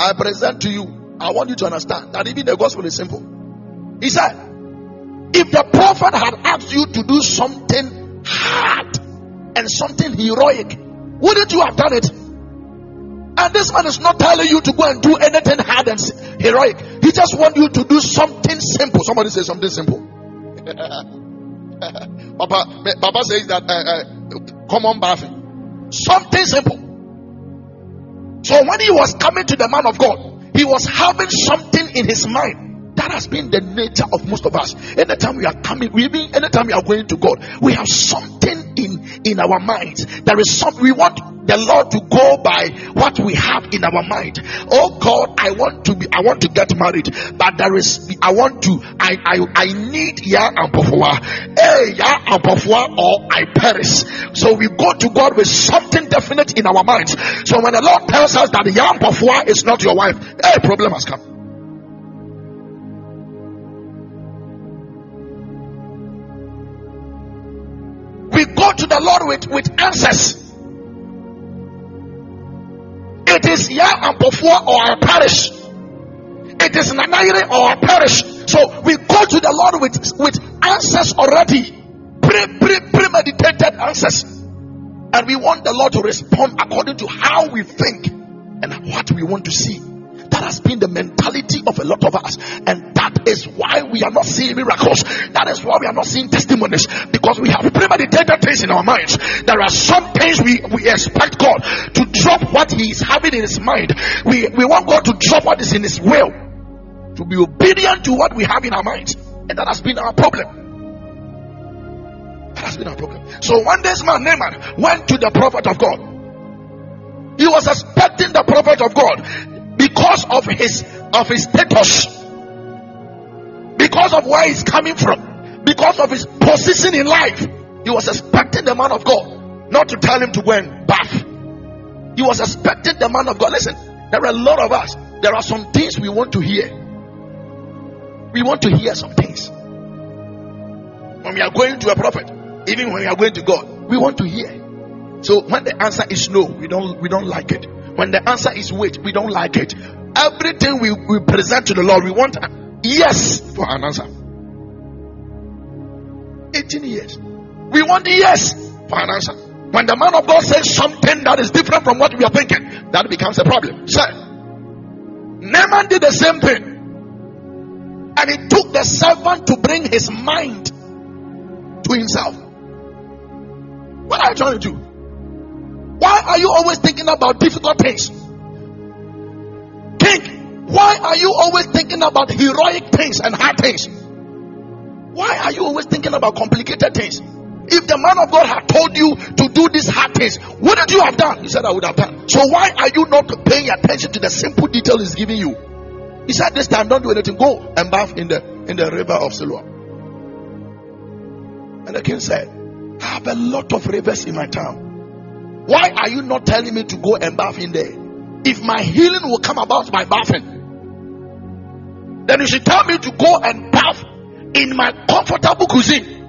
I 0.00 0.14
present 0.14 0.62
to 0.62 0.68
you, 0.68 1.16
I 1.20 1.30
want 1.30 1.48
you 1.48 1.56
to 1.56 1.66
understand 1.66 2.12
that 2.12 2.26
even 2.26 2.44
the 2.44 2.56
gospel 2.56 2.84
is 2.86 2.96
simple. 2.96 3.22
He 4.00 4.10
said, 4.10 4.53
if 5.34 5.50
the 5.50 5.64
prophet 5.72 6.14
had 6.14 6.34
asked 6.44 6.72
you 6.72 6.86
to 6.86 7.02
do 7.02 7.20
something 7.20 8.22
hard 8.24 8.98
and 9.56 9.70
something 9.70 10.16
heroic, 10.16 10.78
wouldn't 10.78 11.52
you 11.52 11.60
have 11.60 11.76
done 11.76 11.92
it? 11.92 12.10
And 13.36 13.52
this 13.52 13.72
man 13.72 13.86
is 13.86 13.98
not 13.98 14.18
telling 14.20 14.46
you 14.46 14.60
to 14.60 14.72
go 14.72 14.84
and 14.88 15.02
do 15.02 15.16
anything 15.16 15.58
hard 15.58 15.88
and 15.88 16.00
heroic. 16.40 16.78
He 17.02 17.10
just 17.10 17.36
wants 17.36 17.58
you 17.58 17.68
to 17.68 17.84
do 17.84 18.00
something 18.00 18.60
simple. 18.60 19.02
Somebody 19.02 19.30
say 19.30 19.42
something 19.42 19.68
simple. 19.68 19.98
Papa, 22.38 22.94
Papa 23.00 23.24
says 23.24 23.46
that 23.48 23.64
uh, 23.68 23.74
uh, 23.74 24.04
common 24.68 25.00
bathing. 25.00 25.90
Something 25.90 26.46
simple. 26.46 26.78
So 28.44 28.62
when 28.64 28.80
he 28.80 28.90
was 28.90 29.14
coming 29.14 29.44
to 29.46 29.56
the 29.56 29.68
man 29.68 29.86
of 29.86 29.98
God, 29.98 30.52
he 30.54 30.64
was 30.64 30.84
having 30.86 31.28
something 31.30 31.96
in 31.96 32.06
his 32.06 32.26
mind. 32.28 32.63
That 32.96 33.10
has 33.12 33.26
been 33.26 33.50
the 33.50 33.60
nature 33.60 34.04
of 34.12 34.28
most 34.28 34.46
of 34.46 34.54
us. 34.54 34.74
Anytime 34.96 35.36
we 35.36 35.46
are 35.46 35.60
coming, 35.60 35.92
we 35.92 36.08
mean 36.08 36.34
anytime 36.34 36.66
we 36.66 36.72
are 36.72 36.82
going 36.82 37.06
to 37.08 37.16
God, 37.16 37.44
we 37.60 37.72
have 37.72 37.88
something 37.88 38.74
in 38.76 39.22
in 39.24 39.40
our 39.40 39.58
minds. 39.58 40.06
There 40.22 40.38
is 40.38 40.56
something 40.56 40.82
we 40.82 40.92
want 40.92 41.18
the 41.46 41.56
Lord 41.58 41.90
to 41.92 42.00
go 42.00 42.38
by 42.38 42.70
what 42.94 43.18
we 43.18 43.34
have 43.34 43.68
in 43.72 43.84
our 43.84 44.02
mind. 44.02 44.40
Oh 44.70 44.98
God, 44.98 45.34
I 45.38 45.52
want 45.52 45.84
to 45.86 45.94
be, 45.94 46.06
I 46.10 46.22
want 46.22 46.42
to 46.42 46.48
get 46.48 46.74
married, 46.76 47.08
but 47.36 47.58
there 47.58 47.74
is, 47.76 48.16
I 48.22 48.32
want 48.32 48.62
to, 48.64 48.80
I, 48.98 49.16
I, 49.24 49.46
I 49.54 49.66
need 49.72 50.24
ya 50.24 50.50
ampofua, 50.50 51.20
eh, 51.58 51.94
ya 51.96 52.18
ampofua, 52.32 52.96
or 52.96 53.28
I 53.30 53.44
perish. 53.54 54.04
So 54.38 54.54
we 54.54 54.68
go 54.68 54.94
to 54.94 55.10
God 55.10 55.36
with 55.36 55.48
something 55.48 56.08
definite 56.08 56.58
in 56.58 56.66
our 56.66 56.82
minds. 56.84 57.12
So 57.44 57.60
when 57.60 57.74
the 57.74 57.82
Lord 57.82 58.08
tells 58.08 58.36
us 58.36 58.50
that 58.50 58.66
ya 58.72 58.94
ampofua 58.94 59.46
is 59.48 59.64
not 59.64 59.82
your 59.82 59.96
wife, 59.96 60.16
a 60.16 60.46
eh, 60.46 60.58
problem 60.60 60.92
has 60.92 61.04
come. 61.04 61.43
Lord 69.04 69.22
with, 69.26 69.46
with 69.48 69.80
answers. 69.80 70.42
It 73.26 73.46
is 73.46 73.70
Ya 73.70 73.86
Ampofua 73.86 74.66
or 74.66 74.80
I 74.80 74.96
perish. 75.00 75.50
It 75.50 76.76
is 76.76 76.92
Nanaire 76.92 77.50
or 77.50 77.68
I 77.68 77.76
perish. 77.76 78.22
So 78.46 78.80
we 78.82 78.96
go 78.96 79.24
to 79.24 79.40
the 79.40 79.52
Lord 79.52 79.82
with, 79.82 80.18
with 80.18 80.38
answers 80.64 81.12
already. 81.12 81.70
Pre, 82.22 82.58
pre, 82.58 82.80
premeditated 82.90 83.74
answers. 83.80 84.24
And 84.24 85.26
we 85.26 85.36
want 85.36 85.64
the 85.64 85.72
Lord 85.72 85.92
to 85.92 86.00
respond 86.00 86.60
according 86.60 86.96
to 86.98 87.06
how 87.06 87.48
we 87.48 87.62
think 87.62 88.06
and 88.06 88.86
what 88.86 89.10
we 89.12 89.22
want 89.22 89.44
to 89.44 89.52
see. 89.52 89.93
That 90.34 90.50
has 90.50 90.58
been 90.58 90.80
the 90.80 90.88
mentality 90.88 91.62
of 91.64 91.78
a 91.78 91.84
lot 91.84 92.02
of 92.02 92.16
us. 92.16 92.36
And 92.66 92.92
that 92.98 93.22
is 93.28 93.46
why 93.46 93.84
we 93.84 94.02
are 94.02 94.10
not 94.10 94.24
seeing 94.24 94.56
miracles. 94.56 95.04
That 95.30 95.46
is 95.46 95.62
why 95.62 95.78
we 95.78 95.86
are 95.86 95.92
not 95.92 96.06
seeing 96.06 96.28
testimonies. 96.28 96.88
Because 97.06 97.38
we 97.38 97.50
have 97.50 97.62
premeditated 97.72 98.42
things 98.42 98.64
in 98.64 98.72
our 98.72 98.82
minds. 98.82 99.16
There 99.16 99.60
are 99.62 99.70
some 99.70 100.10
things 100.10 100.42
we, 100.42 100.58
we 100.74 100.90
expect 100.90 101.38
God 101.38 101.62
to 101.62 102.10
drop 102.10 102.52
what 102.52 102.72
He 102.72 102.90
is 102.90 103.00
having 103.00 103.32
in 103.32 103.42
His 103.42 103.60
mind. 103.60 103.94
We, 104.26 104.48
we 104.48 104.64
want 104.64 104.88
God 104.88 105.04
to 105.04 105.14
drop 105.20 105.44
what 105.44 105.60
is 105.60 105.72
in 105.72 105.84
His 105.84 106.00
will. 106.00 106.34
To 107.14 107.24
be 107.24 107.36
obedient 107.36 108.04
to 108.06 108.14
what 108.18 108.34
we 108.34 108.42
have 108.42 108.64
in 108.64 108.74
our 108.74 108.82
minds. 108.82 109.14
And 109.14 109.54
that 109.56 109.68
has 109.68 109.82
been 109.82 109.98
our 109.98 110.14
problem. 110.14 110.50
That 112.56 112.64
has 112.64 112.76
been 112.76 112.88
our 112.88 112.96
problem. 112.96 113.40
So 113.40 113.62
one 113.62 113.82
this 113.82 114.02
man, 114.02 114.24
Naaman, 114.24 114.82
went 114.82 115.06
to 115.14 115.16
the 115.16 115.30
prophet 115.30 115.68
of 115.68 115.78
God. 115.78 116.10
He 117.38 117.46
was 117.46 117.68
expecting 117.68 118.32
the 118.32 118.42
prophet 118.42 118.80
of 118.80 118.94
God 118.94 119.53
because 119.76 120.24
of 120.30 120.44
his 120.44 120.84
of 121.12 121.28
his 121.28 121.44
status 121.44 122.06
because 123.76 124.12
of 124.12 124.26
where 124.26 124.46
he's 124.48 124.62
coming 124.62 124.94
from 124.94 125.62
because 125.64 125.98
of 126.00 126.10
his 126.10 126.26
position 126.26 126.94
in 126.94 127.06
life 127.06 127.40
he 127.84 127.90
was 127.90 128.08
expecting 128.08 128.64
the 128.64 128.74
man 128.74 128.92
of 128.92 129.04
god 129.04 129.34
not 129.70 129.88
to 129.88 129.96
tell 129.96 130.20
him 130.20 130.30
to 130.32 130.42
go 130.42 130.52
and 130.52 130.86
bath. 130.86 131.12
He 132.16 132.22
was 132.22 132.38
expecting 132.40 132.98
the 132.98 133.08
man 133.08 133.28
of 133.28 133.38
god. 133.38 133.52
Listen 133.52 133.74
there 134.10 134.20
are 134.20 134.26
a 134.26 134.32
lot 134.32 134.60
of 134.60 134.70
us. 134.70 134.94
There 135.22 135.34
are 135.34 135.42
some 135.42 135.72
things 135.72 135.98
we 135.98 136.08
want 136.08 136.32
to 136.32 136.40
hear. 136.40 136.68
We 138.32 138.42
want 138.42 138.62
to 138.62 138.76
hear 138.76 138.94
some 138.94 139.14
things. 139.14 139.48
When 139.48 141.34
we 141.34 141.40
are 141.40 141.50
going 141.50 141.80
to 141.80 141.90
a 141.90 141.96
prophet 141.96 142.30
even 142.68 142.92
when 142.92 143.02
we 143.02 143.06
are 143.06 143.16
going 143.16 143.34
to 143.34 143.42
god 143.42 143.68
we 143.88 143.96
want 143.96 144.18
to 144.18 144.24
hear. 144.24 144.60
So 145.22 145.40
when 145.40 145.64
the 145.64 145.82
answer 145.82 146.04
is 146.08 146.28
no 146.28 146.44
we 146.44 146.68
don't 146.68 147.00
we 147.00 147.08
don't 147.08 147.26
like 147.26 147.50
it 147.50 147.66
when 147.96 148.10
the 148.10 148.28
answer 148.28 148.52
is 148.52 148.72
wait, 148.72 148.98
we 148.98 149.12
don't 149.12 149.30
like 149.30 149.56
it. 149.56 149.74
Everything 150.16 150.80
we, 150.80 150.92
we 150.92 151.20
present 151.20 151.68
to 151.68 151.74
the 151.74 151.82
Lord, 151.82 152.04
we 152.04 152.10
want 152.10 152.36
yes 152.82 153.40
for 153.54 153.66
an 153.68 153.84
answer. 153.84 154.06
18 156.54 156.84
years. 156.84 157.18
We 157.18 157.82
want 157.82 158.06
yes 158.06 158.54
for 158.54 159.00
an 159.00 159.10
answer. 159.10 159.34
When 159.34 159.86
the 159.86 159.96
man 159.96 160.14
of 160.14 160.26
God 160.26 160.42
says 160.42 160.72
something 160.72 161.24
that 161.24 161.40
is 161.40 161.50
different 161.50 161.84
from 161.84 161.98
what 161.98 162.16
we 162.16 162.24
are 162.24 162.30
thinking, 162.30 162.90
that 162.92 163.08
becomes 163.10 163.38
a 163.38 163.44
problem. 163.44 163.88
Sir, 163.88 164.06
Naaman 165.40 165.88
did 165.88 166.02
the 166.02 166.12
same 166.12 166.40
thing. 166.40 166.62
And 168.16 168.30
he 168.30 168.36
took 168.48 168.72
the 168.72 168.84
servant 168.84 169.48
to 169.48 169.56
bring 169.56 169.90
his 169.90 170.10
mind 170.10 170.66
to 170.66 171.92
himself. 171.92 172.36
What 174.06 174.20
are 174.24 174.30
you 174.30 174.36
trying 174.36 174.60
to 174.60 174.70
do? 174.70 174.83
Why 176.04 176.20
are 176.26 176.38
you 176.38 176.50
always 176.50 176.76
thinking 176.78 177.08
about 177.08 177.40
difficult 177.40 177.78
things? 177.78 178.10
King, 179.98 180.66
why 180.66 180.98
are 181.02 181.16
you 181.16 181.32
always 181.32 181.64
thinking 181.64 182.02
about 182.02 182.30
heroic 182.30 182.92
things 182.92 183.20
and 183.20 183.34
hard 183.34 183.56
things? 183.56 183.88
Why 183.88 185.38
are 185.44 185.52
you 185.52 185.64
always 185.64 185.86
thinking 185.86 186.12
about 186.12 186.36
complicated 186.36 186.92
things? 186.92 187.20
If 187.20 187.86
the 187.86 187.96
man 187.96 188.18
of 188.18 188.30
God 188.30 188.46
had 188.46 188.68
told 188.68 188.94
you 188.94 189.16
to 189.16 189.48
do 189.48 189.70
these 189.70 189.88
hard 189.88 190.12
things, 190.14 190.38
wouldn't 190.60 190.90
you 190.90 191.00
have 191.00 191.16
done? 191.16 191.42
He 191.42 191.48
said, 191.48 191.64
I 191.64 191.72
would 191.72 191.84
have 191.86 191.96
done. 191.96 192.28
So 192.28 192.48
why 192.48 192.68
are 192.76 192.90
you 192.94 193.06
not 193.06 193.46
paying 193.46 193.70
attention 193.70 194.12
to 194.12 194.20
the 194.20 194.28
simple 194.28 194.66
detail 194.66 194.98
he's 194.98 195.14
giving 195.14 195.38
you? 195.38 195.56
He 196.26 196.34
said, 196.34 196.54
This 196.54 196.68
time 196.68 196.88
don't 196.88 197.02
do 197.02 197.12
anything. 197.12 197.36
Go 197.36 197.72
and 197.78 197.90
bath 197.90 198.18
in 198.18 198.28
the 198.28 198.44
in 198.68 198.76
the 198.76 198.90
river 198.90 199.14
of 199.14 199.32
Siloam. 199.32 199.64
And 201.86 201.96
the 201.96 202.02
king 202.02 202.20
said, 202.20 202.48
I 203.00 203.04
have 203.06 203.26
a 203.26 203.34
lot 203.34 203.72
of 203.72 203.86
rivers 203.86 204.26
in 204.26 204.34
my 204.34 204.46
town. 204.48 204.83
Why 205.66 205.90
are 205.96 206.10
you 206.10 206.22
not 206.22 206.44
telling 206.46 206.74
me 206.74 206.84
to 206.84 206.96
go 206.96 207.16
and 207.16 207.36
bath 207.36 207.58
in 207.58 207.72
there? 207.72 207.92
If 208.44 208.62
my 208.62 208.82
healing 208.82 209.22
will 209.22 209.38
come 209.38 209.58
about 209.58 209.90
by 209.90 210.04
bathing, 210.04 210.44
then 212.26 212.40
you 212.40 212.46
should 212.46 212.64
tell 212.66 212.84
me 212.84 212.98
to 212.98 213.10
go 213.12 213.38
and 213.38 213.72
bath 213.72 214.04
in 214.54 214.76
my 214.76 214.92
comfortable 215.08 215.66
cuisine. 215.66 216.20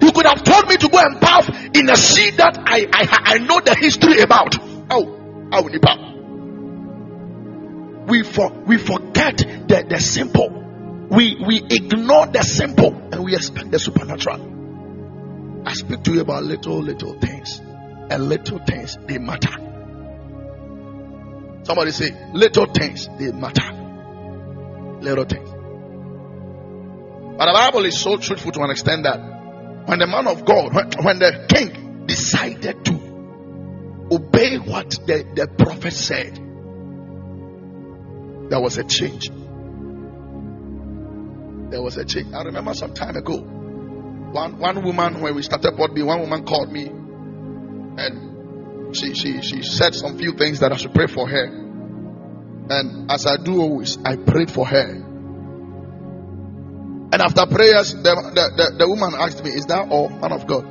You 0.00 0.12
could 0.12 0.24
have 0.26 0.42
told 0.42 0.68
me 0.68 0.76
to 0.78 0.88
go 0.88 0.98
and 0.98 1.20
bath 1.20 1.50
in 1.74 1.90
a 1.90 1.96
sea 1.96 2.30
that 2.30 2.58
I, 2.64 2.86
I, 2.90 3.34
I 3.34 3.38
know 3.38 3.60
the 3.60 3.74
history 3.74 4.20
about. 4.20 4.56
Oh, 4.90 5.48
oh, 5.52 5.68
we 8.08 8.22
for 8.24 8.50
we 8.66 8.78
forget 8.78 9.36
the, 9.36 9.86
the 9.88 10.00
simple. 10.00 10.48
We 11.10 11.36
we 11.46 11.62
ignore 11.62 12.26
the 12.26 12.42
simple 12.42 12.92
and 13.12 13.24
we 13.24 13.34
expect 13.34 13.70
the 13.70 13.78
supernatural. 13.78 14.59
I 15.64 15.72
speak 15.74 16.02
to 16.04 16.14
you 16.14 16.20
about 16.20 16.44
little 16.44 16.80
little 16.80 17.18
things. 17.18 17.60
And 18.10 18.28
little 18.28 18.58
things 18.58 18.96
they 19.06 19.18
matter. 19.18 19.52
Somebody 21.62 21.90
say 21.92 22.10
little 22.32 22.66
things 22.66 23.08
they 23.18 23.30
matter. 23.32 23.72
Little 25.00 25.24
things. 25.24 25.48
But 27.38 27.46
the 27.46 27.52
Bible 27.52 27.84
is 27.86 27.98
so 27.98 28.16
truthful 28.16 28.52
to 28.52 28.60
an 28.62 28.70
extent 28.70 29.04
that 29.04 29.18
when 29.86 29.98
the 29.98 30.06
man 30.06 30.26
of 30.26 30.44
God, 30.44 30.74
when, 30.74 30.90
when 31.04 31.18
the 31.18 31.46
king 31.48 32.04
decided 32.06 32.84
to 32.84 32.94
obey 34.10 34.58
what 34.58 34.90
the, 34.90 35.24
the 35.34 35.46
prophet 35.46 35.92
said, 35.92 36.34
there 38.50 38.60
was 38.60 38.76
a 38.78 38.84
change. 38.84 39.30
There 41.70 41.80
was 41.80 41.96
a 41.96 42.04
change. 42.04 42.34
I 42.34 42.42
remember 42.42 42.74
some 42.74 42.92
time 42.94 43.16
ago, 43.16 43.38
one 44.32 44.58
one 44.58 44.84
woman 44.84 45.20
when 45.20 45.34
we 45.34 45.42
started 45.42 45.76
B, 45.94 46.02
one 46.02 46.20
woman 46.20 46.44
called 46.44 46.72
me 46.72 46.86
and 46.86 48.96
she 48.96 49.14
she 49.14 49.42
she 49.42 49.62
said 49.62 49.94
some 49.94 50.18
few 50.18 50.32
things 50.32 50.60
that 50.60 50.72
I 50.72 50.76
should 50.76 50.94
pray 50.94 51.06
for 51.06 51.28
her. 51.28 51.46
And 52.70 53.10
as 53.10 53.26
I 53.26 53.36
do 53.36 53.60
always, 53.60 53.98
I 54.04 54.16
prayed 54.16 54.50
for 54.50 54.66
her. 54.66 55.06
And 57.12 57.20
after 57.20 57.44
prayers, 57.46 57.92
the, 57.92 58.02
the, 58.02 58.52
the, 58.56 58.76
the 58.78 58.88
woman 58.88 59.14
asked 59.18 59.42
me, 59.42 59.50
Is 59.50 59.66
that 59.66 59.88
all, 59.90 60.08
man 60.08 60.30
of 60.30 60.46
God? 60.46 60.64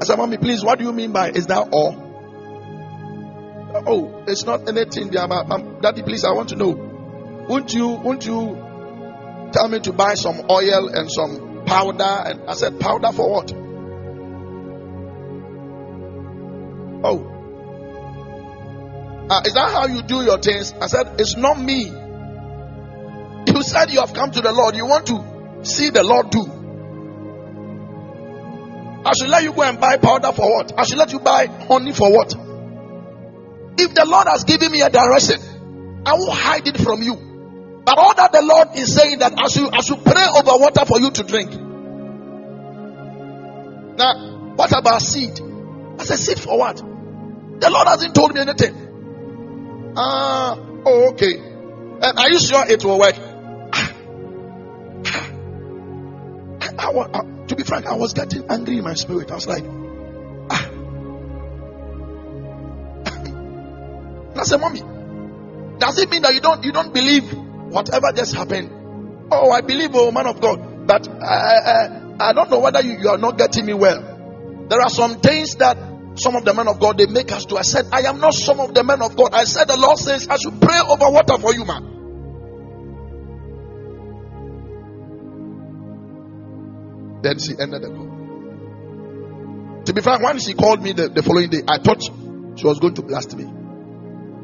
I 0.00 0.04
said, 0.06 0.16
Mommy, 0.16 0.38
please, 0.38 0.64
what 0.64 0.78
do 0.78 0.86
you 0.86 0.92
mean 0.92 1.12
by 1.12 1.30
is 1.30 1.46
that 1.48 1.68
all? 1.70 1.94
Oh, 3.86 4.24
it's 4.26 4.44
not 4.44 4.66
anything 4.68 5.10
there. 5.10 5.28
Daddy, 5.28 6.02
please, 6.02 6.24
I 6.24 6.32
want 6.32 6.48
to 6.50 6.56
know. 6.56 6.70
Won't 7.48 7.74
you, 7.74 7.88
won't 7.88 8.24
you 8.24 8.56
tell 9.52 9.68
me 9.68 9.80
to 9.80 9.92
buy 9.92 10.14
some 10.14 10.46
oil 10.50 10.88
and 10.88 11.12
some 11.12 11.51
powder? 11.72 12.22
And 12.28 12.48
I 12.48 12.54
said, 12.54 12.80
powder 12.80 13.12
for 13.12 13.30
what? 13.30 13.52
Oh. 17.04 17.28
Uh, 19.30 19.42
is 19.46 19.54
that 19.54 19.70
how 19.70 19.86
you 19.86 20.02
do 20.02 20.22
your 20.22 20.38
things? 20.38 20.72
I 20.80 20.86
said, 20.86 21.20
it's 21.20 21.36
not 21.36 21.58
me. 21.58 21.84
You 23.46 23.62
said 23.62 23.90
you 23.90 24.00
have 24.00 24.12
come 24.12 24.30
to 24.32 24.40
the 24.40 24.52
Lord. 24.52 24.76
You 24.76 24.86
want 24.86 25.06
to 25.06 25.64
see 25.64 25.90
the 25.90 26.02
Lord 26.02 26.30
do. 26.30 26.42
I 29.04 29.12
should 29.18 29.30
let 29.30 29.42
you 29.42 29.52
go 29.52 29.62
and 29.62 29.80
buy 29.80 29.96
powder 29.96 30.32
for 30.32 30.48
what? 30.48 30.78
I 30.78 30.84
should 30.84 30.98
let 30.98 31.12
you 31.12 31.18
buy 31.18 31.46
honey 31.46 31.92
for 31.92 32.12
what? 32.12 32.34
If 33.78 33.94
the 33.94 34.04
Lord 34.06 34.28
has 34.28 34.44
given 34.44 34.70
me 34.70 34.80
a 34.82 34.90
direction, 34.90 35.40
I 36.06 36.14
won't 36.14 36.32
hide 36.38 36.68
it 36.68 36.76
from 36.78 37.02
you. 37.02 37.16
But 37.84 37.98
all 37.98 38.14
that 38.14 38.32
the 38.32 38.42
Lord 38.42 38.68
is 38.76 38.94
saying 38.94 39.18
that 39.18 39.32
I 39.36 39.48
should, 39.48 39.74
I 39.74 39.80
should 39.80 40.04
pray 40.04 40.26
over 40.38 40.58
water 40.58 40.84
for 40.84 41.00
you 41.00 41.10
to 41.10 41.22
drink. 41.24 41.50
Now, 43.96 44.54
what 44.56 44.72
about 44.72 45.02
seed? 45.02 45.40
I 45.98 46.04
said, 46.04 46.18
seed 46.18 46.38
for 46.40 46.58
what? 46.58 46.76
The 46.76 47.70
Lord 47.70 47.86
hasn't 47.88 48.14
told 48.14 48.34
me 48.34 48.40
anything. 48.40 49.92
Ah, 49.96 50.52
uh, 50.52 50.56
oh, 50.86 51.10
okay. 51.10 51.36
And 51.38 52.18
are 52.18 52.30
you 52.30 52.40
sure 52.40 52.64
it 52.68 52.84
will 52.84 52.98
work? 52.98 53.14
I, 56.62 56.90
I, 56.90 56.90
I, 56.90 57.20
to 57.46 57.56
be 57.56 57.62
frank, 57.62 57.86
I 57.86 57.94
was 57.94 58.14
getting 58.14 58.50
angry 58.50 58.78
in 58.78 58.84
my 58.84 58.94
spirit. 58.94 59.30
I 59.30 59.34
was 59.34 59.46
like, 59.46 59.64
I 64.34 64.44
said, 64.44 64.60
Mommy, 64.60 64.80
does 65.78 65.98
it 65.98 66.10
mean 66.10 66.22
that 66.22 66.34
you 66.34 66.40
don't 66.40 66.64
you 66.64 66.72
don't 66.72 66.92
believe 66.92 67.32
whatever 67.32 68.10
just 68.12 68.34
happened? 68.34 69.28
Oh, 69.30 69.50
I 69.52 69.60
believe, 69.60 69.90
oh 69.94 70.10
man 70.10 70.26
of 70.26 70.40
God, 70.40 70.86
but 70.86 71.06
I, 71.08 71.24
I, 71.24 72.01
I 72.20 72.32
don't 72.32 72.50
know 72.50 72.60
whether 72.60 72.82
you, 72.82 72.98
you 72.98 73.08
are 73.08 73.18
not 73.18 73.38
getting 73.38 73.66
me 73.66 73.74
well. 73.74 74.66
There 74.68 74.80
are 74.80 74.90
some 74.90 75.20
things 75.20 75.56
that 75.56 75.76
some 76.14 76.36
of 76.36 76.44
the 76.44 76.54
men 76.54 76.68
of 76.68 76.78
God 76.78 76.98
they 76.98 77.06
make 77.06 77.32
us 77.32 77.46
do. 77.46 77.56
I 77.56 77.62
said, 77.62 77.86
I 77.92 78.02
am 78.02 78.20
not 78.20 78.34
some 78.34 78.60
of 78.60 78.74
the 78.74 78.84
men 78.84 79.02
of 79.02 79.16
God. 79.16 79.32
I 79.32 79.44
said 79.44 79.68
the 79.68 79.76
Lord 79.76 79.98
says 79.98 80.28
I 80.28 80.36
should 80.36 80.60
pray 80.60 80.78
over 80.78 81.10
water 81.10 81.38
for 81.38 81.54
you, 81.54 81.64
man. 81.64 81.88
Then 87.22 87.38
she 87.38 87.54
ended 87.58 87.82
the 87.82 87.88
call. 87.88 88.12
To 89.84 89.92
be 89.92 90.00
frank, 90.00 90.22
when 90.22 90.38
she 90.38 90.54
called 90.54 90.82
me 90.82 90.92
the, 90.92 91.08
the 91.08 91.22
following 91.22 91.50
day, 91.50 91.62
I 91.66 91.78
thought 91.78 92.02
she 92.02 92.66
was 92.66 92.78
going 92.78 92.94
to 92.94 93.02
blast 93.02 93.36
me. 93.36 93.44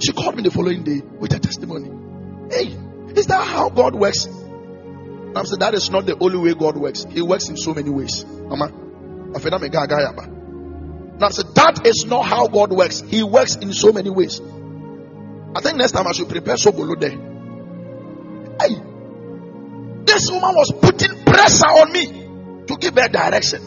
She 0.04 0.12
called 0.12 0.36
me 0.36 0.42
the 0.42 0.50
following 0.50 0.84
day 0.84 1.00
with 1.18 1.32
a 1.34 1.38
testimony. 1.38 1.90
Hey, 2.50 2.76
is 3.14 3.26
that 3.26 3.46
how 3.46 3.68
God 3.68 3.94
works? 3.94 4.26
And 5.38 5.46
I 5.46 5.50
said, 5.50 5.60
that 5.60 5.74
is 5.74 5.88
not 5.88 6.04
the 6.04 6.18
only 6.18 6.36
way 6.36 6.52
God 6.52 6.76
works. 6.76 7.06
He 7.08 7.22
works 7.22 7.48
in 7.48 7.56
so 7.56 7.72
many 7.72 7.90
ways. 7.90 8.24
Mama, 8.24 8.72
I 9.36 9.38
said, 9.38 9.52
that 9.52 9.62
is 11.84 12.04
not 12.06 12.24
how 12.24 12.48
God 12.48 12.72
works. 12.72 13.02
He 13.02 13.22
works 13.22 13.54
in 13.54 13.72
so 13.72 13.92
many 13.92 14.10
ways. 14.10 14.40
I 14.40 15.60
think 15.60 15.76
next 15.76 15.92
time 15.92 16.08
I 16.08 16.12
should 16.12 16.28
prepare 16.28 16.56
sobolo 16.56 16.98
there. 16.98 17.10
Hey, 18.58 18.82
this 20.06 20.28
woman 20.28 20.56
was 20.56 20.72
putting 20.72 21.22
pressure 21.22 21.68
on 21.68 21.92
me 21.92 22.06
to 22.66 22.76
give 22.76 22.96
her 22.96 23.06
direction. 23.06 23.62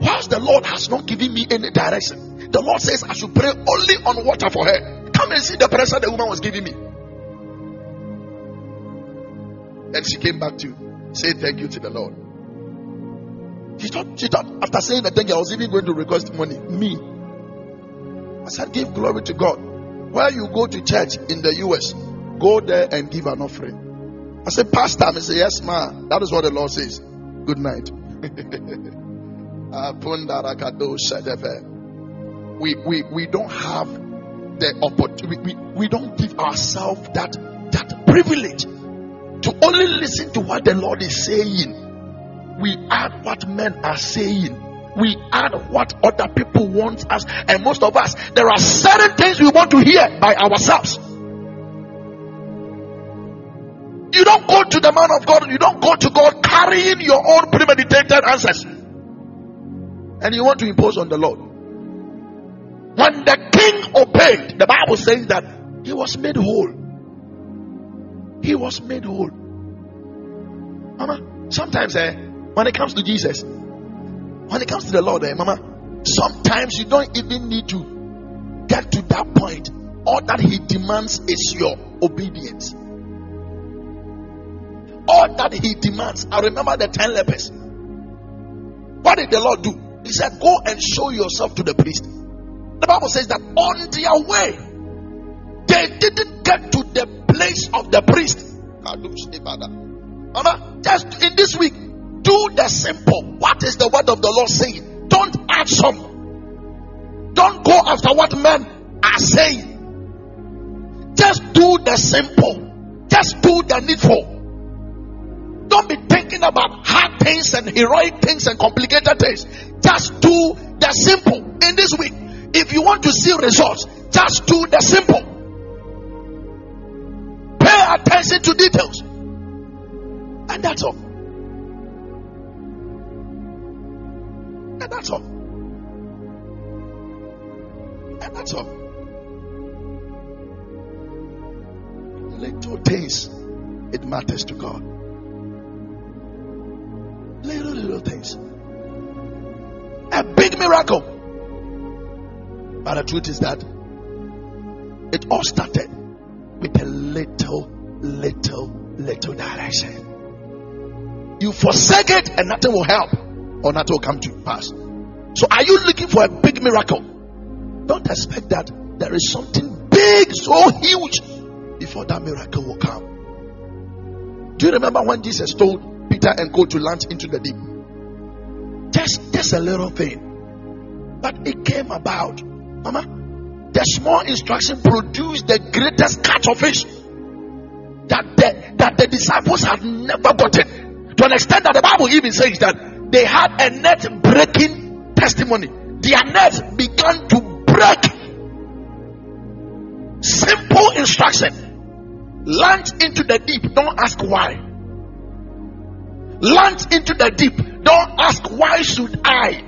Whilst 0.00 0.30
the 0.30 0.40
Lord 0.40 0.64
has 0.64 0.88
not 0.88 1.04
given 1.04 1.34
me 1.34 1.46
any 1.50 1.72
direction, 1.72 2.50
the 2.50 2.62
Lord 2.62 2.80
says 2.80 3.04
I 3.04 3.12
should 3.12 3.34
pray 3.34 3.50
only 3.50 3.96
on 3.96 4.24
water 4.24 4.48
for 4.48 4.64
her. 4.64 5.10
Come 5.10 5.32
and 5.32 5.42
see 5.42 5.56
the 5.56 5.68
pressure 5.68 6.00
the 6.00 6.10
woman 6.10 6.30
was 6.30 6.40
giving 6.40 6.64
me. 6.64 6.72
Then 9.96 10.04
she 10.04 10.18
came 10.18 10.38
back 10.38 10.58
to 10.58 10.76
say 11.14 11.32
thank 11.32 11.58
you 11.58 11.68
to 11.68 11.80
the 11.80 11.88
Lord. 11.88 12.12
She 13.80 13.88
thought, 13.88 14.20
she 14.20 14.28
thought 14.28 14.44
after 14.62 14.82
saying 14.82 15.04
the 15.04 15.10
thank 15.10 15.30
you, 15.30 15.34
I 15.34 15.38
was 15.38 15.50
even 15.54 15.70
going 15.70 15.86
to 15.86 15.94
request 15.94 16.34
money. 16.34 16.58
Me. 16.58 16.98
I 18.44 18.48
said, 18.50 18.74
give 18.74 18.92
glory 18.92 19.22
to 19.22 19.32
God. 19.32 19.56
Where 20.12 20.30
you 20.30 20.48
go 20.52 20.66
to 20.66 20.82
church 20.82 21.16
in 21.16 21.40
the 21.40 21.54
US, 21.64 21.94
go 22.38 22.60
there 22.60 22.88
and 22.92 23.10
give 23.10 23.24
an 23.24 23.40
offering. 23.40 24.42
I 24.46 24.50
said, 24.50 24.70
Pastor, 24.70 25.06
I 25.06 25.12
said, 25.12 25.36
yes, 25.36 25.62
ma. 25.62 25.88
That 26.10 26.20
is 26.20 26.30
what 26.30 26.44
the 26.44 26.50
Lord 26.50 26.70
says. 26.70 26.98
Good 26.98 27.56
night. 27.56 27.90
we, 32.60 32.74
we, 32.86 33.02
we 33.10 33.26
don't 33.26 33.50
have 33.50 33.88
the 34.60 34.78
opportunity, 34.82 35.38
we, 35.38 35.54
we 35.54 35.88
don't 35.88 36.18
give 36.18 36.38
ourselves 36.38 37.08
that, 37.14 37.32
that 37.72 38.04
privilege 38.06 38.66
to 39.46 39.64
only 39.64 39.86
listen 39.86 40.32
to 40.32 40.40
what 40.40 40.64
the 40.64 40.74
Lord 40.74 41.02
is 41.02 41.24
saying. 41.24 42.58
We 42.60 42.76
add 42.90 43.24
what 43.24 43.48
men 43.48 43.84
are 43.84 43.96
saying. 43.96 44.60
We 44.96 45.16
add 45.30 45.70
what 45.70 45.94
other 46.02 46.26
people 46.32 46.66
want 46.66 47.10
us. 47.12 47.24
And 47.28 47.62
most 47.62 47.82
of 47.84 47.96
us, 47.96 48.16
there 48.34 48.48
are 48.48 48.58
certain 48.58 49.16
things 49.16 49.38
we 49.38 49.48
want 49.48 49.70
to 49.70 49.78
hear 49.78 50.18
by 50.20 50.34
ourselves. 50.34 50.98
You 54.16 54.24
don't 54.24 54.48
go 54.48 54.64
to 54.64 54.80
the 54.80 54.92
man 54.92 55.10
of 55.12 55.26
God, 55.26 55.50
you 55.50 55.58
don't 55.58 55.80
go 55.80 55.94
to 55.94 56.10
God 56.10 56.42
carrying 56.42 57.00
your 57.02 57.22
own 57.24 57.50
premeditated 57.50 58.24
answers 58.24 58.64
and 58.64 60.34
you 60.34 60.42
want 60.42 60.58
to 60.60 60.66
impose 60.66 60.96
on 60.96 61.08
the 61.08 61.18
Lord. 61.18 61.38
When 61.38 63.24
the 63.24 63.36
king 63.52 63.94
obeyed, 63.94 64.58
the 64.58 64.66
Bible 64.66 64.96
says 64.96 65.26
that 65.26 65.44
he 65.84 65.92
was 65.92 66.16
made 66.16 66.36
whole. 66.36 66.85
He 68.42 68.54
was 68.54 68.80
made 68.80 69.04
whole. 69.04 69.30
Mama, 70.98 71.50
sometimes 71.50 71.96
eh, 71.96 72.14
when 72.54 72.66
it 72.66 72.74
comes 72.74 72.94
to 72.94 73.02
Jesus, 73.02 73.42
when 73.42 74.62
it 74.62 74.68
comes 74.68 74.84
to 74.84 74.92
the 74.92 75.02
Lord, 75.02 75.24
eh, 75.24 75.34
Mama, 75.34 76.02
sometimes 76.04 76.78
you 76.78 76.84
don't 76.84 77.16
even 77.16 77.48
need 77.48 77.68
to 77.68 78.64
get 78.68 78.92
to 78.92 79.02
that 79.02 79.34
point. 79.34 79.70
All 80.06 80.22
that 80.22 80.40
he 80.40 80.58
demands 80.58 81.20
is 81.20 81.54
your 81.58 81.76
obedience. 82.00 82.74
all 85.08 85.34
that 85.36 85.52
he 85.52 85.74
demands. 85.74 86.26
I 86.30 86.40
remember 86.40 86.76
the 86.76 86.88
ten 86.88 87.14
lepers. 87.14 87.50
What 87.50 89.18
did 89.18 89.30
the 89.30 89.40
Lord 89.40 89.62
do? 89.62 90.00
He 90.04 90.12
said, 90.12 90.40
Go 90.40 90.58
and 90.64 90.80
show 90.82 91.10
yourself 91.10 91.54
to 91.56 91.62
the 91.62 91.74
priest. 91.74 92.04
The 92.04 92.86
Bible 92.86 93.08
says 93.08 93.28
that 93.28 93.40
on 93.40 93.90
their 93.90 94.28
way, 94.28 94.65
they 95.66 95.98
didn't 95.98 96.44
get 96.44 96.72
to 96.72 96.82
the 96.82 97.06
place 97.28 97.68
of 97.72 97.90
the 97.90 98.02
priest. 98.02 98.38
Just 100.82 101.22
in 101.22 101.36
this 101.36 101.56
week, 101.56 101.74
do 102.22 102.48
the 102.54 102.68
simple. 102.68 103.22
What 103.38 103.62
is 103.62 103.76
the 103.76 103.88
word 103.88 104.08
of 104.08 104.20
the 104.22 104.30
Lord 104.30 104.48
saying? 104.48 105.08
Don't 105.08 105.36
add 105.50 105.68
some. 105.68 107.32
Don't 107.34 107.64
go 107.64 107.80
after 107.86 108.14
what 108.14 108.36
men 108.36 109.00
are 109.02 109.18
saying. 109.18 109.74
Just 111.14 111.52
do 111.52 111.78
the 111.84 111.96
simple. 111.96 113.06
Just 113.08 113.40
do 113.40 113.62
the 113.62 113.80
needful. 113.80 114.34
Don't 115.68 115.88
be 115.88 115.96
thinking 116.08 116.42
about 116.42 116.86
hard 116.86 117.18
things 117.20 117.54
and 117.54 117.68
heroic 117.68 118.20
things 118.20 118.46
and 118.46 118.58
complicated 118.58 119.18
things. 119.18 119.44
Just 119.80 120.20
do 120.20 120.54
the 120.78 120.92
simple 120.92 121.38
in 121.38 121.76
this 121.76 121.90
week. 121.98 122.12
If 122.54 122.72
you 122.72 122.82
want 122.82 123.02
to 123.02 123.12
see 123.12 123.32
results, 123.32 123.86
just 124.10 124.46
do 124.46 124.66
the 124.66 124.80
simple. 124.80 125.35
Attention 127.88 128.42
to 128.42 128.54
details. 128.54 129.00
And 129.00 130.62
that's 130.62 130.82
all. 130.82 130.96
And 134.80 134.82
that's 134.82 135.10
all. 135.10 135.22
And 138.20 138.36
that's 138.36 138.54
all. 138.54 138.66
Little 142.38 142.76
things, 142.78 143.28
it 143.92 144.04
matters 144.04 144.44
to 144.46 144.54
God. 144.54 144.82
Little, 147.44 147.72
little 147.72 148.00
things. 148.00 148.36
A 150.12 150.24
big 150.24 150.58
miracle. 150.58 151.00
But 152.82 152.94
the 152.94 153.04
truth 153.04 153.28
is 153.28 153.38
that 153.40 153.62
it 155.12 155.26
all 155.30 155.44
started 155.44 155.88
with 156.60 156.80
a 156.80 156.84
little, 156.84 157.70
little, 158.00 158.68
little 158.98 159.34
direction. 159.34 161.38
You 161.40 161.52
forsake 161.52 162.10
it 162.10 162.30
and 162.30 162.48
nothing 162.48 162.72
will 162.72 162.84
help 162.84 163.12
or 163.62 163.72
nothing 163.72 163.94
will 163.94 164.00
come 164.00 164.20
to 164.20 164.42
pass. 164.44 164.68
So, 164.68 165.46
are 165.50 165.64
you 165.64 165.80
looking 165.84 166.08
for 166.08 166.24
a 166.24 166.28
big 166.28 166.62
miracle? 166.62 167.00
Don't 167.86 168.06
expect 168.06 168.48
that 168.50 168.70
there 168.98 169.14
is 169.14 169.30
something 169.30 169.88
big, 169.88 170.34
so 170.34 170.70
huge, 170.70 171.20
before 171.78 172.04
that 172.06 172.22
miracle 172.22 172.64
will 172.64 172.78
come. 172.78 174.54
Do 174.56 174.66
you 174.66 174.72
remember 174.72 175.02
when 175.02 175.22
Jesus 175.22 175.52
told 175.52 175.96
Peter 176.08 176.32
and 176.36 176.52
go 176.52 176.64
to 176.64 176.78
launch 176.78 177.04
into 177.06 177.26
the 177.26 177.40
deep. 177.40 177.56
Just, 178.92 179.32
just 179.32 179.52
a 179.52 179.58
little 179.58 179.90
thing. 179.90 181.18
But 181.20 181.46
it 181.46 181.64
came 181.64 181.90
about. 181.90 182.42
Mama, 182.42 183.70
the 183.72 183.82
small 183.82 184.20
instruction 184.20 184.82
produced 184.82 185.46
the 185.46 185.58
greatest 185.58 186.22
catch 186.22 186.48
of 186.48 186.58
fish 186.58 186.84
that 188.08 188.36
the, 188.36 188.74
that 188.76 188.96
the 188.98 189.06
disciples 189.06 189.62
have 189.62 189.84
never 189.84 190.34
gotten. 190.34 191.14
To 191.16 191.24
an 191.24 191.32
extent 191.32 191.64
that 191.64 191.74
the 191.74 191.82
Bible 191.82 192.08
even 192.10 192.32
says 192.32 192.58
that 192.58 193.10
they 193.10 193.24
had 193.24 193.60
a 193.60 193.70
net 193.70 194.22
breaking 194.22 195.14
testimony. 195.14 195.68
Their 196.00 196.24
net 196.24 196.76
began 196.76 197.28
to 197.28 197.40
break. 197.66 198.04
Simple 200.22 200.90
instruction. 200.90 202.44
Launch 202.44 202.92
into 203.02 203.24
the 203.24 203.40
deep. 203.44 203.74
Don't 203.74 203.98
ask 203.98 204.22
why 204.22 204.66
launch 206.40 206.92
into 206.92 207.14
the 207.14 207.30
deep. 207.30 207.56
Don't 207.56 208.10
ask 208.18 208.50
why 208.50 208.82
should 208.82 209.20
I. 209.24 209.62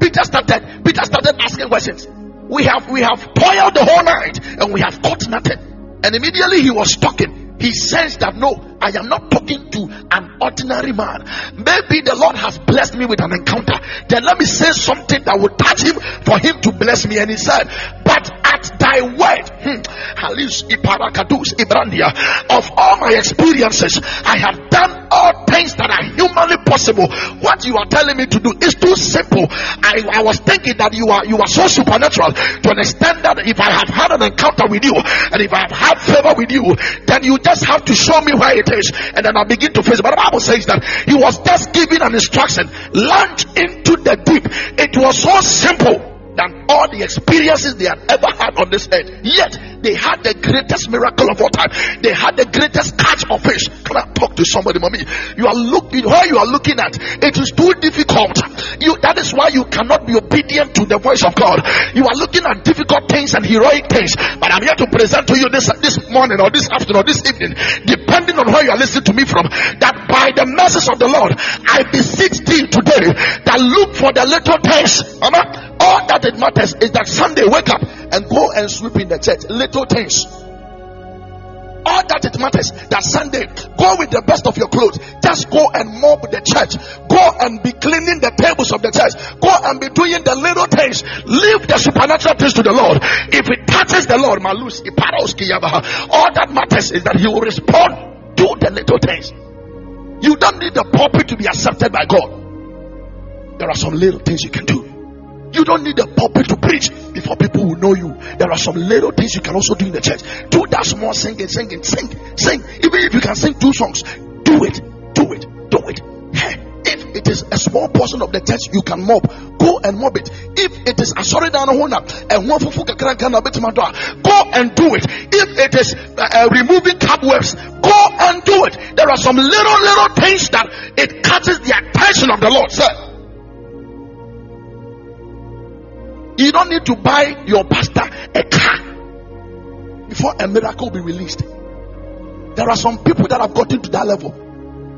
Peter 0.00 0.24
started. 0.24 0.84
Peter 0.84 1.04
started 1.04 1.36
asking 1.40 1.68
questions. 1.68 2.06
We 2.48 2.64
have 2.64 2.90
we 2.90 3.00
have 3.00 3.20
toiled 3.34 3.74
the 3.74 3.84
whole 3.84 4.04
night 4.04 4.38
and 4.44 4.72
we 4.72 4.80
have 4.80 5.00
caught 5.00 5.28
nothing. 5.28 5.71
And 6.04 6.14
immediately 6.14 6.62
he 6.62 6.70
was 6.70 6.96
talking. 6.96 7.56
He 7.60 7.72
sensed 7.72 8.20
that 8.20 8.34
no, 8.34 8.76
I 8.80 8.90
am 8.98 9.08
not 9.08 9.30
talking 9.30 9.70
to 9.70 9.88
an 10.10 10.36
ordinary 10.40 10.92
man. 10.92 11.22
Maybe 11.54 12.00
the 12.02 12.16
Lord 12.16 12.34
has 12.34 12.58
blessed 12.58 12.96
me 12.96 13.06
with 13.06 13.22
an 13.22 13.32
encounter. 13.32 13.78
Then 14.08 14.24
let 14.24 14.38
me 14.38 14.46
say 14.46 14.72
something 14.72 15.22
that 15.22 15.38
will 15.38 15.54
touch 15.54 15.82
him 15.82 15.94
for 16.26 16.40
him 16.40 16.60
to 16.62 16.72
bless 16.72 17.06
me. 17.06 17.18
And 17.18 17.30
he 17.30 17.36
said, 17.36 17.70
thy 18.82 18.98
word, 19.14 19.46
hmm, 19.62 19.78
of 22.50 22.70
all 22.76 22.96
my 22.98 23.14
experiences, 23.14 24.00
I 24.02 24.36
have 24.38 24.68
done 24.70 25.06
all 25.10 25.44
things 25.46 25.74
that 25.76 25.90
are 25.90 26.02
humanly 26.18 26.58
possible. 26.66 27.06
What 27.40 27.64
you 27.64 27.76
are 27.76 27.86
telling 27.86 28.16
me 28.16 28.26
to 28.26 28.40
do 28.40 28.52
is 28.60 28.74
too 28.74 28.96
simple. 28.96 29.46
I, 29.50 30.02
I 30.10 30.22
was 30.22 30.40
thinking 30.40 30.76
that 30.78 30.94
you 30.94 31.08
are 31.08 31.24
you 31.24 31.38
are 31.38 31.46
so 31.46 31.68
supernatural 31.68 32.32
to 32.32 32.68
understand 32.68 33.22
that 33.22 33.38
if 33.46 33.60
I 33.60 33.70
have 33.70 33.88
had 33.88 34.10
an 34.10 34.22
encounter 34.22 34.66
with 34.66 34.84
you 34.84 34.94
and 34.96 35.38
if 35.38 35.52
I 35.52 35.68
have 35.68 35.70
had 35.70 35.96
favor 36.02 36.34
with 36.36 36.50
you, 36.50 36.74
then 37.06 37.22
you 37.22 37.38
just 37.38 37.64
have 37.64 37.84
to 37.86 37.94
show 37.94 38.20
me 38.20 38.34
where 38.34 38.58
it 38.58 38.68
is, 38.72 38.90
and 39.14 39.24
then 39.24 39.36
I 39.36 39.44
begin 39.44 39.72
to 39.74 39.82
face. 39.82 40.00
But 40.00 40.10
the 40.10 40.22
Bible 40.22 40.40
says 40.40 40.66
that 40.66 40.82
he 41.06 41.14
was 41.14 41.38
just 41.40 41.72
giving 41.72 42.02
an 42.02 42.14
instruction, 42.14 42.68
launch 42.92 43.46
into 43.54 43.96
the 44.02 44.16
deep. 44.24 44.44
It 44.78 44.96
was 44.96 45.22
so 45.22 45.40
simple 45.40 46.11
than 46.36 46.66
all 46.68 46.88
the 46.88 47.02
experiences 47.02 47.76
they 47.76 47.84
had 47.84 48.00
ever 48.08 48.30
had 48.32 48.56
on 48.56 48.70
this 48.70 48.88
earth. 48.88 49.10
Yet 49.22 49.82
they 49.82 49.94
had 49.94 50.22
the 50.22 50.32
greatest 50.38 50.88
miracle 50.88 51.28
of 51.28 51.40
all 51.40 51.50
time. 51.50 51.70
They 52.00 52.14
had 52.14 52.38
the 52.38 52.46
greatest 52.46 52.96
catch 52.96 53.28
of 53.28 53.42
fish. 53.42 53.68
Can 53.68 53.96
I 53.98 54.06
talk 54.14 54.36
to 54.36 54.44
somebody, 54.46 54.78
mommy? 54.78 55.04
You 55.36 55.46
are 55.46 55.54
looking 55.54 56.06
where 56.06 56.26
you 56.26 56.38
are 56.38 56.46
looking 56.46 56.78
at. 56.78 56.96
It 56.96 57.36
is 57.36 57.52
too 57.52 57.74
difficult. 57.82 58.38
You 58.80 58.96
that 59.02 59.18
is 59.18 59.34
why 59.34 59.52
you 59.52 59.66
cannot 59.66 60.06
be 60.06 60.16
obedient 60.16 60.74
to 60.78 60.86
the 60.86 60.98
voice 60.98 61.26
of 61.26 61.34
God. 61.34 61.60
You 61.92 62.06
are 62.06 62.16
looking 62.16 62.46
at 62.46 62.64
difficult 62.64 63.10
things 63.10 63.34
and 63.34 63.44
heroic 63.44 63.90
things. 63.90 64.16
But 64.16 64.54
I'm 64.54 64.62
here 64.62 64.78
to 64.78 64.86
present 64.88 65.28
to 65.28 65.36
you 65.36 65.50
this 65.50 65.68
this 65.82 65.98
morning 66.08 66.40
or 66.40 66.48
this 66.48 66.70
afternoon 66.70 67.02
or 67.02 67.06
this 67.06 67.20
evening, 67.26 67.58
depending 67.84 68.38
on 68.38 68.48
where 68.48 68.64
you 68.64 68.70
are 68.70 68.80
listening 68.80 69.04
to 69.10 69.14
me 69.14 69.26
from, 69.26 69.50
that 69.82 70.06
by 70.08 70.32
the 70.32 70.46
mercies 70.46 70.88
of 70.88 70.96
the 71.02 71.10
Lord, 71.10 71.34
I 71.36 71.84
beseech 71.90 72.40
thee 72.46 72.70
today 72.70 73.12
that 73.44 73.58
look 73.58 73.98
for 73.98 74.14
the 74.14 74.24
little 74.24 74.58
things. 74.62 75.02
Mama, 75.18 75.76
all 75.82 76.06
that 76.06 76.21
it 76.24 76.38
matters 76.38 76.74
is 76.74 76.90
that 76.92 77.08
Sunday 77.08 77.44
wake 77.46 77.68
up 77.68 77.82
and 77.82 78.28
go 78.28 78.52
and 78.52 78.70
sweep 78.70 78.96
in 78.96 79.08
the 79.08 79.18
church. 79.18 79.44
Little 79.48 79.84
things. 79.86 80.26
All 81.84 82.06
that 82.06 82.22
it 82.22 82.38
matters 82.38 82.70
that 82.94 83.02
Sunday 83.02 83.50
go 83.74 83.98
with 83.98 84.14
the 84.14 84.22
best 84.22 84.46
of 84.46 84.56
your 84.56 84.68
clothes. 84.68 85.02
Just 85.18 85.50
go 85.50 85.66
and 85.74 85.98
mop 85.98 86.22
the 86.30 86.38
church. 86.38 86.78
Go 87.10 87.22
and 87.42 87.58
be 87.58 87.74
cleaning 87.74 88.22
the 88.22 88.30
tables 88.38 88.70
of 88.70 88.82
the 88.82 88.94
church. 88.94 89.18
Go 89.42 89.50
and 89.50 89.82
be 89.82 89.90
doing 89.90 90.22
the 90.22 90.34
little 90.38 90.70
things. 90.70 91.02
Leave 91.26 91.66
the 91.66 91.78
supernatural 91.82 92.38
things 92.38 92.54
to 92.54 92.62
the 92.62 92.70
Lord. 92.70 93.02
If 93.34 93.50
it 93.50 93.66
touches 93.66 94.06
the 94.06 94.18
Lord, 94.18 94.42
malus 94.42 94.78
all 94.78 96.30
that 96.34 96.50
matters 96.52 96.92
is 96.92 97.02
that 97.04 97.16
He 97.16 97.26
will 97.26 97.42
respond 97.42 98.36
to 98.38 98.46
the 98.62 98.70
little 98.70 98.98
things. 99.02 99.34
You 100.22 100.36
don't 100.36 100.58
need 100.58 100.74
the 100.74 100.84
pulpit 100.84 101.28
to 101.28 101.36
be 101.36 101.46
accepted 101.46 101.90
by 101.90 102.06
God. 102.06 103.58
There 103.58 103.68
are 103.68 103.76
some 103.76 103.94
little 103.94 104.20
things 104.20 104.44
you 104.44 104.50
can 104.50 104.66
do. 104.66 104.91
You 105.52 105.64
don't 105.64 105.82
need 105.82 105.98
a 105.98 106.06
pulpit 106.06 106.48
to 106.48 106.56
preach 106.56 106.90
before 107.12 107.36
people 107.36 107.66
will 107.66 107.76
know 107.76 107.94
you. 107.94 108.16
There 108.38 108.50
are 108.50 108.58
some 108.58 108.76
little 108.76 109.12
things 109.12 109.34
you 109.34 109.42
can 109.42 109.54
also 109.54 109.74
do 109.74 109.86
in 109.86 109.92
the 109.92 110.00
church. 110.00 110.22
Do 110.50 110.66
that 110.70 110.84
small 110.84 111.12
singing, 111.12 111.48
singing, 111.48 111.82
sing, 111.82 112.08
sing. 112.36 112.64
Even 112.82 113.00
if 113.00 113.14
you 113.14 113.20
can 113.20 113.34
sing 113.34 113.54
two 113.58 113.72
songs, 113.72 114.02
do 114.02 114.64
it, 114.64 114.80
do 115.14 115.32
it, 115.32 115.46
do 115.70 115.78
it. 115.88 116.00
If 116.84 117.16
it 117.16 117.28
is 117.28 117.44
a 117.50 117.58
small 117.58 117.88
portion 117.88 118.22
of 118.22 118.32
the 118.32 118.40
church 118.40 118.72
you 118.72 118.82
can 118.82 119.06
mop, 119.06 119.22
go 119.58 119.78
and 119.78 119.98
mop 119.98 120.16
it. 120.16 120.30
If 120.56 120.88
it 120.88 121.00
is 121.00 121.14
a 121.16 121.22
sorry 121.22 121.50
down 121.50 121.68
hona 121.68 122.00
and 122.30 122.48
one 122.48 122.58
fufu 122.60 122.86
kana 122.86 123.14
go 123.14 124.50
and 124.52 124.74
do 124.74 124.94
it. 124.94 125.04
If 125.06 125.58
it 125.58 125.74
is 125.74 125.94
uh, 125.94 126.16
uh, 126.16 126.48
removing 126.50 126.98
cobwebs, 126.98 127.54
go 127.54 127.98
and 128.18 128.42
do 128.44 128.64
it. 128.64 128.96
There 128.96 129.08
are 129.08 129.16
some 129.16 129.36
little 129.36 129.80
little 129.80 130.08
things 130.16 130.48
that 130.50 130.66
it 130.96 131.22
catches 131.22 131.60
the 131.60 131.76
attention 131.76 132.30
of 132.30 132.40
the 132.40 132.50
Lord. 132.50 132.72
Sir. 132.72 133.11
You 136.38 136.52
don't 136.52 136.70
need 136.70 136.86
to 136.86 136.96
buy 136.96 137.44
your 137.46 137.64
pastor 137.64 138.02
a 138.34 138.42
car 138.44 138.92
before 140.08 140.34
a 140.38 140.48
miracle 140.48 140.90
will 140.90 140.94
be 140.94 141.00
released. 141.00 141.40
There 141.40 142.68
are 142.68 142.76
some 142.76 143.02
people 143.04 143.28
that 143.28 143.40
have 143.40 143.54
gotten 143.54 143.80
to 143.82 143.90
that 143.90 144.06
level 144.06 144.30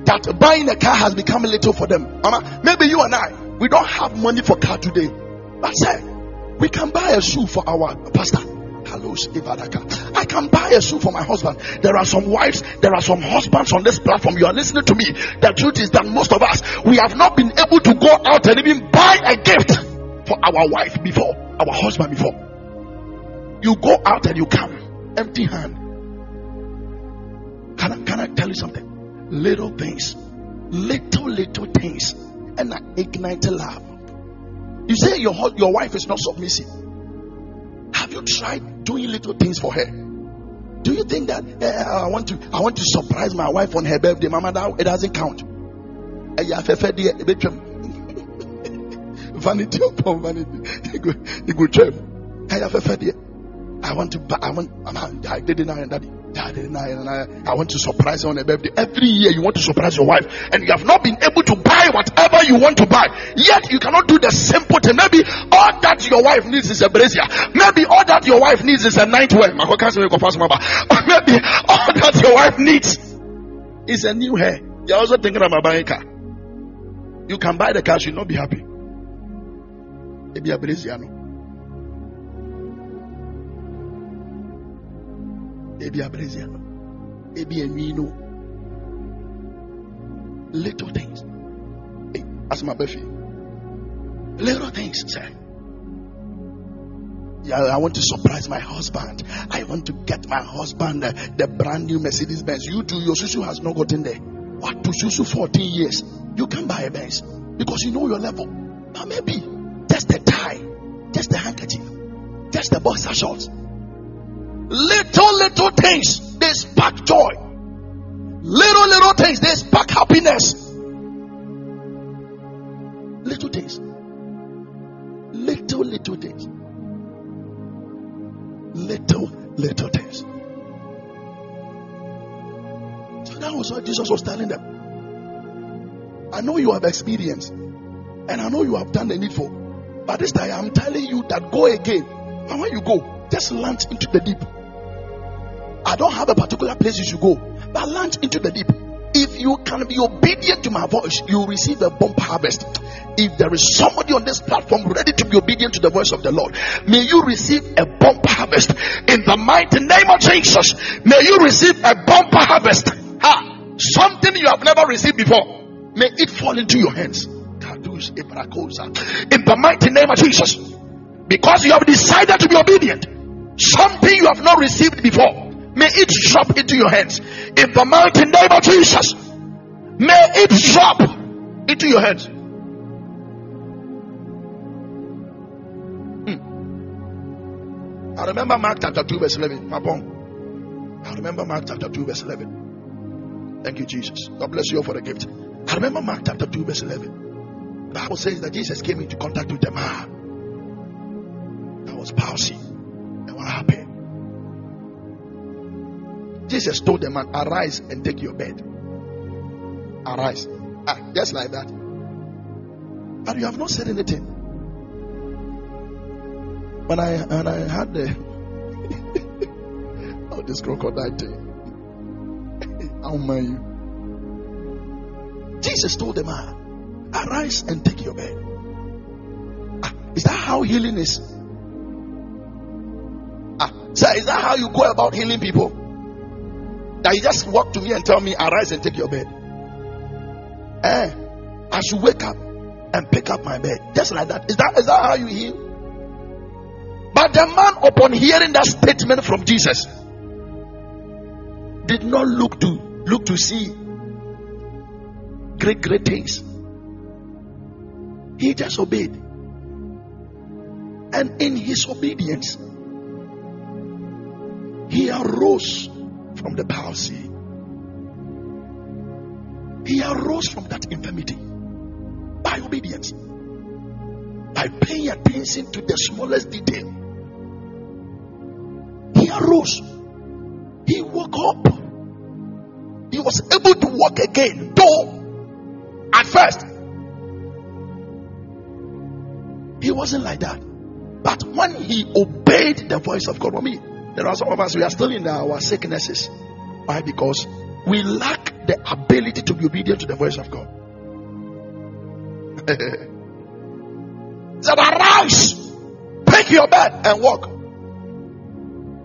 that 0.07 0.39
buying 0.39 0.69
a 0.69 0.77
car 0.77 0.95
has 0.95 1.15
become 1.15 1.45
a 1.45 1.49
little 1.49 1.73
for 1.73 1.87
them. 1.87 2.21
Mama, 2.21 2.61
maybe 2.63 2.87
you 2.87 3.01
and 3.01 3.15
I, 3.15 3.33
we 3.59 3.69
don't 3.69 3.87
have 3.87 4.21
money 4.21 4.43
for 4.43 4.57
car 4.57 4.79
today. 4.79 5.09
But 5.61 5.73
say, 5.73 6.03
we 6.59 6.69
can 6.69 6.91
buy 6.91 7.11
a 7.11 7.23
shoe 7.23 7.47
for 7.47 7.63
our 7.69 7.97
pastor. 8.11 8.39
I 8.87 10.25
can 10.27 10.49
buy 10.49 10.69
a 10.71 10.81
shoe 10.81 11.01
for 11.01 11.11
my 11.11 11.23
husband. 11.23 11.59
There 11.83 11.97
are 11.97 12.05
some 12.05 12.31
wives, 12.31 12.63
there 12.81 12.95
are 12.95 13.01
some 13.01 13.21
husbands 13.23 13.73
on 13.73 13.83
this 13.83 13.99
platform. 13.99 14.37
You 14.39 14.47
are 14.47 14.53
listening 14.53 14.85
to 14.85 14.95
me. 14.95 15.05
The 15.41 15.55
truth 15.57 15.81
is 15.81 15.91
that 15.93 16.07
most 16.07 16.33
of 16.33 16.43
us, 16.43 16.63
we 16.85 16.97
have 16.97 17.17
not 17.17 17.37
been 17.37 17.53
able 17.59 17.81
to 17.81 17.95
go 17.95 18.21
out 18.25 18.47
and 18.47 18.59
even 18.59 18.91
buy 18.91 19.19
a 19.25 19.37
gift 19.37 19.94
for 20.27 20.39
our 20.43 20.69
wife 20.69 21.03
before, 21.03 21.35
our 21.59 21.73
husband 21.73 22.11
before. 22.11 23.59
You 23.63 23.77
go 23.77 24.01
out 24.05 24.27
and 24.27 24.37
you 24.37 24.47
come 24.47 25.15
empty 25.17 25.45
hand. 25.45 25.77
Can 27.79 27.93
I, 27.93 28.03
can 28.05 28.21
I 28.21 28.27
tell 28.29 28.49
you 28.49 28.55
something? 28.55 29.31
Little 29.31 29.71
things, 29.77 30.15
little 30.71 31.31
little 31.31 31.67
things, 31.67 32.13
and 32.13 32.73
I 32.73 32.81
ignite 32.97 33.45
love. 33.47 33.83
You 34.87 34.97
say 34.97 35.17
your 35.19 35.35
your 35.57 35.73
wife 35.73 35.95
is 35.95 36.07
not 36.07 36.19
submissive. 36.21 36.69
Have 37.95 38.13
you 38.13 38.23
tried 38.23 38.85
doing 38.85 39.09
little 39.09 39.33
things 39.35 39.59
for 39.59 39.73
her? 39.73 39.87
Do 40.83 40.93
you 40.93 41.05
think 41.05 41.29
that 41.29 41.63
eh, 41.63 41.83
I 41.83 42.09
want 42.09 42.29
to 42.29 42.39
I 42.53 42.61
want 42.61 42.77
to 42.77 42.83
surprise 42.85 43.35
my 43.35 43.49
wife 43.49 43.75
on 43.75 43.87
her 43.87 43.99
birthday, 43.99 44.29
Mama? 44.29 44.53
That 44.53 44.79
it 44.79 44.85
doesn't 44.85 45.15
count. 45.15 45.43
Vanity 49.45 49.79
upon 49.99 50.23
vanity. 50.23 50.91
You 51.47 51.55
go 51.55 51.67
check. 51.67 51.93
I 52.51 53.93
want 53.93 54.13
to 54.13 54.19
buy, 54.19 54.39
I 54.41 54.51
want, 54.51 54.71
I 55.29 55.41
didn't 55.41 55.67
know 55.67 55.87
daddy. 55.87 56.11
I 56.37 56.53
didn't 56.53 56.77
I 56.77 57.55
want 57.55 57.71
to 57.71 57.79
surprise 57.79 58.23
her 58.23 58.31
on 58.31 58.39
her 58.39 58.45
birthday. 58.45 58.71
Every 58.77 59.07
year 59.07 59.31
you 59.31 59.43
want 59.43 59.57
to 59.57 59.63
surprise 59.63 59.97
your 59.97 60.07
wife 60.07 60.27
and 60.53 60.65
you 60.65 60.71
have 60.73 60.85
not 60.85 61.05
been 61.05 61.17
able 61.23 61.43
to 61.43 61.57
buy 61.57 61.91
whatever 61.93 62.45
you 62.45 62.57
want 62.57 62.79
to 62.79 62.87
buy. 62.87 63.07
Yet 63.37 63.71
you 63.71 63.79
cannot 63.79 64.09
do 64.09 64.19
the 64.19 64.31
simple 64.31 64.81
thing. 64.81 64.97
Maybe 64.97 65.23
all 65.53 65.81
that 65.81 66.09
your 66.11 66.23
wife 66.25 66.47
needs 66.47 66.71
is 66.71 66.83
a 66.83 66.89
brazier. 66.89 67.23
Maybe 67.55 67.85
all 67.85 68.05
that 68.05 68.27
your 68.27 68.41
wife 68.41 68.65
needs 68.65 68.85
is 68.85 68.97
a 68.97 69.05
nightwear. 69.07 69.55
Maybe 69.55 69.71
all 71.69 71.93
that 71.95 72.21
your 72.23 72.35
wife 72.35 72.59
needs 72.59 72.99
is 73.87 74.05
a 74.05 74.15
new 74.15 74.35
hair. 74.37 74.61
You're 74.87 74.99
also 74.99 75.17
thinking 75.19 75.43
about 75.43 75.63
buying 75.63 75.83
a 75.83 75.85
car. 75.85 76.03
You 77.29 77.39
can 77.39 77.57
buy 77.57 77.73
the 77.73 77.83
car, 77.83 77.99
you'll 78.01 78.15
not 78.17 78.29
be 78.29 78.35
happy. 78.35 78.74
Maybe 80.35 80.51
a 80.51 80.59
brazier. 80.59 80.99
No? 80.99 81.25
ebi 85.81 86.03
abrezia 86.03 86.47
no 86.47 86.61
ebi 87.35 87.61
enwi 87.61 87.93
no 87.93 88.13
little 90.53 90.91
things 90.91 91.25
hey, 92.13 92.25
asoma 92.51 92.75
bɛfi 92.75 93.01
little 94.39 94.71
things 94.71 95.05
sir 95.07 95.31
yeah, 97.47 97.61
I 97.61 97.77
want 97.77 97.95
to 97.97 98.01
surprise 98.01 98.49
my 98.49 98.59
husband. 98.59 99.23
I 99.51 99.65
want 99.65 99.85
to 99.89 99.93
get 99.93 100.27
my 100.27 100.41
husband 100.43 101.05
uh, 101.05 101.13
the 101.37 101.47
brand 101.47 101.85
new 101.85 101.99
Mercedes 101.99 102.43
Benz. 102.43 102.65
You 102.65 102.83
do, 102.83 102.97
your 102.97 103.15
susu 103.15 103.45
has 103.45 103.61
not 103.61 103.77
gotten 103.77 104.03
there. 104.03 104.15
What 104.15 104.83
to 104.83 104.91
susu 104.93 105.31
14 105.31 105.75
years? 105.75 106.03
You 106.37 106.47
can 106.47 106.67
buy 106.67 106.81
a 106.85 106.91
Benz 106.91 107.21
because 107.21 107.83
you 107.83 107.91
know 107.91 108.09
your 108.09 108.19
level. 108.19 108.47
But 108.47 109.09
maybe 109.09 109.45
just 109.95 110.09
the 110.09 110.19
tie, 110.19 110.61
just 111.13 111.31
the 111.31 111.39
handkerchief, 111.39 112.51
just 112.51 112.73
the 112.73 112.81
boxer 112.81 113.15
shorts, 113.15 113.49
Little, 114.67 115.35
little 115.37 115.71
things, 115.71 116.37
they 116.39 116.53
spark 116.53 117.05
joy. 117.05 117.31
Little, 118.43 118.89
little 118.89 119.13
things, 119.13 119.39
they 119.39 119.55
spark 119.55 119.89
happiness. 119.91 120.55
Little 123.23 123.51
things. 123.51 123.79
Little, 125.37 125.85
little 125.85 126.17
things. 126.17 126.49
Little, 128.77 129.27
little 129.57 129.89
things. 129.91 130.25
So 133.29 133.39
that 133.39 133.55
was 133.55 133.71
what 133.71 133.85
Jesus 133.85 134.11
was 134.11 134.23
telling 134.23 134.49
them. 134.49 136.31
I 136.33 136.41
know 136.41 136.57
you 136.57 136.73
have 136.73 136.83
experience, 136.83 137.51
and 137.51 138.41
I 138.41 138.49
know 138.49 138.63
you 138.63 138.75
have 138.75 138.91
done 138.91 139.07
the 139.07 139.19
needful. 139.19 139.64
But 140.07 140.21
this 140.21 140.33
time 140.33 140.51
I'm 140.53 140.71
telling 140.71 141.05
you 141.05 141.25
that 141.29 141.51
go 141.51 141.67
again. 141.67 142.07
And 142.49 142.61
when 142.61 142.73
you 142.73 142.81
go, 142.81 143.27
just 143.31 143.53
launch 143.53 143.87
into 143.91 144.07
the 144.09 144.21
deep. 144.21 144.39
I 145.87 145.97
don't 145.97 146.13
have 146.13 146.29
a 146.29 146.35
particular 146.35 146.75
place 146.75 146.99
you 146.99 147.05
should 147.05 147.21
go, 147.21 147.37
but 147.73 147.89
launch 147.89 148.17
into 148.23 148.39
the 148.39 148.51
deep. 148.51 148.67
If 149.17 149.41
you 149.41 149.59
can 149.59 149.87
be 149.87 149.99
obedient 149.99 150.65
to 150.65 150.71
my 150.71 150.87
voice, 150.87 151.23
you 151.29 151.47
receive 151.47 151.83
a 151.83 151.91
bump 151.91 152.19
harvest. 152.19 152.67
If 153.17 153.39
there 153.39 153.53
is 153.55 153.77
somebody 153.77 154.13
on 154.13 154.25
this 154.25 154.41
platform 154.41 154.87
ready 154.89 155.13
to 155.13 155.25
be 155.25 155.37
obedient 155.37 155.75
to 155.75 155.81
the 155.81 155.91
voice 155.91 156.11
of 156.11 156.23
the 156.23 156.33
Lord, 156.33 156.57
may 156.89 157.03
you 157.03 157.23
receive 157.23 157.63
a 157.79 157.87
bump 157.87 158.27
harvest 158.27 158.71
in 158.71 159.25
the 159.25 159.37
mighty 159.37 159.81
name 159.81 160.11
of 160.11 160.19
Jesus. 160.21 160.75
May 161.05 161.23
you 161.23 161.39
receive 161.39 161.79
a 161.85 161.95
bump 161.95 162.33
harvest. 162.33 162.89
Ha! 163.21 163.75
Something 163.79 164.37
you 164.37 164.49
have 164.49 164.65
never 164.65 164.87
received 164.89 165.17
before. 165.17 165.63
May 165.95 166.11
it 166.17 166.31
fall 166.31 166.59
into 166.59 166.79
your 166.79 166.93
hands. 166.93 167.29
In 167.85 169.45
the 169.45 169.57
mighty 169.59 169.91
name 169.91 170.11
of 170.11 170.17
Jesus. 170.19 170.57
Because 171.29 171.65
you 171.65 171.73
have 171.73 171.87
decided 171.87 172.39
to 172.41 172.49
be 172.49 172.57
obedient. 172.57 173.07
Something 173.57 174.17
you 174.17 174.27
have 174.27 174.43
not 174.43 174.59
received 174.59 175.03
before. 175.03 175.51
May 175.75 175.87
it 175.87 176.09
drop 176.31 176.57
into 176.57 176.77
your 176.77 176.91
hands. 176.91 177.19
In 177.19 177.73
the 177.73 177.85
mighty 177.85 178.25
name 178.25 178.51
of 178.51 178.63
Jesus. 178.63 179.15
May 179.99 180.31
it 180.35 180.51
drop 180.73 181.01
into 181.69 181.89
your 181.89 182.01
hands. 182.01 182.27
Hmm. 186.27 186.41
I 188.19 188.25
remember 188.27 188.59
Mark 188.59 188.79
chapter 188.81 189.05
2, 189.05 189.19
verse 189.19 189.37
11. 189.37 189.73
I 189.73 189.79
remember 191.15 191.45
Mark 191.45 191.65
chapter 191.67 191.89
2, 191.89 192.07
verse 192.07 192.23
11. 192.23 193.61
Thank 193.65 193.79
you, 193.79 193.87
Jesus. 193.87 194.29
God 194.39 194.53
bless 194.53 194.71
you 194.71 194.79
all 194.79 194.85
for 194.85 194.95
the 194.95 195.03
gift. 195.03 195.27
I 195.69 195.75
remember 195.75 196.03
Mark 196.03 196.23
chapter 196.27 196.47
2, 196.47 196.65
verse 196.65 196.83
11. 196.83 197.34
Bible 197.95 198.17
says 198.17 198.41
that 198.41 198.53
Jesus 198.53 198.83
came 198.83 198.99
into 199.01 199.17
contact 199.17 199.53
with 199.53 199.65
a 199.67 199.71
man 199.71 200.11
that 201.87 201.97
was 201.97 202.11
palsy. 202.11 202.55
And 202.55 203.33
what 203.35 203.47
happened? 203.47 203.83
Jesus 206.51 206.81
told 206.81 207.03
the 207.03 207.11
man, 207.11 207.29
Arise 207.35 207.79
and 207.79 208.05
take 208.05 208.21
your 208.21 208.35
bed. 208.35 208.61
Arise. 210.05 210.49
Ah, 210.87 211.13
just 211.15 211.33
like 211.33 211.53
that. 211.53 211.73
But 213.25 213.39
you 213.39 213.47
have 213.47 213.57
not 213.57 213.71
said 213.71 213.89
anything. 213.89 214.27
When 216.87 216.99
I 216.99 217.17
when 217.23 217.47
I 217.47 217.61
had 217.61 217.95
the 217.95 218.15
oh 220.33 220.43
this 220.43 220.61
crocodile 220.61 221.17
thing. 221.17 221.41
How 223.03 223.15
am 223.15 223.31
you? 223.47 223.59
Jesus 225.63 225.97
told 225.97 226.17
the 226.17 226.25
man, 226.25 226.64
Arise 227.15 227.63
and 227.63 227.85
take 227.85 228.05
your 228.05 228.15
bed. 228.15 228.37
Ah, 229.83 229.95
is 230.17 230.25
that 230.25 230.37
how 230.37 230.63
healing 230.63 230.97
is? 230.99 231.21
Ah, 233.61 233.71
sir, 233.95 234.17
is 234.17 234.27
that 234.27 234.41
how 234.41 234.57
you 234.57 234.69
go 234.71 234.91
about 234.91 235.15
healing 235.15 235.39
people? 235.39 235.69
That 237.03 237.15
you 237.15 237.23
just 237.23 237.47
walk 237.47 237.73
to 237.75 237.81
me 237.81 237.93
and 237.93 238.05
tell 238.05 238.21
me, 238.21 238.35
arise 238.35 238.73
and 238.73 238.83
take 238.83 238.97
your 238.97 239.09
bed. 239.09 239.27
Eh, 240.83 241.15
I 241.71 241.81
should 241.89 242.03
wake 242.03 242.23
up 242.23 242.37
and 242.37 243.11
pick 243.11 243.31
up 243.31 243.45
my 243.45 243.59
bed. 243.59 243.79
Just 243.95 244.13
like 244.13 244.29
that. 244.29 244.51
Is 244.51 244.57
that 244.57 244.75
is 244.79 244.87
that 244.87 245.03
how 245.03 245.15
you 245.15 245.27
heal? 245.27 245.53
But 247.15 247.33
the 247.33 247.47
man, 247.47 247.75
upon 247.83 248.13
hearing 248.13 248.53
that 248.53 248.67
statement 248.67 249.25
from 249.25 249.45
Jesus, 249.45 249.87
did 251.87 252.03
not 252.03 252.27
look 252.27 252.59
to 252.61 252.67
look 252.67 253.27
to 253.27 253.37
see 253.37 253.73
great, 255.59 255.81
great 255.81 256.05
things. 256.05 256.43
He 258.39 258.55
just 258.55 258.79
obeyed. 258.79 259.15
And 261.13 261.41
in 261.41 261.57
his 261.57 261.87
obedience, 261.89 262.57
he 264.91 265.11
arose 265.11 265.87
from 266.37 266.57
the 266.57 266.65
palsy. 266.69 267.31
He 269.87 270.03
arose 270.03 270.49
from 270.49 270.65
that 270.69 270.87
infirmity 270.91 271.37
by 271.37 272.59
obedience, 272.61 273.13
by 273.13 274.69
paying 274.81 275.11
attention 275.11 275.71
to 275.73 275.81
the 275.83 275.95
smallest 275.97 276.51
detail. 276.51 276.91
He 279.15 279.31
arose, 279.31 279.81
he 280.87 281.03
woke 281.03 281.37
up, 281.39 281.69
he 283.13 283.21
was 283.21 283.43
able 283.53 283.75
to 283.75 283.87
walk 283.93 284.19
again, 284.19 284.73
though 284.75 286.11
at 286.13 286.27
first 286.27 286.74
he 289.85 289.93
wasn't 289.93 290.25
like 290.25 290.41
that. 290.41 290.61
But 291.23 291.45
when 291.45 291.75
he 291.75 292.11
obeyed 292.17 292.89
the 292.89 292.99
voice 292.99 293.29
of 293.29 293.39
God, 293.39 293.53
for 293.53 293.63
me, 293.63 293.79
there 294.17 294.27
are 294.27 294.35
some 294.35 294.49
of 294.49 294.59
us, 294.59 294.75
we 294.75 294.83
are 294.83 294.91
still 294.91 295.13
in 295.13 295.27
our 295.27 295.61
sicknesses. 295.61 296.29
Why? 296.87 297.03
Because 297.03 297.47
we 297.87 298.03
lack 298.03 298.67
the 298.67 298.81
ability 298.91 299.43
to 299.43 299.55
be 299.55 299.67
obedient 299.67 300.01
to 300.01 300.07
the 300.07 300.17
voice 300.17 300.39
of 300.39 300.51
God. 300.51 300.69
said, 304.65 304.79
Arise, 304.79 305.55
take 306.27 306.51
your 306.51 306.67
bed 306.67 307.07
and 307.07 307.23
walk. 307.23 307.51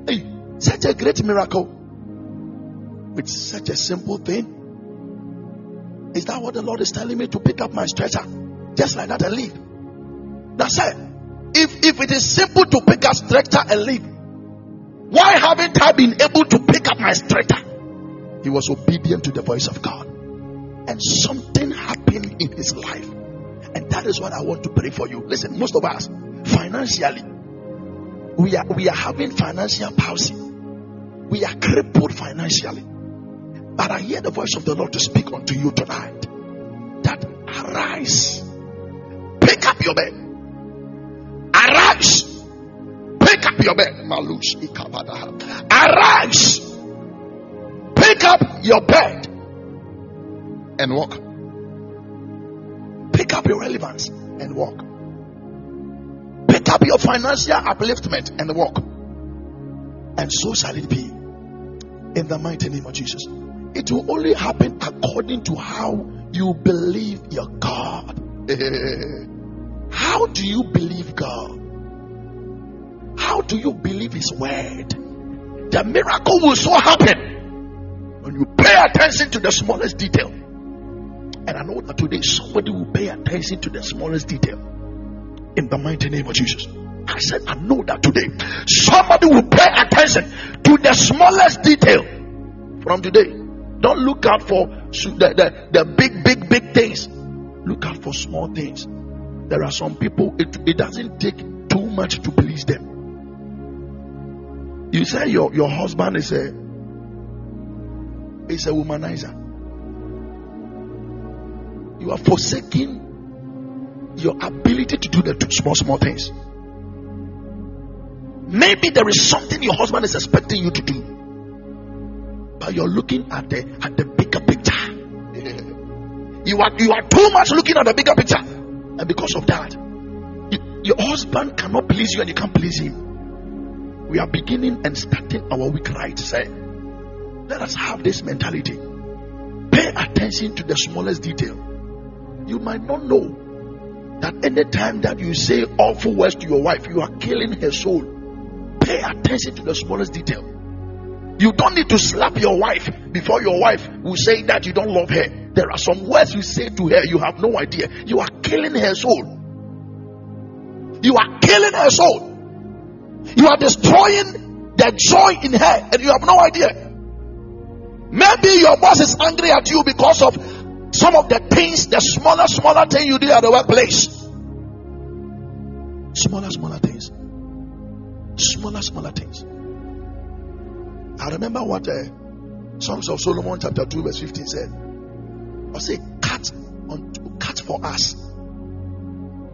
Hey, 0.07 0.25
such 0.59 0.86
a 0.86 0.93
great 0.93 1.21
miracle 1.23 1.65
with 3.15 3.27
such 3.27 3.69
a 3.69 3.75
simple 3.75 4.17
thing. 4.17 4.55
Is 6.15 6.25
that 6.25 6.41
what 6.41 6.53
the 6.53 6.61
Lord 6.61 6.80
is 6.80 6.91
telling 6.91 7.17
me 7.17 7.27
to 7.27 7.39
pick 7.39 7.59
up 7.59 7.73
my 7.73 7.86
stretcher? 7.86 8.23
Just 8.75 8.95
like 8.95 9.09
that 9.09 9.21
and 9.23 9.36
leave. 9.36 9.68
That's 10.60 10.78
it. 10.78 10.95
If 11.55 11.84
if 11.84 11.99
it 12.01 12.12
is 12.12 12.30
simple 12.30 12.66
to 12.66 12.82
pick 12.86 13.05
up 13.05 13.16
stretcher 13.16 13.64
and 13.68 13.82
leave, 13.82 14.05
why 14.05 15.38
haven't 15.38 15.82
I 15.82 15.91
been 15.93 16.22
able 16.22 16.45
to 16.45 16.60
pick 16.60 16.88
up 16.88 16.99
my 16.99 17.14
stretcher? 17.14 17.64
He 18.43 18.49
was 18.49 18.70
obedient 18.70 19.24
to 19.26 19.32
the 19.32 19.41
voice 19.41 19.68
of 19.68 19.82
God. 19.82 20.05
and 20.89 20.99
something 21.01 21.70
happened 21.72 22.41
in 22.41 22.51
his 22.51 22.76
life. 22.76 23.07
And 23.76 23.91
that 23.91 24.07
is 24.07 24.20
what 24.20 24.34
I 24.34 24.41
want 24.41 24.64
to 24.64 24.70
pray 24.70 24.89
for 24.89 25.07
you. 25.07 25.22
Listen, 25.26 25.60
most 25.60 25.76
of 25.76 25.86
us 25.86 26.10
financially 26.45 27.22
we 28.39 28.55
are 28.55 28.66
we 28.66 28.88
are 28.88 28.95
having 28.95 29.32
financial 29.32 29.91
palsy. 29.91 30.34
We 30.34 31.43
are 31.43 31.53
crippled 31.55 32.14
financially. 32.16 32.84
But 32.84 33.91
I 33.91 33.99
hear 33.99 34.22
the 34.22 34.32
voice 34.32 34.55
of 34.55 34.66
the 34.66 34.76
Lord 34.76 34.93
to 34.93 34.99
speak 34.99 35.32
unto 35.32 35.53
you 35.53 35.72
tonight. 35.72 36.22
That 37.03 37.26
arise, 37.26 38.41
pick 39.41 39.66
up 39.66 39.84
your 39.84 39.93
bed. 39.93 40.28
Your 43.64 43.76
bed. 43.76 43.95
Arise, 45.72 46.60
pick 47.95 48.24
up 48.24 48.41
your 48.64 48.82
bed 48.82 49.28
and 50.80 50.95
walk. 50.95 51.12
Pick 53.14 53.34
up 53.34 53.45
your 53.47 53.60
relevance 53.60 54.07
and 54.07 54.55
walk. 54.55 54.78
Pick 56.47 56.70
up 56.70 56.84
your 56.86 56.97
financial 56.97 57.53
upliftment 57.53 58.39
and 58.39 58.55
walk. 58.55 58.78
And 60.18 60.32
so 60.32 60.53
shall 60.53 60.76
it 60.76 60.89
be. 60.89 61.03
In 62.16 62.28
the 62.28 62.39
mighty 62.39 62.70
name 62.70 62.86
of 62.86 62.93
Jesus. 62.93 63.26
It 63.76 63.91
will 63.91 64.12
only 64.12 64.34
happen 64.34 64.80
according 64.82 65.43
to 65.43 65.55
how 65.55 66.10
you 66.32 66.53
believe 66.53 67.22
your 67.32 67.47
God. 67.47 68.20
how 69.91 70.26
do 70.26 70.47
you 70.47 70.64
believe 70.64 71.16
God? 71.16 71.59
How 73.39 73.43
do 73.45 73.57
you 73.57 73.71
believe 73.71 74.11
His 74.11 74.33
word? 74.33 74.89
The 75.71 75.83
miracle 75.85 76.41
will 76.41 76.57
so 76.57 76.73
happen 76.73 78.21
when 78.21 78.35
you 78.35 78.45
pay 78.57 78.75
attention 78.75 79.31
to 79.31 79.39
the 79.39 79.49
smallest 79.49 79.97
detail. 79.97 80.27
And 80.27 81.49
I 81.49 81.63
know 81.63 81.79
that 81.79 81.97
today 81.97 82.19
somebody 82.19 82.73
will 82.73 82.91
pay 82.91 83.07
attention 83.07 83.61
to 83.61 83.69
the 83.69 83.81
smallest 83.81 84.27
detail 84.27 84.57
in 85.55 85.69
the 85.69 85.77
mighty 85.77 86.09
name 86.09 86.27
of 86.27 86.33
Jesus. 86.33 86.67
I 87.07 87.17
said, 87.19 87.43
I 87.47 87.53
know 87.53 87.81
that 87.87 88.03
today 88.03 88.27
somebody 88.67 89.27
will 89.27 89.47
pay 89.47 89.71
attention 89.71 90.61
to 90.63 90.77
the 90.77 90.93
smallest 90.93 91.61
detail 91.61 92.03
from 92.83 93.01
today. 93.01 93.29
Don't 93.79 93.99
look 93.99 94.25
out 94.25 94.41
for 94.41 94.67
the, 94.67 95.31
the, 95.31 95.69
the 95.71 95.85
big, 95.85 96.25
big, 96.25 96.49
big 96.49 96.73
things. 96.73 97.07
Look 97.07 97.85
out 97.85 98.03
for 98.03 98.13
small 98.13 98.53
things. 98.53 98.85
There 99.47 99.63
are 99.63 99.71
some 99.71 99.95
people, 99.95 100.35
it, 100.39 100.57
it 100.67 100.75
doesn't 100.75 101.21
take 101.21 101.37
too 101.69 101.85
much 101.85 102.21
to 102.23 102.31
please 102.31 102.65
them. 102.65 102.88
You 104.91 105.05
say 105.05 105.27
your, 105.27 105.53
your 105.53 105.69
husband 105.69 106.17
is 106.17 106.31
a 106.31 106.47
is 108.49 108.65
a 108.65 108.71
womanizer. 108.71 109.35
You 112.01 112.11
are 112.11 112.17
forsaking 112.17 114.13
your 114.17 114.35
ability 114.41 114.97
to 114.97 115.09
do 115.09 115.21
the 115.21 115.35
small, 115.51 115.75
small 115.75 115.97
things. 115.97 116.31
Maybe 118.51 118.89
there 118.89 119.07
is 119.07 119.29
something 119.29 119.61
your 119.61 119.75
husband 119.75 120.05
is 120.05 120.15
expecting 120.15 120.63
you 120.63 120.71
to 120.71 120.81
do, 120.81 121.01
but 122.59 122.73
you're 122.73 122.87
looking 122.87 123.31
at 123.31 123.47
the 123.47 123.59
at 123.81 123.95
the 123.95 124.05
bigger 124.05 124.39
picture. 124.39 124.95
You 126.45 126.57
are 126.59 126.71
you 126.79 126.91
are 126.91 127.03
too 127.07 127.29
much 127.29 127.51
looking 127.51 127.77
at 127.77 127.85
the 127.85 127.93
bigger 127.93 128.15
picture, 128.15 128.39
and 128.39 129.07
because 129.07 129.35
of 129.35 129.45
that, 129.45 129.73
you, 130.51 130.81
your 130.83 130.95
husband 130.99 131.57
cannot 131.57 131.87
please 131.87 132.13
you 132.13 132.21
and 132.21 132.29
you 132.29 132.33
can't 132.33 132.53
please 132.55 132.79
him. 132.79 133.09
We 134.10 134.18
are 134.18 134.26
beginning 134.26 134.88
and 134.88 134.97
starting 134.97 135.53
our 135.53 135.70
week 135.70 135.88
right. 135.91 136.18
Say, 136.18 136.45
eh? 136.45 136.49
let 137.45 137.62
us 137.62 137.76
have 137.76 138.03
this 138.03 138.24
mentality. 138.24 138.76
Pay 139.72 139.88
attention 139.88 140.55
to 140.55 140.64
the 140.64 140.76
smallest 140.76 141.22
detail. 141.22 141.55
You 142.47 142.57
might 142.57 142.82
not 142.82 143.05
know 143.05 144.18
that 144.22 144.43
anytime 144.43 145.01
that 145.01 145.20
you 145.20 145.36
say 145.36 145.64
awful 145.78 146.16
words 146.16 146.34
to 146.36 146.47
your 146.47 146.64
wife, 146.64 146.88
you 146.88 147.01
are 147.01 147.12
killing 147.18 147.62
her 147.62 147.72
soul. 147.72 148.01
Pay 148.82 148.99
attention 148.99 149.53
to 149.57 149.62
the 149.62 149.76
smallest 149.76 150.14
detail. 150.14 150.41
You 151.39 151.53
don't 151.53 151.76
need 151.76 151.89
to 151.89 151.99
slap 151.99 152.36
your 152.38 152.57
wife 152.60 152.89
before 153.12 153.43
your 153.43 153.62
wife 153.62 153.88
will 154.01 154.18
say 154.18 154.41
that 154.43 154.66
you 154.66 154.74
don't 154.74 154.89
love 154.89 155.12
her. 155.12 155.51
There 155.53 155.70
are 155.70 155.78
some 155.78 156.10
words 156.10 156.34
you 156.34 156.41
say 156.41 156.70
to 156.70 156.88
her, 156.89 157.05
you 157.05 157.20
have 157.20 157.39
no 157.39 157.55
idea. 157.60 157.89
You 158.07 158.20
are 158.22 158.28
killing 158.41 158.74
her 158.74 158.95
soul. 158.95 159.38
You 161.03 161.16
are 161.16 161.39
killing 161.41 161.74
her 161.74 161.89
soul. 161.91 162.28
You 163.36 163.47
are 163.47 163.57
destroying 163.57 164.76
the 164.76 164.93
joy 164.97 165.39
in 165.43 165.53
her, 165.53 165.89
and 165.91 166.01
you 166.01 166.09
have 166.11 166.22
no 166.22 166.39
idea. 166.39 166.89
Maybe 168.11 168.59
your 168.59 168.78
boss 168.78 168.99
is 168.99 169.15
angry 169.20 169.51
at 169.51 169.70
you 169.70 169.84
because 169.84 170.22
of 170.22 170.36
some 170.95 171.15
of 171.15 171.30
the 171.30 171.39
things, 171.51 171.88
the 171.88 171.99
smaller, 171.99 172.47
smaller 172.47 172.86
thing 172.88 173.07
you 173.07 173.20
did 173.20 173.30
at 173.30 173.41
the 173.41 173.51
workplace. 173.51 174.07
Smaller, 176.13 176.49
smaller 176.49 176.80
things. 176.80 177.11
Smaller, 178.38 178.82
smaller 178.82 179.11
things. 179.11 179.43
I 181.22 181.30
remember 181.32 181.63
what 181.63 181.88
uh, 181.88 182.80
Songs 182.80 183.09
of 183.09 183.20
Solomon 183.20 183.59
chapter 183.59 183.86
2 183.86 184.03
verse 184.03 184.20
15 184.20 184.47
said. 184.47 184.70
I 185.76 185.80
say, 185.80 185.97
cut 186.22 186.51
on 186.89 187.38
cut 187.39 187.59
for 187.59 187.86
us 187.86 188.13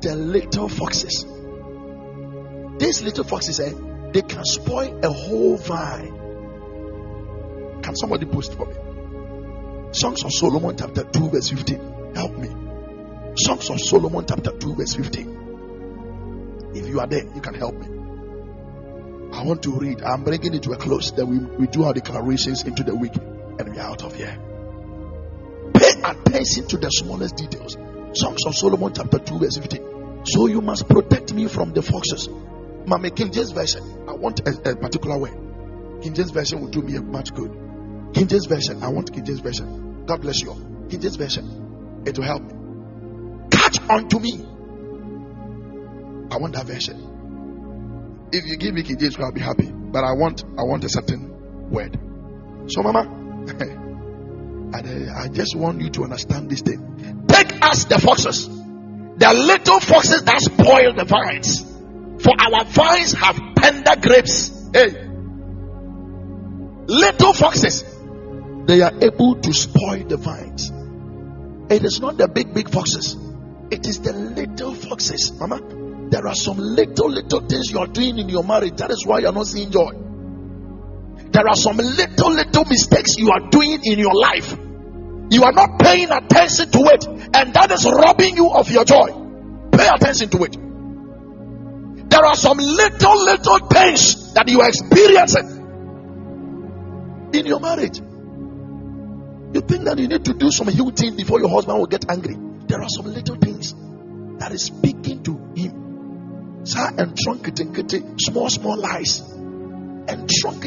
the 0.01 0.15
little 0.15 0.69
foxes. 0.69 1.25
These 2.77 3.03
little 3.03 3.23
foxes, 3.23 3.59
eh, 3.59 3.73
they 4.11 4.21
can 4.21 4.43
spoil 4.45 4.99
a 5.03 5.09
whole 5.09 5.57
vine. 5.57 6.13
Can 7.81 7.95
somebody 7.95 8.25
post 8.25 8.53
for 8.53 8.65
me? 8.65 8.75
Songs 9.91 10.23
of 10.25 10.33
Solomon 10.33 10.75
chapter 10.77 11.03
2 11.03 11.29
verse 11.29 11.49
15. 11.49 12.13
Help 12.15 12.37
me. 12.37 12.49
Songs 13.35 13.69
of 13.69 13.79
Solomon 13.79 14.25
chapter 14.27 14.51
2 14.51 14.75
verse 14.75 14.93
15. 14.95 16.71
If 16.73 16.87
you 16.87 16.99
are 16.99 17.07
there, 17.07 17.23
you 17.33 17.41
can 17.41 17.53
help 17.53 17.75
me. 17.75 17.87
I 19.31 19.43
want 19.43 19.63
to 19.63 19.71
read. 19.71 20.01
I'm 20.01 20.23
bringing 20.23 20.53
it 20.53 20.63
to 20.63 20.71
a 20.71 20.77
close. 20.77 21.11
Then 21.11 21.29
we, 21.29 21.37
we 21.57 21.67
do 21.67 21.83
our 21.83 21.93
declarations 21.93 22.63
into 22.63 22.83
the 22.83 22.95
week 22.95 23.15
and 23.15 23.73
we're 23.73 23.81
out 23.81 24.03
of 24.03 24.15
here. 24.15 24.37
Pay 25.73 25.91
attention 26.03 26.67
to 26.67 26.77
the 26.77 26.89
smallest 26.89 27.37
details. 27.37 27.77
Songs 28.13 28.45
of 28.45 28.55
Solomon 28.55 28.93
chapter 28.93 29.19
2 29.19 29.39
verse 29.39 29.57
15. 29.57 30.25
So 30.25 30.47
you 30.47 30.61
must 30.61 30.87
protect 30.89 31.33
me 31.33 31.47
from 31.47 31.73
the 31.73 31.81
foxes. 31.81 32.27
Mama 32.87 33.09
King 33.09 33.31
James 33.31 33.51
Version. 33.51 34.05
I 34.07 34.13
want 34.13 34.41
a, 34.47 34.71
a 34.71 34.75
particular 34.75 35.17
way. 35.17 35.31
King 36.01 36.13
James 36.13 36.31
Version 36.31 36.61
will 36.61 36.69
do 36.69 36.81
me 36.81 36.97
much 36.99 37.33
good. 37.33 37.51
King 38.13 38.27
James 38.27 38.45
Version. 38.45 38.83
I 38.83 38.89
want 38.89 39.11
King 39.13 39.25
James 39.25 39.39
Version. 39.39 40.05
God 40.05 40.21
bless 40.21 40.41
you. 40.41 40.53
King 40.89 41.01
James 41.01 41.15
Version. 41.15 42.03
It 42.05 42.17
will 42.17 42.25
help 42.25 42.43
me. 42.43 42.53
Catch 43.49 43.79
unto 43.89 44.19
me. 44.19 44.45
I 46.31 46.37
want 46.37 46.53
that 46.53 46.65
version. 46.65 48.29
If 48.31 48.45
you 48.45 48.57
give 48.57 48.73
me 48.73 48.83
King 48.83 48.97
James, 48.97 49.17
I'll 49.17 49.31
be 49.31 49.41
happy. 49.41 49.71
But 49.71 50.03
I 50.03 50.13
want 50.13 50.43
I 50.43 50.63
want 50.63 50.83
a 50.83 50.89
certain 50.89 51.69
word. 51.69 51.97
So, 52.67 52.81
Mama, 52.81 53.01
and 54.73 55.11
I 55.11 55.27
just 55.29 55.55
want 55.55 55.81
you 55.81 55.89
to 55.91 56.03
understand 56.03 56.49
this 56.49 56.61
thing. 56.61 57.25
Take 57.27 57.63
us 57.63 57.85
the 57.85 57.99
foxes, 57.99 58.47
the 58.47 59.33
little 59.33 59.79
foxes 59.79 60.23
that 60.23 60.41
spoil 60.41 60.93
the 60.93 61.05
vines. 61.05 61.74
For 62.19 62.33
our 62.39 62.65
vines 62.65 63.13
have 63.13 63.55
tender 63.55 63.95
grapes. 64.01 64.51
Hey, 64.73 64.91
little 66.87 67.33
foxes, 67.33 67.83
they 68.65 68.81
are 68.81 68.93
able 69.01 69.35
to 69.35 69.53
spoil 69.53 70.03
the 70.03 70.17
vines. 70.17 70.71
It 71.69 71.83
is 71.83 71.99
not 71.99 72.17
the 72.17 72.27
big, 72.27 72.53
big 72.53 72.69
foxes, 72.69 73.15
it 73.71 73.87
is 73.87 73.99
the 73.99 74.13
little 74.13 74.73
foxes, 74.75 75.31
Mama. 75.39 76.09
There 76.09 76.27
are 76.27 76.35
some 76.35 76.57
little, 76.57 77.09
little 77.09 77.41
things 77.41 77.71
you 77.71 77.79
are 77.79 77.87
doing 77.87 78.19
in 78.19 78.29
your 78.29 78.43
marriage. 78.43 78.75
That 78.77 78.91
is 78.91 79.05
why 79.05 79.19
you 79.19 79.27
are 79.27 79.33
not 79.33 79.47
seeing 79.47 79.71
joy. 79.71 79.91
There 81.31 81.47
are 81.47 81.55
some 81.55 81.77
little, 81.77 82.31
little 82.31 82.65
mistakes 82.65 83.17
you 83.17 83.31
are 83.31 83.49
doing 83.49 83.79
in 83.83 83.99
your 83.99 84.13
life. 84.13 84.55
You 85.31 85.43
are 85.43 85.51
not 85.51 85.79
paying 85.79 86.11
attention 86.11 86.69
to 86.71 86.79
it, 86.93 87.07
and 87.35 87.53
that 87.55 87.71
is 87.71 87.85
robbing 87.85 88.37
you 88.37 88.51
of 88.51 88.69
your 88.69 88.85
joy. 88.85 89.09
Pay 89.71 89.87
attention 89.87 90.29
to 90.29 90.43
it. 90.43 90.64
There 92.25 92.31
are 92.31 92.37
some 92.37 92.57
little, 92.57 93.23
little 93.23 93.59
things 93.67 94.33
that 94.33 94.49
you 94.49 94.59
are 94.59 94.67
experiencing 94.67 95.45
in 97.35 97.45
your 97.45 97.59
marriage. 97.59 97.99
You 97.99 99.61
think 99.61 99.83
that 99.83 99.99
you 99.99 100.07
need 100.07 100.25
to 100.25 100.33
do 100.33 100.49
some 100.49 100.69
huge 100.69 100.95
thing 100.95 101.15
before 101.15 101.39
your 101.39 101.49
husband 101.49 101.77
will 101.77 101.85
get 101.85 102.09
angry. 102.09 102.35
There 102.65 102.81
are 102.81 102.89
some 102.89 103.13
little 103.13 103.35
things 103.35 103.75
that 104.39 104.51
is 104.51 104.63
speaking 104.63 105.21
to 105.21 105.37
him. 105.55 106.61
Sir 106.65 106.95
and 106.97 107.15
trunk 107.15 107.45
small, 108.17 108.49
small 108.49 108.75
lies. 108.75 109.19
And 109.19 110.27
trunk 110.27 110.65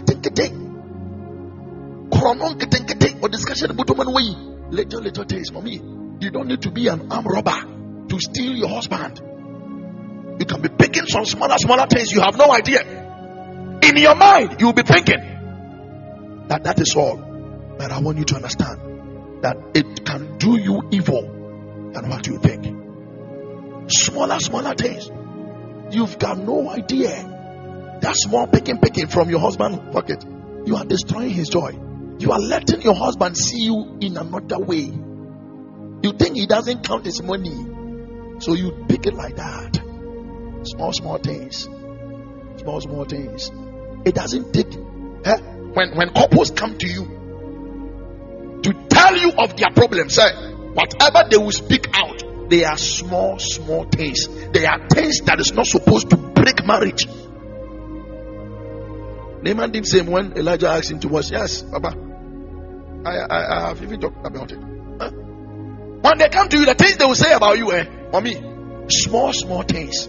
Chronon 2.13 2.55
or 3.21 3.29
discussion 3.29 3.77
way. 3.77 4.37
Little, 4.71 5.01
little 5.03 5.25
things 5.25 5.51
for 5.51 5.61
me. 5.61 5.83
You 6.21 6.31
don't 6.31 6.47
need 6.47 6.63
to 6.63 6.71
be 6.71 6.87
an 6.87 7.11
arm 7.11 7.27
robber 7.27 8.07
to 8.11 8.21
steal 8.21 8.55
your 8.55 8.69
husband. 8.69 9.23
You 10.39 10.47
can 10.47 10.61
be 10.63 10.69
picking 10.69 11.07
some 11.07 11.25
smaller, 11.25 11.59
smaller 11.59 11.87
things 11.87 12.13
you 12.13 12.21
have 12.21 12.37
no 12.37 12.51
idea. 12.53 12.83
In 13.83 13.97
your 13.97 14.15
mind, 14.15 14.61
you'll 14.61 14.73
be 14.73 14.83
thinking 14.83 16.47
that 16.49 16.65
that 16.65 16.81
is 16.81 16.95
all. 16.97 17.17
But 17.79 17.93
I 17.93 18.01
want 18.01 18.19
you 18.19 18.25
to 18.25 18.37
understand 18.37 19.43
that 19.43 19.57
it 19.75 20.05
can 20.05 20.39
do 20.39 20.59
you 20.59 20.89
evil 20.91 21.23
than 21.93 22.09
what 22.09 22.27
you 22.27 22.39
think. 22.39 23.91
Smaller, 23.91 24.39
smaller 24.41 24.75
things. 24.75 25.11
You've 25.95 26.19
got 26.19 26.39
no 26.39 26.69
idea. 26.69 27.99
That 28.01 28.15
small 28.15 28.47
picking, 28.47 28.79
picking 28.79 29.09
from 29.09 29.31
your 29.31 29.41
husband's 29.41 29.79
pocket, 29.93 30.25
you 30.67 30.77
are 30.77 30.85
destroying 30.85 31.31
his 31.31 31.49
joy. 31.49 31.79
You 32.19 32.33
are 32.33 32.41
letting 32.41 32.83
your 32.83 32.95
husband 32.95 33.37
see 33.37 33.63
you 33.63 33.99
in 34.01 34.17
another 34.17 34.59
way. 34.59 34.93
You 36.03 36.13
think 36.13 36.37
he 36.37 36.47
doesn't 36.47 36.85
count 36.85 37.07
his 37.07 37.23
money, 37.23 37.57
so 38.41 38.55
you 38.55 38.85
pick 38.89 39.07
it 39.07 39.15
like 39.15 39.37
that. 39.37 39.88
Small, 40.65 40.93
small 40.93 41.19
things. 41.19 41.69
Small, 42.59 42.81
small 42.81 43.05
things. 43.05 43.51
It 44.05 44.15
doesn't 44.15 44.53
take. 44.53 44.75
Eh? 45.25 45.37
When 45.75 45.97
when 45.97 46.11
couples 46.13 46.51
come 46.51 46.77
to 46.79 46.87
you 46.87 48.61
to 48.63 48.73
tell 48.89 49.17
you 49.17 49.33
of 49.39 49.57
their 49.57 49.71
problems, 49.75 50.19
eh, 50.19 50.53
whatever 50.75 51.29
they 51.31 51.37
will 51.37 51.53
speak 51.53 51.87
out, 51.95 52.51
they 52.51 52.65
are 52.65 52.77
small, 52.77 53.39
small 53.39 53.85
things. 53.85 54.29
They 54.53 54.67
are 54.67 54.89
things 54.89 55.21
that 55.23 55.41
is 55.41 55.53
not 55.53 55.67
supposed 55.67 56.11
to 56.11 56.17
break 56.17 56.65
marriage. 56.67 57.07
Naaman 59.43 59.71
did 59.71 59.87
same 59.87 60.07
when 60.07 60.37
Elijah 60.37 60.69
asked 60.69 60.91
him 60.91 60.99
to 61.01 61.09
wash. 61.09 61.31
Yes, 61.31 61.63
Papa. 61.63 61.95
I, 63.05 63.11
I, 63.11 63.57
I 63.57 63.69
have 63.69 63.83
even 63.83 64.01
talked 64.01 64.27
about 64.27 64.51
it. 64.51 64.59
Huh? 64.59 65.11
When 65.11 66.19
they 66.19 66.29
come 66.29 66.49
to 66.49 66.59
you, 66.59 66.65
the 66.65 66.75
things 66.75 66.97
they 66.97 67.05
will 67.05 67.15
say 67.15 67.33
about 67.33 67.57
you, 67.59 67.73
eh, 67.73 67.85
or 68.13 68.21
me, 68.21 68.35
small, 68.89 69.33
small 69.33 69.63
things. 69.63 70.09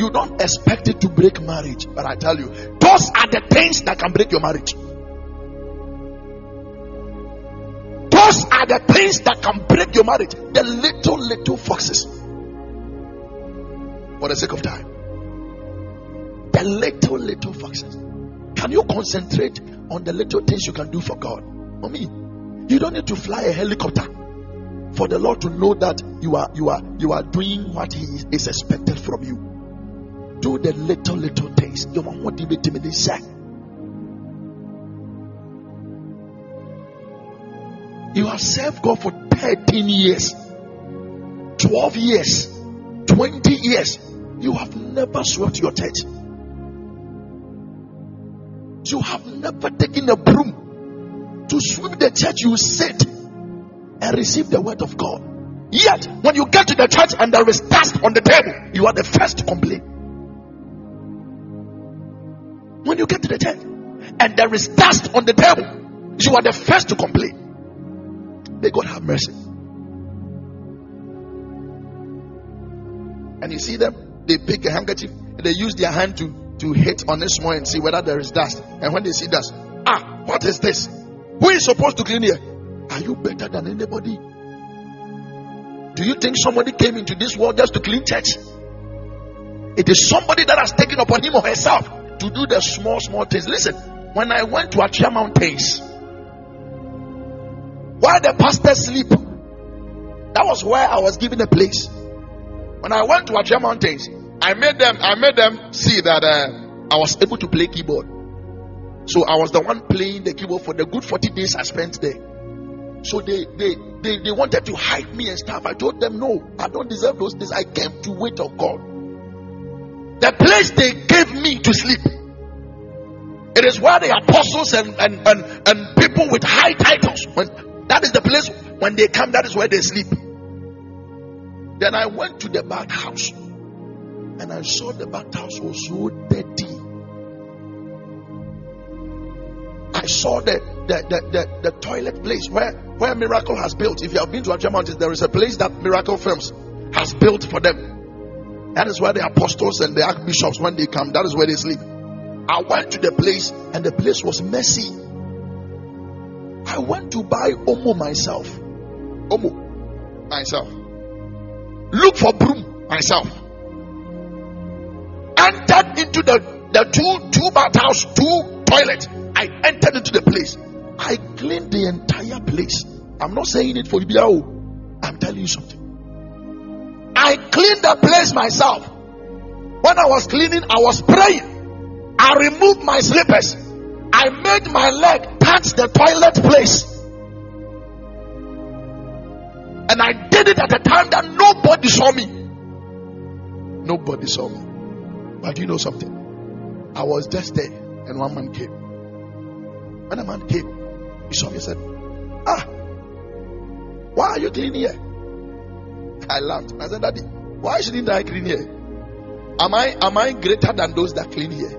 You 0.00 0.08
don't 0.08 0.40
expect 0.40 0.88
it 0.88 1.02
to 1.02 1.10
break 1.10 1.42
marriage, 1.42 1.86
but 1.94 2.06
I 2.06 2.14
tell 2.14 2.38
you, 2.38 2.46
those 2.46 3.10
are 3.10 3.26
the 3.26 3.42
things 3.50 3.82
that 3.82 3.98
can 3.98 4.12
break 4.12 4.32
your 4.32 4.40
marriage. 4.40 4.72
Those 8.10 8.44
are 8.46 8.64
the 8.64 8.80
things 8.88 9.20
that 9.20 9.42
can 9.42 9.66
break 9.66 9.94
your 9.94 10.04
marriage. 10.04 10.30
The 10.30 10.62
little, 10.62 11.18
little 11.18 11.58
foxes. 11.58 12.04
For 14.20 14.28
the 14.30 14.36
sake 14.36 14.52
of 14.52 14.62
time. 14.62 14.86
The 16.52 16.64
little, 16.64 17.18
little 17.18 17.52
foxes. 17.52 17.94
Can 18.56 18.72
you 18.72 18.84
concentrate 18.84 19.60
on 19.90 20.04
the 20.04 20.14
little 20.14 20.40
things 20.40 20.66
you 20.66 20.72
can 20.72 20.90
do 20.90 21.02
for 21.02 21.16
God? 21.16 21.44
Mommy, 21.44 22.04
you 22.72 22.78
don't 22.78 22.94
need 22.94 23.06
to 23.08 23.16
fly 23.16 23.42
a 23.42 23.52
helicopter 23.52 24.04
for 24.94 25.08
the 25.08 25.18
Lord 25.18 25.42
to 25.42 25.50
know 25.50 25.74
that 25.74 26.00
you 26.22 26.36
are 26.36 26.50
you 26.54 26.70
are 26.70 26.80
you 26.98 27.12
are 27.12 27.22
doing 27.22 27.74
what 27.74 27.92
He 27.92 28.06
is 28.32 28.46
expected 28.48 28.98
from 28.98 29.24
you. 29.24 29.59
Do 30.40 30.58
the 30.58 30.72
little 30.72 31.16
little 31.16 31.54
things. 31.54 31.86
You 31.92 32.02
want 32.02 32.38
to 32.38 32.46
be 32.46 32.56
You 38.12 38.26
have 38.26 38.40
served 38.40 38.82
God 38.82 39.00
for 39.00 39.12
13 39.12 39.88
years, 39.88 40.34
12 41.58 41.96
years, 41.96 42.46
20 43.06 43.54
years. 43.54 43.98
You 44.40 44.52
have 44.54 44.74
never 44.74 45.22
swept 45.22 45.60
your 45.60 45.72
church. 45.72 46.00
You 48.84 49.00
have 49.00 49.26
never 49.26 49.70
taken 49.70 50.08
a 50.08 50.16
broom 50.16 51.46
to 51.48 51.60
sweep 51.60 51.98
the 51.98 52.10
church. 52.10 52.40
You 52.40 52.56
sit 52.56 53.06
and 53.06 54.16
receive 54.16 54.50
the 54.50 54.60
word 54.60 54.82
of 54.82 54.96
God. 54.96 55.22
Yet, 55.70 56.06
when 56.22 56.34
you 56.34 56.46
get 56.46 56.68
to 56.68 56.74
the 56.74 56.88
church 56.88 57.14
and 57.16 57.32
there 57.32 57.48
is 57.48 57.60
dust 57.60 58.02
on 58.02 58.12
the 58.12 58.22
table, 58.22 58.70
you 58.74 58.86
are 58.86 58.92
the 58.92 59.04
first 59.04 59.38
to 59.38 59.44
complain. 59.44 59.99
When 62.84 62.98
you 62.98 63.06
get 63.06 63.22
to 63.22 63.28
the 63.28 63.38
church 63.38 63.58
and 64.18 64.36
there 64.36 64.52
is 64.54 64.68
dust 64.68 65.14
on 65.14 65.24
the 65.24 65.34
table, 65.34 66.16
you 66.18 66.34
are 66.34 66.42
the 66.42 66.52
first 66.52 66.88
to 66.88 66.96
complain. 66.96 68.58
May 68.60 68.70
God 68.70 68.86
have 68.86 69.02
mercy. 69.02 69.32
And 73.42 73.52
you 73.52 73.58
see 73.58 73.76
them, 73.76 74.24
they 74.26 74.38
pick 74.38 74.64
a 74.66 74.70
handkerchief 74.70 75.10
and 75.10 75.40
they 75.40 75.52
use 75.52 75.74
their 75.74 75.90
hand 75.90 76.16
to 76.18 76.40
to 76.60 76.72
hit 76.74 77.08
on 77.08 77.18
this 77.20 77.38
one 77.40 77.56
and 77.56 77.66
see 77.66 77.80
whether 77.80 78.02
there 78.02 78.18
is 78.18 78.30
dust. 78.30 78.62
And 78.82 78.92
when 78.92 79.02
they 79.02 79.12
see 79.12 79.26
dust, 79.26 79.52
ah, 79.86 80.22
what 80.26 80.44
is 80.44 80.60
this? 80.60 80.86
Who 80.86 81.48
is 81.48 81.64
supposed 81.64 81.96
to 81.96 82.04
clean 82.04 82.22
here? 82.22 82.38
Are 82.90 83.00
you 83.00 83.16
better 83.16 83.48
than 83.48 83.66
anybody? 83.66 84.18
Do 85.94 86.04
you 86.04 86.14
think 86.14 86.36
somebody 86.36 86.72
came 86.72 86.96
into 86.96 87.14
this 87.14 87.36
world 87.36 87.56
just 87.56 87.74
to 87.74 87.80
clean 87.80 88.04
church? 88.04 88.36
It 89.76 89.88
is 89.88 90.08
somebody 90.08 90.44
that 90.44 90.58
has 90.58 90.72
taken 90.72 91.00
upon 91.00 91.22
him 91.22 91.34
or 91.34 91.42
herself 91.42 91.88
to 92.20 92.30
do 92.30 92.46
the 92.46 92.60
small, 92.60 93.00
small 93.00 93.24
things. 93.24 93.48
Listen, 93.48 93.74
when 94.14 94.32
I 94.32 94.44
went 94.44 94.72
to 94.72 94.78
Atwea 94.78 95.12
Mountains, 95.12 95.80
while 98.00 98.20
the 98.20 98.34
pastor 98.38 98.74
sleep, 98.74 99.08
that 99.08 100.44
was 100.44 100.64
where 100.64 100.88
I 100.88 101.00
was 101.00 101.16
given 101.16 101.40
a 101.40 101.46
place. 101.46 101.86
When 101.86 102.92
I 102.92 103.02
went 103.04 103.26
to 103.28 103.34
Atwea 103.34 103.60
Mountains, 103.60 104.08
I 104.42 104.54
made 104.54 104.78
them, 104.78 104.96
I 105.00 105.14
made 105.16 105.36
them 105.36 105.72
see 105.72 106.00
that 106.00 106.24
uh, 106.24 106.94
I 106.94 106.96
was 106.98 107.20
able 107.20 107.36
to 107.38 107.48
play 107.48 107.66
keyboard. 107.66 108.06
So 109.06 109.24
I 109.24 109.36
was 109.36 109.50
the 109.50 109.60
one 109.60 109.86
playing 109.86 110.24
the 110.24 110.34
keyboard 110.34 110.62
for 110.62 110.74
the 110.74 110.86
good 110.86 111.04
40 111.04 111.30
days 111.30 111.56
I 111.56 111.62
spent 111.62 112.00
there. 112.00 112.18
So 113.02 113.20
they, 113.20 113.46
they, 113.56 113.76
they, 114.02 114.18
they 114.18 114.30
wanted 114.30 114.66
to 114.66 114.76
hide 114.76 115.14
me 115.14 115.28
and 115.28 115.38
stuff. 115.38 115.66
I 115.66 115.72
told 115.72 116.00
them, 116.00 116.18
no, 116.18 116.42
I 116.58 116.68
don't 116.68 116.88
deserve 116.88 117.18
those 117.18 117.34
things. 117.34 117.52
I 117.52 117.64
came 117.64 118.02
to 118.02 118.12
wait 118.12 118.38
on 118.40 118.56
God. 118.56 118.89
The 120.20 120.32
place 120.32 120.70
they 120.70 120.92
gave 120.92 121.32
me 121.32 121.58
to 121.60 121.74
sleep. 121.74 122.00
It 123.56 123.64
is 123.64 123.80
where 123.80 123.98
the 124.00 124.16
apostles 124.16 124.72
and, 124.74 124.94
and, 124.98 125.26
and, 125.26 125.68
and 125.68 125.96
people 125.96 126.28
with 126.30 126.44
high 126.44 126.72
titles, 126.72 127.26
when 127.34 127.48
that 127.88 128.04
is 128.04 128.12
the 128.12 128.20
place 128.20 128.48
when 128.78 128.96
they 128.96 129.08
come, 129.08 129.32
that 129.32 129.44
is 129.44 129.54
where 129.54 129.68
they 129.68 129.80
sleep. 129.80 130.06
Then 131.80 131.94
I 131.94 132.06
went 132.06 132.40
to 132.40 132.48
the 132.48 132.62
back 132.62 132.90
house 132.90 133.30
and 133.30 134.52
I 134.52 134.62
saw 134.62 134.92
the 134.92 135.06
bathhouse 135.06 135.58
was 135.58 135.86
so 135.86 136.08
dirty. 136.08 136.68
I 139.92 140.06
saw 140.06 140.40
the 140.40 140.60
the, 140.86 141.02
the, 141.08 141.20
the, 141.30 141.70
the, 141.70 141.70
toilet 141.78 142.22
place 142.22 142.48
where, 142.48 142.72
where 142.72 143.14
Miracle 143.14 143.56
has 143.56 143.74
built. 143.74 144.02
If 144.02 144.12
you 144.12 144.18
have 144.18 144.32
been 144.32 144.42
to 144.44 144.50
Atwea 144.50 144.72
Mountains, 144.72 144.96
there 144.96 145.12
is 145.12 145.22
a 145.22 145.28
place 145.28 145.56
that 145.58 145.72
Miracle 145.72 146.16
Films 146.16 146.52
has 146.92 147.14
built 147.14 147.44
for 147.44 147.60
them. 147.60 147.99
That 148.74 148.86
is 148.86 149.00
where 149.00 149.12
the 149.12 149.24
apostles 149.26 149.80
and 149.80 149.96
the 149.96 150.04
archbishops, 150.04 150.60
when 150.60 150.76
they 150.76 150.86
come, 150.86 151.12
that 151.12 151.24
is 151.24 151.34
where 151.34 151.46
they 151.46 151.54
sleep. 151.54 151.80
I 151.80 152.62
went 152.62 152.92
to 152.92 152.98
the 152.98 153.12
place 153.12 153.50
and 153.50 153.84
the 153.84 153.92
place 153.92 154.22
was 154.22 154.42
messy. 154.42 154.90
I 156.66 156.78
went 156.78 157.12
to 157.12 157.22
buy 157.22 157.52
Omo 157.52 157.96
myself. 157.96 158.48
Omo 158.48 160.28
myself. 160.28 160.68
Look 161.92 162.16
for 162.16 162.32
broom 162.32 162.86
myself 162.88 163.40
entered 165.40 165.98
into 165.98 166.22
the, 166.22 166.38
the 166.72 166.84
two 166.84 167.30
two 167.30 167.50
bathhouse, 167.50 168.04
two 168.14 168.62
toilet. 168.64 169.08
I 169.34 169.46
entered 169.64 169.96
into 169.96 170.12
the 170.12 170.22
place. 170.22 170.56
I 170.98 171.16
cleaned 171.16 171.72
the 171.72 171.88
entire 171.88 172.40
place. 172.40 172.84
I'm 173.20 173.34
not 173.34 173.46
saying 173.46 173.76
it 173.76 173.88
for 173.88 174.00
you. 174.00 174.98
I'm 175.02 175.18
telling 175.18 175.40
you 175.40 175.46
something. 175.46 175.79
I 177.22 177.36
cleaned 177.36 177.82
the 177.82 177.96
place 178.00 178.32
myself. 178.32 178.88
When 178.88 179.98
I 179.98 180.06
was 180.06 180.26
cleaning, 180.26 180.62
I 180.64 180.78
was 180.78 181.02
praying. 181.02 182.16
I 182.18 182.34
removed 182.34 182.82
my 182.82 183.00
slippers. 183.00 183.54
I 184.12 184.30
made 184.30 184.70
my 184.70 184.88
leg 184.90 185.38
touch 185.38 185.74
the 185.74 185.88
toilet 185.88 186.34
place. 186.48 186.84
And 189.90 190.00
I 190.00 190.28
did 190.28 190.48
it 190.48 190.58
at 190.58 190.72
a 190.72 190.78
time 190.78 191.10
that 191.10 191.26
nobody 191.26 191.88
saw 191.88 192.10
me. 192.10 192.24
Nobody 193.84 194.26
saw 194.26 194.48
me. 194.48 195.40
But 195.42 195.58
you 195.58 195.66
know 195.66 195.76
something? 195.76 196.92
I 196.94 197.02
was 197.02 197.26
just 197.26 197.54
there 197.54 197.70
and 198.06 198.18
one 198.18 198.34
man 198.34 198.52
came. 198.54 198.70
When 200.08 200.18
a 200.18 200.24
man 200.24 200.48
came, 200.48 201.28
he 201.28 201.36
saw 201.36 201.48
me 201.48 201.56
and 201.56 201.62
said, 201.62 201.76
Ah, 202.46 202.64
why 204.14 204.30
are 204.30 204.38
you 204.38 204.50
cleaning 204.50 204.80
here? 204.80 205.09
I 206.28 206.40
laughed. 206.40 206.72
I 206.80 206.88
said, 206.88 207.02
Daddy, 207.02 207.22
why 207.22 207.80
shouldn't 207.80 208.08
I 208.08 208.22
clean 208.22 208.44
here? 208.44 208.68
Am 209.60 209.74
I 209.74 209.96
am 210.00 210.16
I 210.16 210.32
greater 210.32 210.72
than 210.72 210.94
those 210.94 211.14
that 211.14 211.30
clean 211.30 211.50
here? 211.50 211.78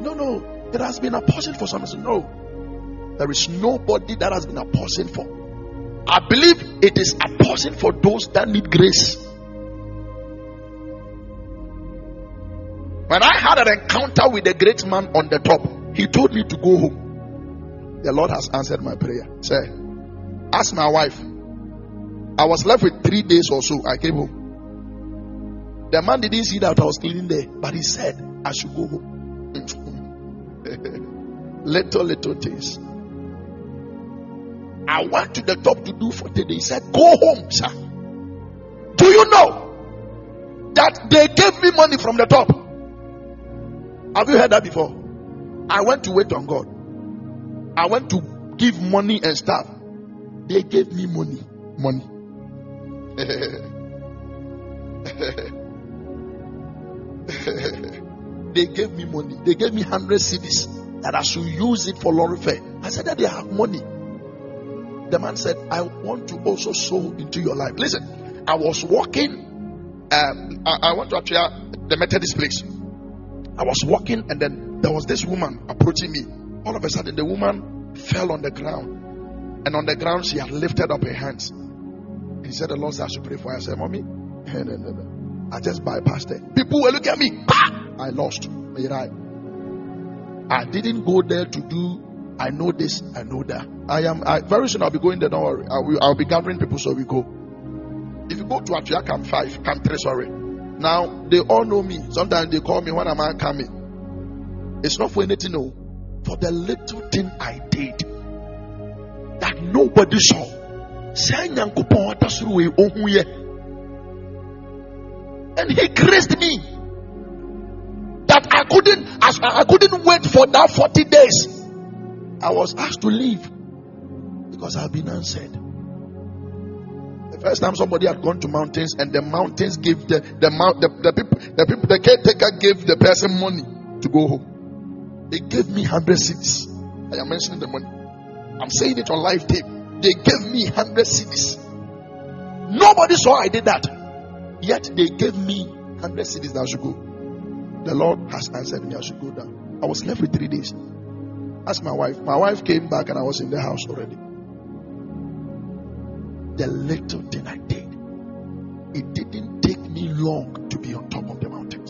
No, 0.00 0.14
no. 0.14 0.70
It 0.72 0.80
has 0.80 1.00
been 1.00 1.14
a 1.14 1.22
portion 1.22 1.54
for 1.54 1.66
some. 1.66 1.86
Said, 1.86 2.02
No. 2.02 3.16
There 3.18 3.30
is 3.30 3.48
nobody 3.48 4.14
that 4.16 4.32
has 4.32 4.46
been 4.46 4.58
a 4.58 4.64
portion 4.64 5.08
for. 5.08 6.04
I 6.06 6.20
believe 6.28 6.62
it 6.82 6.98
is 6.98 7.14
a 7.14 7.42
portion 7.42 7.74
for 7.74 7.92
those 7.92 8.28
that 8.28 8.48
need 8.48 8.70
grace. 8.70 9.16
When 13.08 13.22
I 13.22 13.38
had 13.38 13.58
an 13.58 13.80
encounter 13.80 14.28
with 14.30 14.46
a 14.46 14.54
great 14.54 14.86
man 14.86 15.08
on 15.16 15.28
the 15.28 15.38
top, 15.38 15.96
he 15.96 16.06
told 16.06 16.32
me 16.32 16.44
to 16.44 16.56
go 16.56 16.76
home. 16.76 18.00
The 18.02 18.12
Lord 18.12 18.30
has 18.30 18.48
answered 18.52 18.82
my 18.82 18.94
prayer. 18.96 19.26
Say, 19.40 19.56
ask 20.52 20.74
my 20.74 20.88
wife. 20.88 21.18
I 22.38 22.44
was 22.44 22.64
left 22.64 22.84
with 22.84 23.02
three 23.02 23.22
days 23.22 23.50
or 23.50 23.60
so. 23.62 23.84
I 23.84 23.96
came 23.96 24.14
home. 24.14 25.88
The 25.90 26.00
man 26.02 26.20
didn't 26.20 26.44
see 26.44 26.60
that 26.60 26.78
I 26.78 26.84
was 26.84 26.98
cleaning 26.98 27.26
there, 27.26 27.48
but 27.48 27.74
he 27.74 27.82
said 27.82 28.22
I 28.44 28.52
should 28.52 28.76
go 28.76 28.86
home. 28.86 29.52
little, 31.64 32.04
little 32.04 32.34
things. 32.34 32.78
I 34.86 35.04
went 35.06 35.34
to 35.34 35.42
the 35.42 35.56
top 35.56 35.84
to 35.84 35.92
do 35.92 36.12
40 36.12 36.44
days. 36.44 36.54
He 36.54 36.60
said, 36.60 36.92
Go 36.92 37.16
home, 37.16 37.50
sir. 37.50 37.70
Do 38.96 39.06
you 39.06 39.28
know 39.30 39.64
that 40.74 41.08
they 41.10 41.26
gave 41.28 41.60
me 41.62 41.70
money 41.72 41.98
from 41.98 42.16
the 42.16 42.26
top? 42.26 42.48
Have 44.16 44.28
you 44.28 44.38
heard 44.38 44.52
that 44.52 44.62
before? 44.62 44.94
I 45.68 45.82
went 45.82 46.04
to 46.04 46.12
wait 46.12 46.32
on 46.32 46.46
God. 46.46 46.68
I 47.76 47.86
went 47.86 48.10
to 48.10 48.54
give 48.56 48.80
money 48.80 49.20
and 49.22 49.36
stuff. 49.36 49.66
They 50.46 50.62
gave 50.62 50.92
me 50.92 51.06
money. 51.06 51.42
Money. 51.76 52.06
they 58.54 58.66
gave 58.66 58.92
me 58.92 59.06
money. 59.06 59.36
They 59.44 59.56
gave 59.56 59.74
me 59.74 59.82
100 59.82 60.20
cedis 60.20 61.02
that 61.02 61.16
I 61.16 61.22
should 61.22 61.46
use 61.46 61.88
it 61.88 61.98
for 61.98 62.12
lorry 62.12 62.38
fare. 62.38 62.60
I 62.82 62.90
said 62.90 63.06
that 63.06 63.18
they 63.18 63.26
have 63.26 63.50
money. 63.50 63.78
The 63.78 65.18
man 65.18 65.36
said, 65.36 65.56
I 65.70 65.80
want 65.82 66.28
to 66.28 66.36
also 66.42 66.70
sow 66.72 67.10
into 67.12 67.40
your 67.40 67.56
life. 67.56 67.72
Listen, 67.76 68.44
I 68.46 68.54
was 68.54 68.84
walking. 68.84 70.06
Um, 70.12 70.62
I, 70.64 70.78
I 70.82 70.92
went 70.94 71.10
to 71.10 71.16
actually 71.16 71.38
the 71.88 71.96
Methodist 71.96 72.36
place. 72.36 72.62
I 72.62 73.64
was 73.64 73.82
walking, 73.84 74.30
and 74.30 74.40
then 74.40 74.80
there 74.80 74.92
was 74.92 75.06
this 75.06 75.24
woman 75.24 75.64
approaching 75.68 76.12
me. 76.12 76.20
All 76.64 76.76
of 76.76 76.84
a 76.84 76.90
sudden, 76.90 77.16
the 77.16 77.24
woman 77.24 77.96
fell 77.96 78.30
on 78.30 78.42
the 78.42 78.52
ground, 78.52 79.66
and 79.66 79.74
on 79.74 79.86
the 79.86 79.96
ground, 79.96 80.24
she 80.24 80.38
had 80.38 80.52
lifted 80.52 80.92
up 80.92 81.02
her 81.02 81.12
hands. 81.12 81.52
He 82.48 82.54
said, 82.54 82.70
The 82.70 82.76
Lord 82.76 82.94
said, 82.94 83.04
I 83.04 83.08
should 83.08 83.24
pray 83.24 83.36
for 83.36 83.52
her. 83.52 83.58
I 83.58 83.60
said, 83.60 83.78
Mommy, 83.78 84.00
no, 84.02 84.62
no, 84.62 84.90
no. 84.90 85.50
I 85.52 85.60
just 85.60 85.84
bypassed 85.84 86.32
it. 86.32 86.56
People 86.56 86.82
were 86.82 86.90
looking 86.90 87.12
at 87.12 87.18
me. 87.18 87.44
I 87.48 88.08
lost. 88.10 88.48
I 90.50 90.64
didn't 90.64 91.04
go 91.04 91.22
there 91.22 91.44
to 91.44 91.60
do 91.60 92.08
I 92.40 92.50
know 92.50 92.70
this, 92.70 93.02
I 93.16 93.24
know 93.24 93.42
that. 93.42 93.66
I 93.88 94.02
am 94.02 94.22
I, 94.24 94.40
very 94.40 94.68
soon 94.68 94.82
I'll 94.82 94.90
be 94.90 95.00
going 95.00 95.18
there, 95.18 95.28
don't 95.28 95.42
worry. 95.42 95.64
I 95.64 95.80
will, 95.80 95.98
I'll 96.00 96.14
be 96.14 96.24
gathering 96.24 96.58
people 96.58 96.78
so 96.78 96.92
we 96.92 97.04
go. 97.04 97.26
If 98.30 98.38
you 98.38 98.44
go 98.44 98.60
to 98.60 98.72
Atwea 98.72 99.04
Camp 99.04 99.26
5, 99.26 99.64
Camp 99.64 99.84
3, 99.84 99.96
sorry. 99.98 100.28
Now 100.28 101.26
they 101.28 101.40
all 101.40 101.64
know 101.64 101.82
me. 101.82 101.98
Sometimes 102.10 102.52
they 102.52 102.60
call 102.60 102.80
me 102.80 102.92
when 102.92 103.08
am 103.08 103.20
I 103.20 103.32
coming. 103.32 104.80
It's 104.84 104.98
not 105.00 105.10
for 105.10 105.24
anything, 105.24 105.52
no. 105.52 105.74
For 106.24 106.36
the 106.36 106.52
little 106.52 107.08
thing 107.08 107.30
I 107.40 107.58
did 107.70 107.98
that 109.40 109.60
nobody 109.60 110.18
saw. 110.20 110.57
And 115.58 115.72
he 115.72 115.88
graced 115.88 116.38
me 116.38 116.58
that 118.26 118.46
I 118.52 118.64
couldn't 118.64 119.08
I 119.20 119.64
couldn't 119.64 120.04
wait 120.04 120.24
for 120.26 120.46
that 120.46 120.70
40 120.70 121.04
days. 121.04 121.48
I 122.40 122.52
was 122.52 122.74
asked 122.76 123.00
to 123.00 123.08
leave 123.08 123.42
because 124.50 124.76
I've 124.76 124.92
been 124.92 125.08
answered. 125.08 125.52
The 127.32 127.40
first 127.40 127.62
time 127.62 127.74
somebody 127.76 128.06
had 128.06 128.22
gone 128.22 128.40
to 128.40 128.48
mountains 128.48 128.94
and 128.98 129.12
the 129.12 129.22
mountains 129.22 129.76
gave 129.76 130.06
the 130.06 130.20
the 130.20 130.50
mount 130.50 130.80
the, 130.80 130.88
the 130.88 131.12
people 131.12 131.38
the 131.38 131.66
people 131.66 131.86
the 131.88 131.98
caretaker 131.98 132.50
gave 132.58 132.86
the 132.86 132.96
person 132.96 133.38
money 133.40 133.62
to 134.02 134.08
go 134.08 134.28
home. 134.28 135.26
They 135.30 135.40
gave 135.40 135.68
me 135.68 135.82
hundred 135.82 136.18
cedis. 136.18 136.66
I 137.12 137.20
am 137.20 137.28
mentioning 137.28 137.60
the 137.60 137.68
money. 137.68 137.86
I'm 138.60 138.70
saying 138.70 138.98
it 138.98 139.10
on 139.10 139.18
live 139.18 139.46
tape. 139.46 139.77
They 140.00 140.12
gave 140.12 140.52
me 140.52 140.66
hundred 140.66 141.06
cedis. 141.06 141.58
Nobody 142.70 143.16
saw 143.16 143.34
I 143.34 143.48
did 143.48 143.64
that. 143.64 143.86
Yet 144.60 144.90
they 144.94 145.08
gave 145.08 145.36
me 145.36 145.66
hundred 146.00 146.26
cedis 146.26 146.52
that 146.52 146.62
I 146.62 146.66
should 146.66 146.82
go. 146.82 146.92
The 147.84 147.94
Lord 147.94 148.30
has 148.30 148.48
answered 148.48 148.84
me. 148.84 148.94
I 148.94 149.00
should 149.00 149.20
go 149.20 149.30
down. 149.30 149.80
I 149.82 149.86
was 149.86 150.04
left 150.04 150.20
with 150.20 150.32
three 150.32 150.48
days. 150.48 150.74
Ask 151.66 151.82
my 151.82 151.92
wife. 151.92 152.20
My 152.20 152.36
wife 152.36 152.64
came 152.64 152.88
back 152.88 153.08
and 153.08 153.18
I 153.18 153.22
was 153.22 153.40
in 153.40 153.50
the 153.50 153.60
house 153.60 153.86
already. 153.88 154.16
The 156.56 156.66
little 156.66 157.22
thing 157.22 157.46
I 157.46 157.56
did, 157.56 157.88
it 158.94 159.14
didn't 159.14 159.62
take 159.62 159.78
me 159.78 160.08
long 160.08 160.68
to 160.70 160.78
be 160.78 160.94
on 160.94 161.08
top 161.08 161.28
of 161.30 161.40
the 161.40 161.48
mountain. 161.48 161.84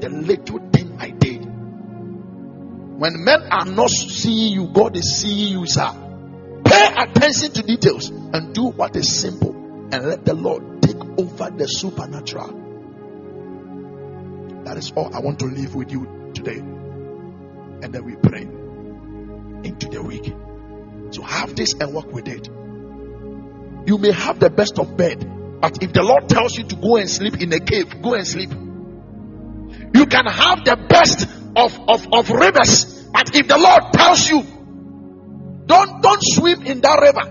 The 0.00 0.08
little 0.08 0.70
thing 0.70 0.96
I 0.98 1.10
did. 1.10 1.44
When 1.44 3.24
men 3.24 3.48
are 3.50 3.66
not 3.66 3.90
seeing 3.90 4.52
you, 4.52 4.68
God 4.68 4.96
is 4.96 5.20
seeing 5.20 5.58
you, 5.58 5.66
sir. 5.66 6.09
Pay 6.80 6.94
attention 6.96 7.52
to 7.52 7.62
details 7.62 8.08
and 8.08 8.54
do 8.54 8.68
what 8.70 8.96
is 8.96 9.20
simple 9.20 9.54
and 9.92 10.06
let 10.06 10.24
the 10.24 10.32
Lord 10.32 10.80
take 10.80 10.96
over 10.96 11.50
the 11.50 11.66
supernatural. 11.66 12.56
That 14.64 14.78
is 14.78 14.90
all 14.92 15.14
I 15.14 15.20
want 15.20 15.40
to 15.40 15.44
leave 15.44 15.74
with 15.74 15.92
you 15.92 16.32
today 16.32 16.56
and 16.56 17.92
then 17.92 18.02
we 18.02 18.16
pray 18.16 18.42
into 19.68 19.88
the 19.90 20.02
week. 20.02 20.32
So 21.10 21.22
have 21.22 21.54
this 21.54 21.74
and 21.74 21.92
work 21.92 22.10
with 22.12 22.28
it. 22.28 22.48
You 23.86 23.98
may 23.98 24.12
have 24.12 24.40
the 24.40 24.48
best 24.48 24.78
of 24.78 24.96
bed, 24.96 25.60
but 25.60 25.82
if 25.82 25.92
the 25.92 26.02
Lord 26.02 26.30
tells 26.30 26.56
you 26.56 26.64
to 26.64 26.76
go 26.76 26.96
and 26.96 27.10
sleep 27.10 27.42
in 27.42 27.52
a 27.52 27.60
cave, 27.60 28.00
go 28.00 28.14
and 28.14 28.26
sleep. 28.26 28.50
You 28.50 30.06
can 30.06 30.24
have 30.24 30.64
the 30.64 30.76
best 30.88 31.28
of, 31.56 31.78
of, 31.88 32.06
of 32.12 32.30
rivers, 32.30 33.04
but 33.12 33.34
if 33.34 33.48
the 33.48 33.58
Lord 33.58 33.92
tells 33.92 34.30
you, 34.30 34.46
don't 35.70 36.02
don't 36.02 36.22
swim 36.22 36.66
in 36.66 36.80
that 36.80 36.98
river. 37.00 37.26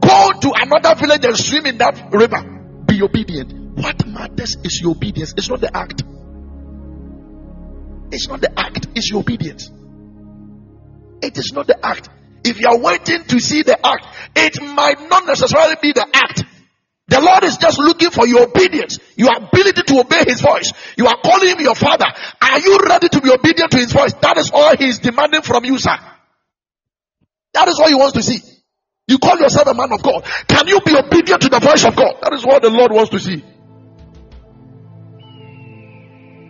Go 0.00 0.32
to 0.40 0.52
another 0.54 0.94
village 1.00 1.24
and 1.24 1.36
swim 1.36 1.66
in 1.66 1.78
that 1.78 2.12
river. 2.12 2.84
Be 2.86 3.02
obedient. 3.02 3.52
What 3.76 4.06
matters 4.06 4.56
is 4.62 4.80
your 4.80 4.92
obedience. 4.92 5.34
It's 5.36 5.48
not 5.48 5.60
the 5.60 5.74
act. 5.74 6.04
It's 8.14 8.28
not 8.28 8.40
the 8.40 8.52
act, 8.56 8.86
it's 8.94 9.10
your 9.10 9.20
obedience. 9.20 9.70
It 11.20 11.36
is 11.36 11.52
not 11.52 11.66
the 11.66 11.84
act. 11.84 12.08
If 12.44 12.60
you 12.60 12.68
are 12.68 12.78
waiting 12.78 13.24
to 13.24 13.40
see 13.40 13.62
the 13.62 13.74
act, 13.84 14.06
it 14.36 14.62
might 14.62 15.00
not 15.08 15.26
necessarily 15.26 15.74
be 15.82 15.92
the 15.92 16.06
act. 16.12 16.44
The 17.08 17.20
Lord 17.20 17.42
is 17.44 17.56
just 17.56 17.78
looking 17.78 18.10
for 18.10 18.26
your 18.26 18.48
obedience, 18.48 18.98
your 19.16 19.34
ability 19.36 19.82
to 19.82 20.00
obey 20.00 20.24
His 20.26 20.40
voice. 20.40 20.72
You 20.96 21.06
are 21.06 21.16
calling 21.24 21.48
Him 21.48 21.60
your 21.60 21.74
Father. 21.74 22.06
Are 22.40 22.60
you 22.60 22.78
ready 22.86 23.08
to 23.08 23.20
be 23.20 23.30
obedient 23.30 23.72
to 23.72 23.78
His 23.78 23.92
voice? 23.92 24.14
That 24.20 24.38
is 24.38 24.50
all 24.54 24.76
He 24.76 24.86
is 24.86 25.00
demanding 25.00 25.42
from 25.42 25.64
you, 25.64 25.78
sir. 25.78 25.96
That 27.54 27.68
is 27.68 27.78
what 27.78 27.88
He 27.88 27.94
wants 27.94 28.12
to 28.14 28.22
see. 28.22 28.40
You 29.06 29.18
call 29.18 29.38
yourself 29.38 29.68
a 29.68 29.74
man 29.74 29.92
of 29.92 30.02
God. 30.02 30.24
Can 30.48 30.66
you 30.66 30.80
be 30.80 30.96
obedient 30.96 31.42
to 31.42 31.48
the 31.48 31.60
voice 31.60 31.84
of 31.84 31.94
God? 31.94 32.16
That 32.22 32.32
is 32.32 32.44
what 32.44 32.62
the 32.62 32.70
Lord 32.70 32.90
wants 32.92 33.10
to 33.10 33.20
see. 33.20 33.44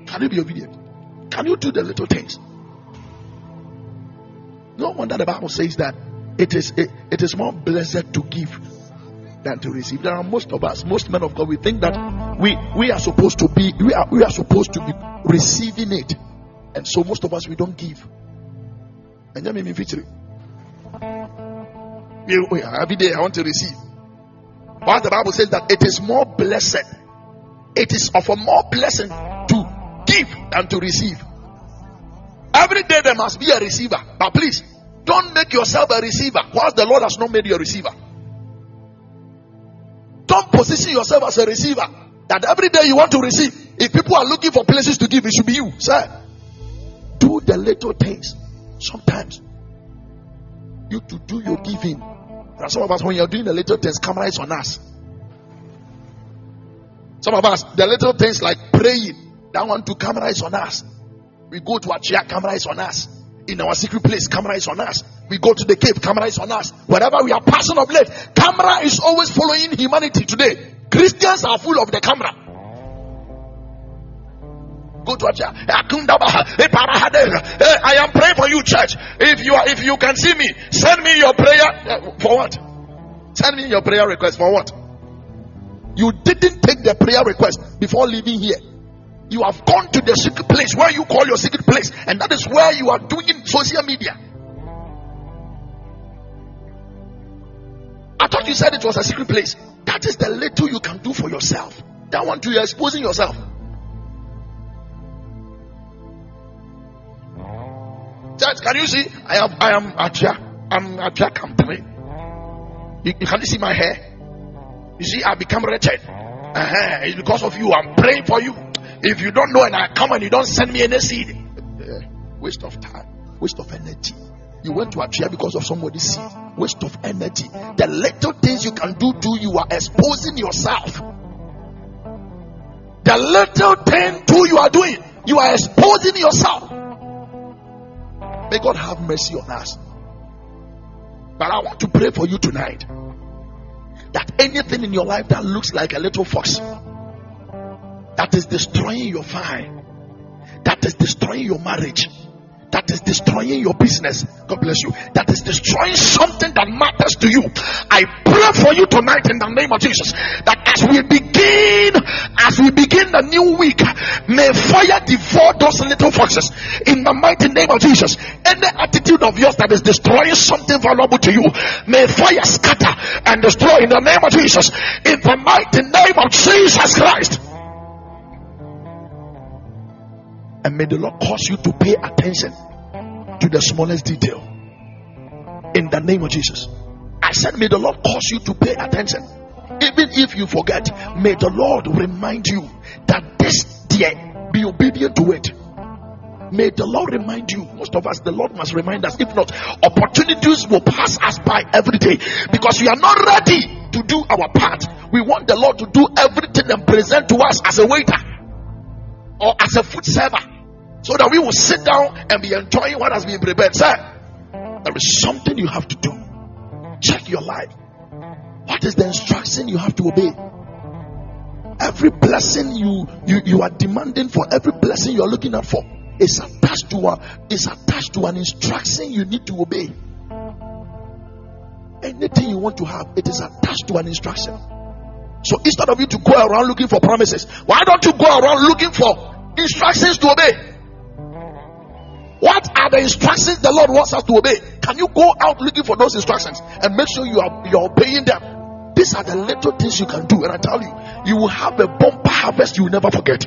Can 0.07 0.23
you 0.23 0.29
be 0.29 0.41
obedient? 0.41 1.31
Can 1.31 1.47
you 1.47 1.57
do 1.57 1.73
the 1.73 1.83
little 1.83 2.07
things? 2.07 2.39
No 4.77 4.91
wonder 4.91 5.17
the 5.17 5.27
Bible 5.27 5.49
says 5.49 5.77
that 5.77 5.95
it 6.39 6.55
is 6.55 6.73
it, 6.77 6.91
it 7.11 7.23
is 7.23 7.37
more 7.37 7.53
blessed 7.53 8.13
to 8.15 8.23
give 8.23 8.59
than 9.43 9.59
to 9.61 9.71
receive. 9.71 10.03
There 10.03 10.15
are 10.15 10.23
most 10.23 10.53
of 10.53 10.65
us, 10.65 10.85
most 10.85 11.11
men 11.11 11.23
of 11.23 11.35
God, 11.35 11.49
we 11.49 11.57
think 11.57 11.81
that 11.81 12.39
we 12.39 12.57
we 12.77 12.91
are 12.93 12.99
supposed 12.99 13.41
to 13.41 13.49
be 13.49 13.73
we 13.79 13.93
are 13.93 14.09
we 14.11 14.23
are 14.23 14.31
supposed 14.31 14.73
to 14.75 14.81
be 14.81 14.93
receiving 15.25 15.93
it, 15.93 16.15
and 16.75 16.87
so 16.87 17.05
most 17.05 17.25
of 17.25 17.35
us 17.35 17.49
we 17.49 17.57
don't 17.57 17.77
give. 17.77 18.07
And 19.35 19.45
then 19.45 19.55
maybe 19.55 19.73
feature 19.73 20.05
Oh 22.27 22.57
every 22.57 22.97
day 22.97 23.13
I 23.13 23.21
want 23.21 23.35
to 23.35 23.43
receive. 23.43 23.77
But 24.85 25.03
the 25.03 25.11
Bible 25.11 25.33
says 25.33 25.51
that 25.51 25.71
it 25.71 25.85
is 25.85 26.01
more 26.01 26.25
blessed. 26.25 26.85
It 27.77 27.93
is 27.93 28.11
of 28.15 28.29
a 28.29 28.37
more 28.37 28.65
blessing 28.71 29.09
to 29.09 30.05
give 30.07 30.29
than 30.51 30.69
to 30.69 30.79
receive. 30.79 31.23
Every 32.55 32.83
day 32.85 33.01
there 33.03 33.15
must 33.15 33.41
be 33.41 33.51
a 33.51 33.59
receiver. 33.59 33.97
But 34.19 34.33
please, 34.33 34.63
don't 35.05 35.35
make 35.35 35.53
yourself 35.53 35.91
a 35.91 36.01
receiver 36.01 36.41
whilst 36.55 36.77
the 36.77 36.87
Lord 36.87 37.03
has 37.03 37.19
not 37.19 37.31
made 37.31 37.47
you 37.47 37.55
a 37.55 37.59
receiver. 37.59 37.91
Don't 40.27 40.51
position 40.51 40.93
yourself 40.93 41.25
as 41.25 41.39
a 41.39 41.47
receiver 41.47 41.87
that 42.29 42.45
every 42.45 42.69
day 42.71 42.85
you 42.85 42.97
want 42.97 43.11
to 43.13 43.19
receive. 43.19 43.53
If 43.79 43.93
people 43.93 44.17
are 44.17 44.25
looking 44.25 44.53
for 44.53 44.65
places 44.65 44.99
to 44.99 45.09
give, 45.09 45.27
it 45.27 45.33
should 45.37 45.47
be 45.47 45.55
you, 45.55 45.73
sir. 45.79 46.23
Do 47.19 47.41
the 47.41 47.57
little 47.57 47.93
things. 47.93 48.35
Sometimes 48.79 49.43
you 50.91 51.01
to 51.01 51.19
do 51.19 51.43
your 51.43 51.57
giving. 51.59 52.14
Are 52.65 52.71
some 52.71 52.83
of 52.83 52.91
us 52.91 53.03
when 53.03 53.15
you're 53.15 53.27
doing 53.27 53.45
the 53.45 53.53
little 53.53 53.77
things, 53.77 53.99
camera 53.99 54.27
is 54.27 54.39
on 54.39 54.51
us. 54.51 54.81
Some 57.21 57.35
of 57.35 57.45
us, 57.45 57.63
the 57.63 57.87
little 57.87 58.15
things 58.15 58.41
like 58.41 58.57
praying, 58.73 59.51
that 59.53 59.69
one 59.69 59.83
to 59.85 59.95
camera 59.95 60.29
is 60.29 60.41
on 60.41 60.55
us. 60.55 60.83
We 61.51 61.61
go 61.61 61.77
to 61.77 61.91
a 61.93 62.01
chair, 62.01 62.25
camera 62.27 62.55
is 62.55 62.65
on 62.67 62.79
us. 62.79 63.07
In 63.49 63.61
our 63.61 63.75
secret 63.75 64.03
place, 64.03 64.29
camera 64.29 64.57
is 64.57 64.67
on 64.67 64.81
us. 64.81 65.05
We 65.29 65.37
go 65.37 65.53
to 65.53 65.65
the 65.65 65.77
cave, 65.77 66.01
camera 66.01 66.25
is 66.25 66.39
on 66.39 66.51
us. 66.53 66.71
Wherever 66.87 67.19
we 67.23 67.33
are 67.33 67.43
passing 67.43 67.77
of 67.77 67.91
late, 67.91 68.09
camera 68.35 68.81
is 68.83 68.99
always 68.99 69.29
following 69.29 69.77
humanity 69.77 70.25
today. 70.25 70.57
Christians 70.91 71.45
are 71.45 71.59
full 71.59 71.79
of 71.79 71.91
the 71.91 72.01
camera. 72.01 72.44
Go 75.05 75.17
to 75.17 75.27
a 75.27 75.33
chair. 75.33 75.53
I 75.53 75.83
am 78.03 78.11
praying 78.11 78.35
for 78.37 78.49
you, 78.49 78.63
church. 78.63 78.97
If 79.21 79.45
you 79.45 79.55
are, 79.55 79.69
if 79.69 79.85
you 79.85 79.97
can 79.97 80.17
see 80.17 80.35
me, 80.35 80.49
send 80.71 81.03
me 81.03 81.19
your 81.19 81.35
prayer. 81.35 81.67
Uh, 81.87 82.19
for 82.19 82.37
what? 82.37 82.59
Send 83.35 83.57
me 83.57 83.67
your 83.67 83.83
prayer 83.83 84.09
request 84.09 84.39
for 84.39 84.51
what? 84.53 84.73
You 85.97 86.13
didn't 86.13 86.63
take 86.63 86.83
the 86.83 86.95
prayer 86.99 87.23
request 87.25 87.79
before 87.79 88.07
leaving 88.07 88.41
here. 88.41 88.57
You 89.31 89.43
have 89.43 89.65
gone 89.65 89.91
to 89.93 90.01
the 90.01 90.15
secret 90.15 90.49
place 90.49 90.75
where 90.75 90.91
you 90.91 91.05
call 91.05 91.27
your 91.27 91.37
secret 91.37 91.67
place, 91.67 91.91
and 92.07 92.21
that 92.21 92.33
is 92.33 92.47
where 92.47 92.73
you 92.73 92.91
are 92.91 92.99
doing 92.99 93.45
social 93.45 93.83
media. 93.83 94.19
I 98.21 98.29
thought 98.29 98.47
you 98.47 98.55
said 98.55 98.75
it 98.75 98.85
was 98.85 98.97
a 98.97 99.05
secret 99.05 99.29
place. 99.29 99.57
That 99.85 100.07
is 100.07 100.17
the 100.17 100.31
little 100.31 100.69
you 100.69 100.81
can 100.81 100.99
do 100.99 101.13
for 101.13 101.29
yourself. 101.29 101.83
That 102.11 102.25
one 102.27 102.41
too, 102.41 102.53
you're 102.53 102.63
exposing 102.63 103.03
yourself. 103.03 103.37
Church, 108.39 108.61
can 108.63 108.77
you 108.77 108.87
see? 108.87 109.07
I 109.27 109.37
am 109.37 109.57
I 109.61 109.71
am 109.73 109.93
Atia. 109.93 110.67
I'm 110.71 110.97
Atia 110.97 111.33
company. 111.33 111.85
You, 113.05 113.13
you 113.21 113.27
can 113.27 113.41
you 113.41 113.47
see 113.47 113.59
my 113.59 113.73
hair? 113.73 114.17
You 114.99 115.07
see, 115.07 115.23
I 115.23 115.35
become 115.37 115.65
wretched. 115.65 116.01
Uh-huh. 116.09 116.99
It's 117.03 117.17
because 117.17 117.43
of 117.45 117.57
you. 117.57 117.73
I'm 117.73 117.95
praying 117.95 118.25
for 118.25 118.41
you. 118.41 118.55
If 119.03 119.21
you 119.21 119.31
don't 119.31 119.53
know 119.53 119.63
and 119.63 119.77
I 119.77 119.89
come 119.95 120.13
and 120.13 120.23
you 120.23 120.31
don't 120.31 120.47
send 120.47 120.73
me 120.73 120.83
any 120.83 120.99
seed, 120.99 121.31
uh, 121.31 121.85
waste 122.41 122.65
of 122.65 122.81
time, 122.81 123.39
waste 123.39 123.59
of 123.61 123.73
energy. 123.73 124.15
You 124.65 124.73
went 124.73 124.93
to 124.93 125.01
a 125.01 125.09
chair 125.09 125.29
because 125.29 125.55
of 125.55 125.65
somebody's 125.65 126.03
seed. 126.03 126.25
Waste 126.57 126.83
of 126.83 126.97
energy. 127.05 127.49
The 127.77 127.87
little 127.87 128.33
things 128.33 128.65
you 128.65 128.73
can 128.73 128.95
do 128.95 129.13
to 129.13 129.39
you 129.41 129.59
are 129.59 129.67
exposing 129.71 130.39
yourself. 130.39 130.95
The 133.05 133.17
little 133.17 133.77
thing 133.85 134.25
too 134.25 134.49
you 134.49 134.59
are 134.59 134.71
doing, 134.71 134.97
you 135.27 135.39
are 135.39 135.53
exposing 135.53 136.17
yourself. 136.17 136.84
May 138.55 138.61
God 138.61 138.77
have 138.77 139.01
mercy 139.01 139.35
on 139.35 139.51
us. 139.51 139.77
But 141.37 141.51
I 141.51 141.59
want 141.65 141.81
to 141.81 141.89
pray 141.89 142.13
for 142.13 142.25
you 142.25 142.39
tonight 142.39 142.87
that 144.13 144.31
anything 144.39 144.85
in 144.85 144.93
your 144.93 145.05
life 145.05 145.27
that 145.31 145.45
looks 145.45 145.73
like 145.73 145.93
a 145.93 145.99
little 145.99 146.25
fox 146.25 146.59
that 148.17 148.33
is 148.33 148.47
destroying 148.47 149.09
your 149.09 149.25
fire, 149.25 149.83
that 150.63 150.85
is 150.85 150.95
destroying 150.95 151.47
your 151.47 151.59
marriage, 151.59 152.09
that 152.71 152.91
is 152.91 153.01
destroying 153.01 153.61
your 153.61 153.75
business. 153.75 154.25
God 154.49 154.61
bless 154.61 154.83
you. 154.83 154.91
That 155.15 155.31
is 155.31 155.41
destroying 155.41 155.97
something 155.97 156.53
that 156.55 156.69
matters 156.69 157.17
to 157.23 157.29
you. 157.29 157.45
I 157.91 158.05
pray 158.25 158.51
for 158.53 158.73
you 158.75 158.87
tonight 158.87 159.31
in 159.31 159.39
the 159.39 159.49
name 159.49 159.73
of 159.73 159.81
Jesus 159.81 160.13
that 160.45 160.59
as 160.67 160.83
we 160.83 161.03
begin, 161.03 161.95
as 162.39 162.59
we 162.59 162.71
begin 162.71 163.13
the 163.13 163.23
new 163.23 163.57
week, 163.57 163.81
may 164.29 164.51
fire 164.53 165.01
devour 165.07 165.55
those 165.59 165.81
little 165.81 166.11
foxes 166.11 166.51
in 166.87 167.05
the 167.05 167.15
mighty 167.15 167.49
name 167.49 167.71
of 167.71 167.81
Jesus. 167.81 168.17
Any 168.45 168.67
attitude 168.67 169.23
of 169.23 169.39
yours 169.39 169.57
that 169.57 169.73
is 169.73 169.83
destroying 169.83 170.35
something 170.35 170.81
valuable 170.81 171.19
to 171.19 171.33
you, 171.33 171.47
may 171.87 172.07
fire 172.07 172.45
scatter 172.45 172.93
and 173.27 173.43
destroy 173.43 173.87
in 173.87 173.91
the 173.91 174.03
name 174.03 174.23
of 174.23 174.33
Jesus. 174.33 174.71
In 175.07 175.21
the 175.21 175.37
mighty 175.39 175.83
name 175.83 176.19
of 176.19 176.31
Jesus 176.31 176.99
Christ. 176.99 177.54
And 180.65 180.79
may 180.79 180.87
the 180.87 180.97
Lord 180.97 181.21
cause 181.21 181.47
you 181.51 181.59
to 181.59 181.73
pay 181.75 181.95
attention 181.95 182.51
to 183.39 183.49
the 183.51 183.61
smallest 183.61 184.07
detail. 184.07 184.41
In 185.75 185.91
the 185.91 186.01
name 186.03 186.23
of 186.23 186.31
Jesus. 186.31 186.67
I 187.23 187.33
said, 187.33 187.59
may 187.59 187.69
the 187.69 187.77
Lord 187.77 188.03
cause 188.03 188.31
you 188.33 188.39
to 188.41 188.55
pay 188.55 188.73
attention. 188.73 189.23
Even 189.83 190.09
if 190.13 190.35
you 190.37 190.47
forget, 190.47 190.89
may 191.19 191.35
the 191.35 191.51
Lord 191.53 191.87
remind 191.87 192.47
you 192.47 192.71
that 193.07 193.39
this 193.39 193.65
day 193.89 194.15
be 194.53 194.65
obedient 194.65 195.17
to 195.17 195.33
it. 195.33 195.53
May 196.53 196.71
the 196.71 196.87
Lord 196.87 197.13
remind 197.13 197.51
you. 197.51 197.65
Most 197.65 197.95
of 197.95 198.07
us, 198.07 198.21
the 198.21 198.33
Lord 198.33 198.57
must 198.57 198.73
remind 198.73 199.05
us. 199.05 199.21
If 199.21 199.35
not, 199.35 199.53
opportunities 199.83 200.67
will 200.69 200.81
pass 200.81 201.19
us 201.21 201.39
by 201.41 201.65
every 201.75 201.99
day 201.99 202.17
because 202.53 202.81
we 202.81 202.89
are 202.89 202.97
not 202.97 203.19
ready 203.19 203.61
to 203.93 204.03
do 204.03 204.25
our 204.31 204.49
part. 204.49 204.85
We 205.13 205.21
want 205.21 205.49
the 205.49 205.57
Lord 205.57 205.79
to 205.81 205.87
do 205.87 206.07
everything 206.17 206.71
and 206.71 206.87
present 206.87 207.29
to 207.29 207.37
us 207.37 207.61
as 207.67 207.79
a 207.81 207.87
waiter 207.87 208.17
or 209.41 209.57
as 209.61 209.77
a 209.77 209.83
food 209.83 210.07
server 210.07 210.54
so 211.05 211.13
that 211.19 211.29
we 211.31 211.39
will 211.39 211.53
sit 211.53 211.85
down 211.85 212.17
and 212.31 212.41
be 212.41 212.53
enjoying 212.55 212.99
what 212.99 213.13
has 213.13 213.27
been 213.27 213.39
prepared. 213.39 213.77
Sir, 213.77 213.93
there 214.53 214.97
is 214.97 215.21
something 215.21 215.59
you 215.59 215.69
have 215.69 215.87
to 215.89 215.97
do. 215.97 216.11
Check 217.01 217.29
your 217.29 217.43
life. 217.43 217.73
What 218.65 218.83
is 218.85 218.95
the 218.95 219.07
instruction 219.07 219.69
you 219.69 219.77
have 219.77 219.95
to 219.97 220.09
obey? 220.09 220.33
Every 221.79 222.11
blessing 222.11 222.75
you, 222.75 223.07
you, 223.27 223.41
you 223.45 223.63
are 223.63 223.69
demanding 223.69 224.31
for, 224.31 224.47
every 224.51 224.73
blessing 224.73 225.15
you 225.15 225.23
are 225.23 225.29
looking 225.29 225.55
out 225.55 225.67
for, 225.67 225.85
is 226.19 226.39
attached 226.39 226.89
to 226.91 226.97
a, 226.97 227.21
is 227.51 227.67
attached 227.67 228.15
to 228.15 228.25
an 228.25 228.39
instruction 228.39 229.13
you 229.13 229.27
need 229.27 229.47
to 229.47 229.61
obey. 229.61 229.93
Anything 232.03 232.49
you 232.49 232.59
want 232.59 232.79
to 232.79 232.85
have, 232.87 233.13
it 233.17 233.29
is 233.29 233.41
attached 233.41 233.89
to 233.89 233.97
an 233.97 234.07
instruction. 234.07 234.57
So 235.45 235.59
instead 235.65 235.91
of 235.91 236.01
you 236.01 236.07
to 236.07 236.19
go 236.19 236.33
around 236.33 236.69
looking 236.69 236.89
for 236.89 237.01
promises, 237.01 237.45
why 237.67 237.83
don't 237.85 238.03
you 238.07 238.13
go 238.15 238.39
around 238.39 238.63
looking 238.63 238.93
for 238.93 239.53
instructions 239.59 240.17
to 240.19 240.31
obey? 240.31 240.74
What 242.41 242.79
are 242.79 242.91
the 242.91 242.99
instructions 242.99 243.61
the 243.61 243.73
Lord 243.73 243.91
wants 243.91 244.13
us 244.13 244.23
to 244.25 244.37
obey? 244.37 244.61
Can 244.83 244.99
you 244.99 245.09
go 245.09 245.35
out 245.41 245.61
looking 245.61 245.85
for 245.85 245.97
those 245.97 246.15
instructions 246.15 246.61
and 246.83 246.97
make 246.97 247.09
sure 247.09 247.25
you 247.25 247.41
are 247.41 247.67
you 247.67 247.79
are 247.79 247.87
obeying 247.87 248.25
them? 248.25 248.95
These 248.95 249.15
are 249.15 249.25
the 249.25 249.37
little 249.37 249.73
things 249.73 249.99
you 249.99 250.07
can 250.07 250.27
do, 250.27 250.45
and 250.45 250.53
I 250.53 250.57
tell 250.57 250.81
you, 250.83 250.93
you 251.27 251.37
will 251.37 251.49
have 251.49 251.79
a 251.81 251.89
bumper 251.89 252.31
harvest 252.31 252.77
you 252.77 252.85
will 252.85 252.91
never 252.91 253.11
forget. 253.11 253.47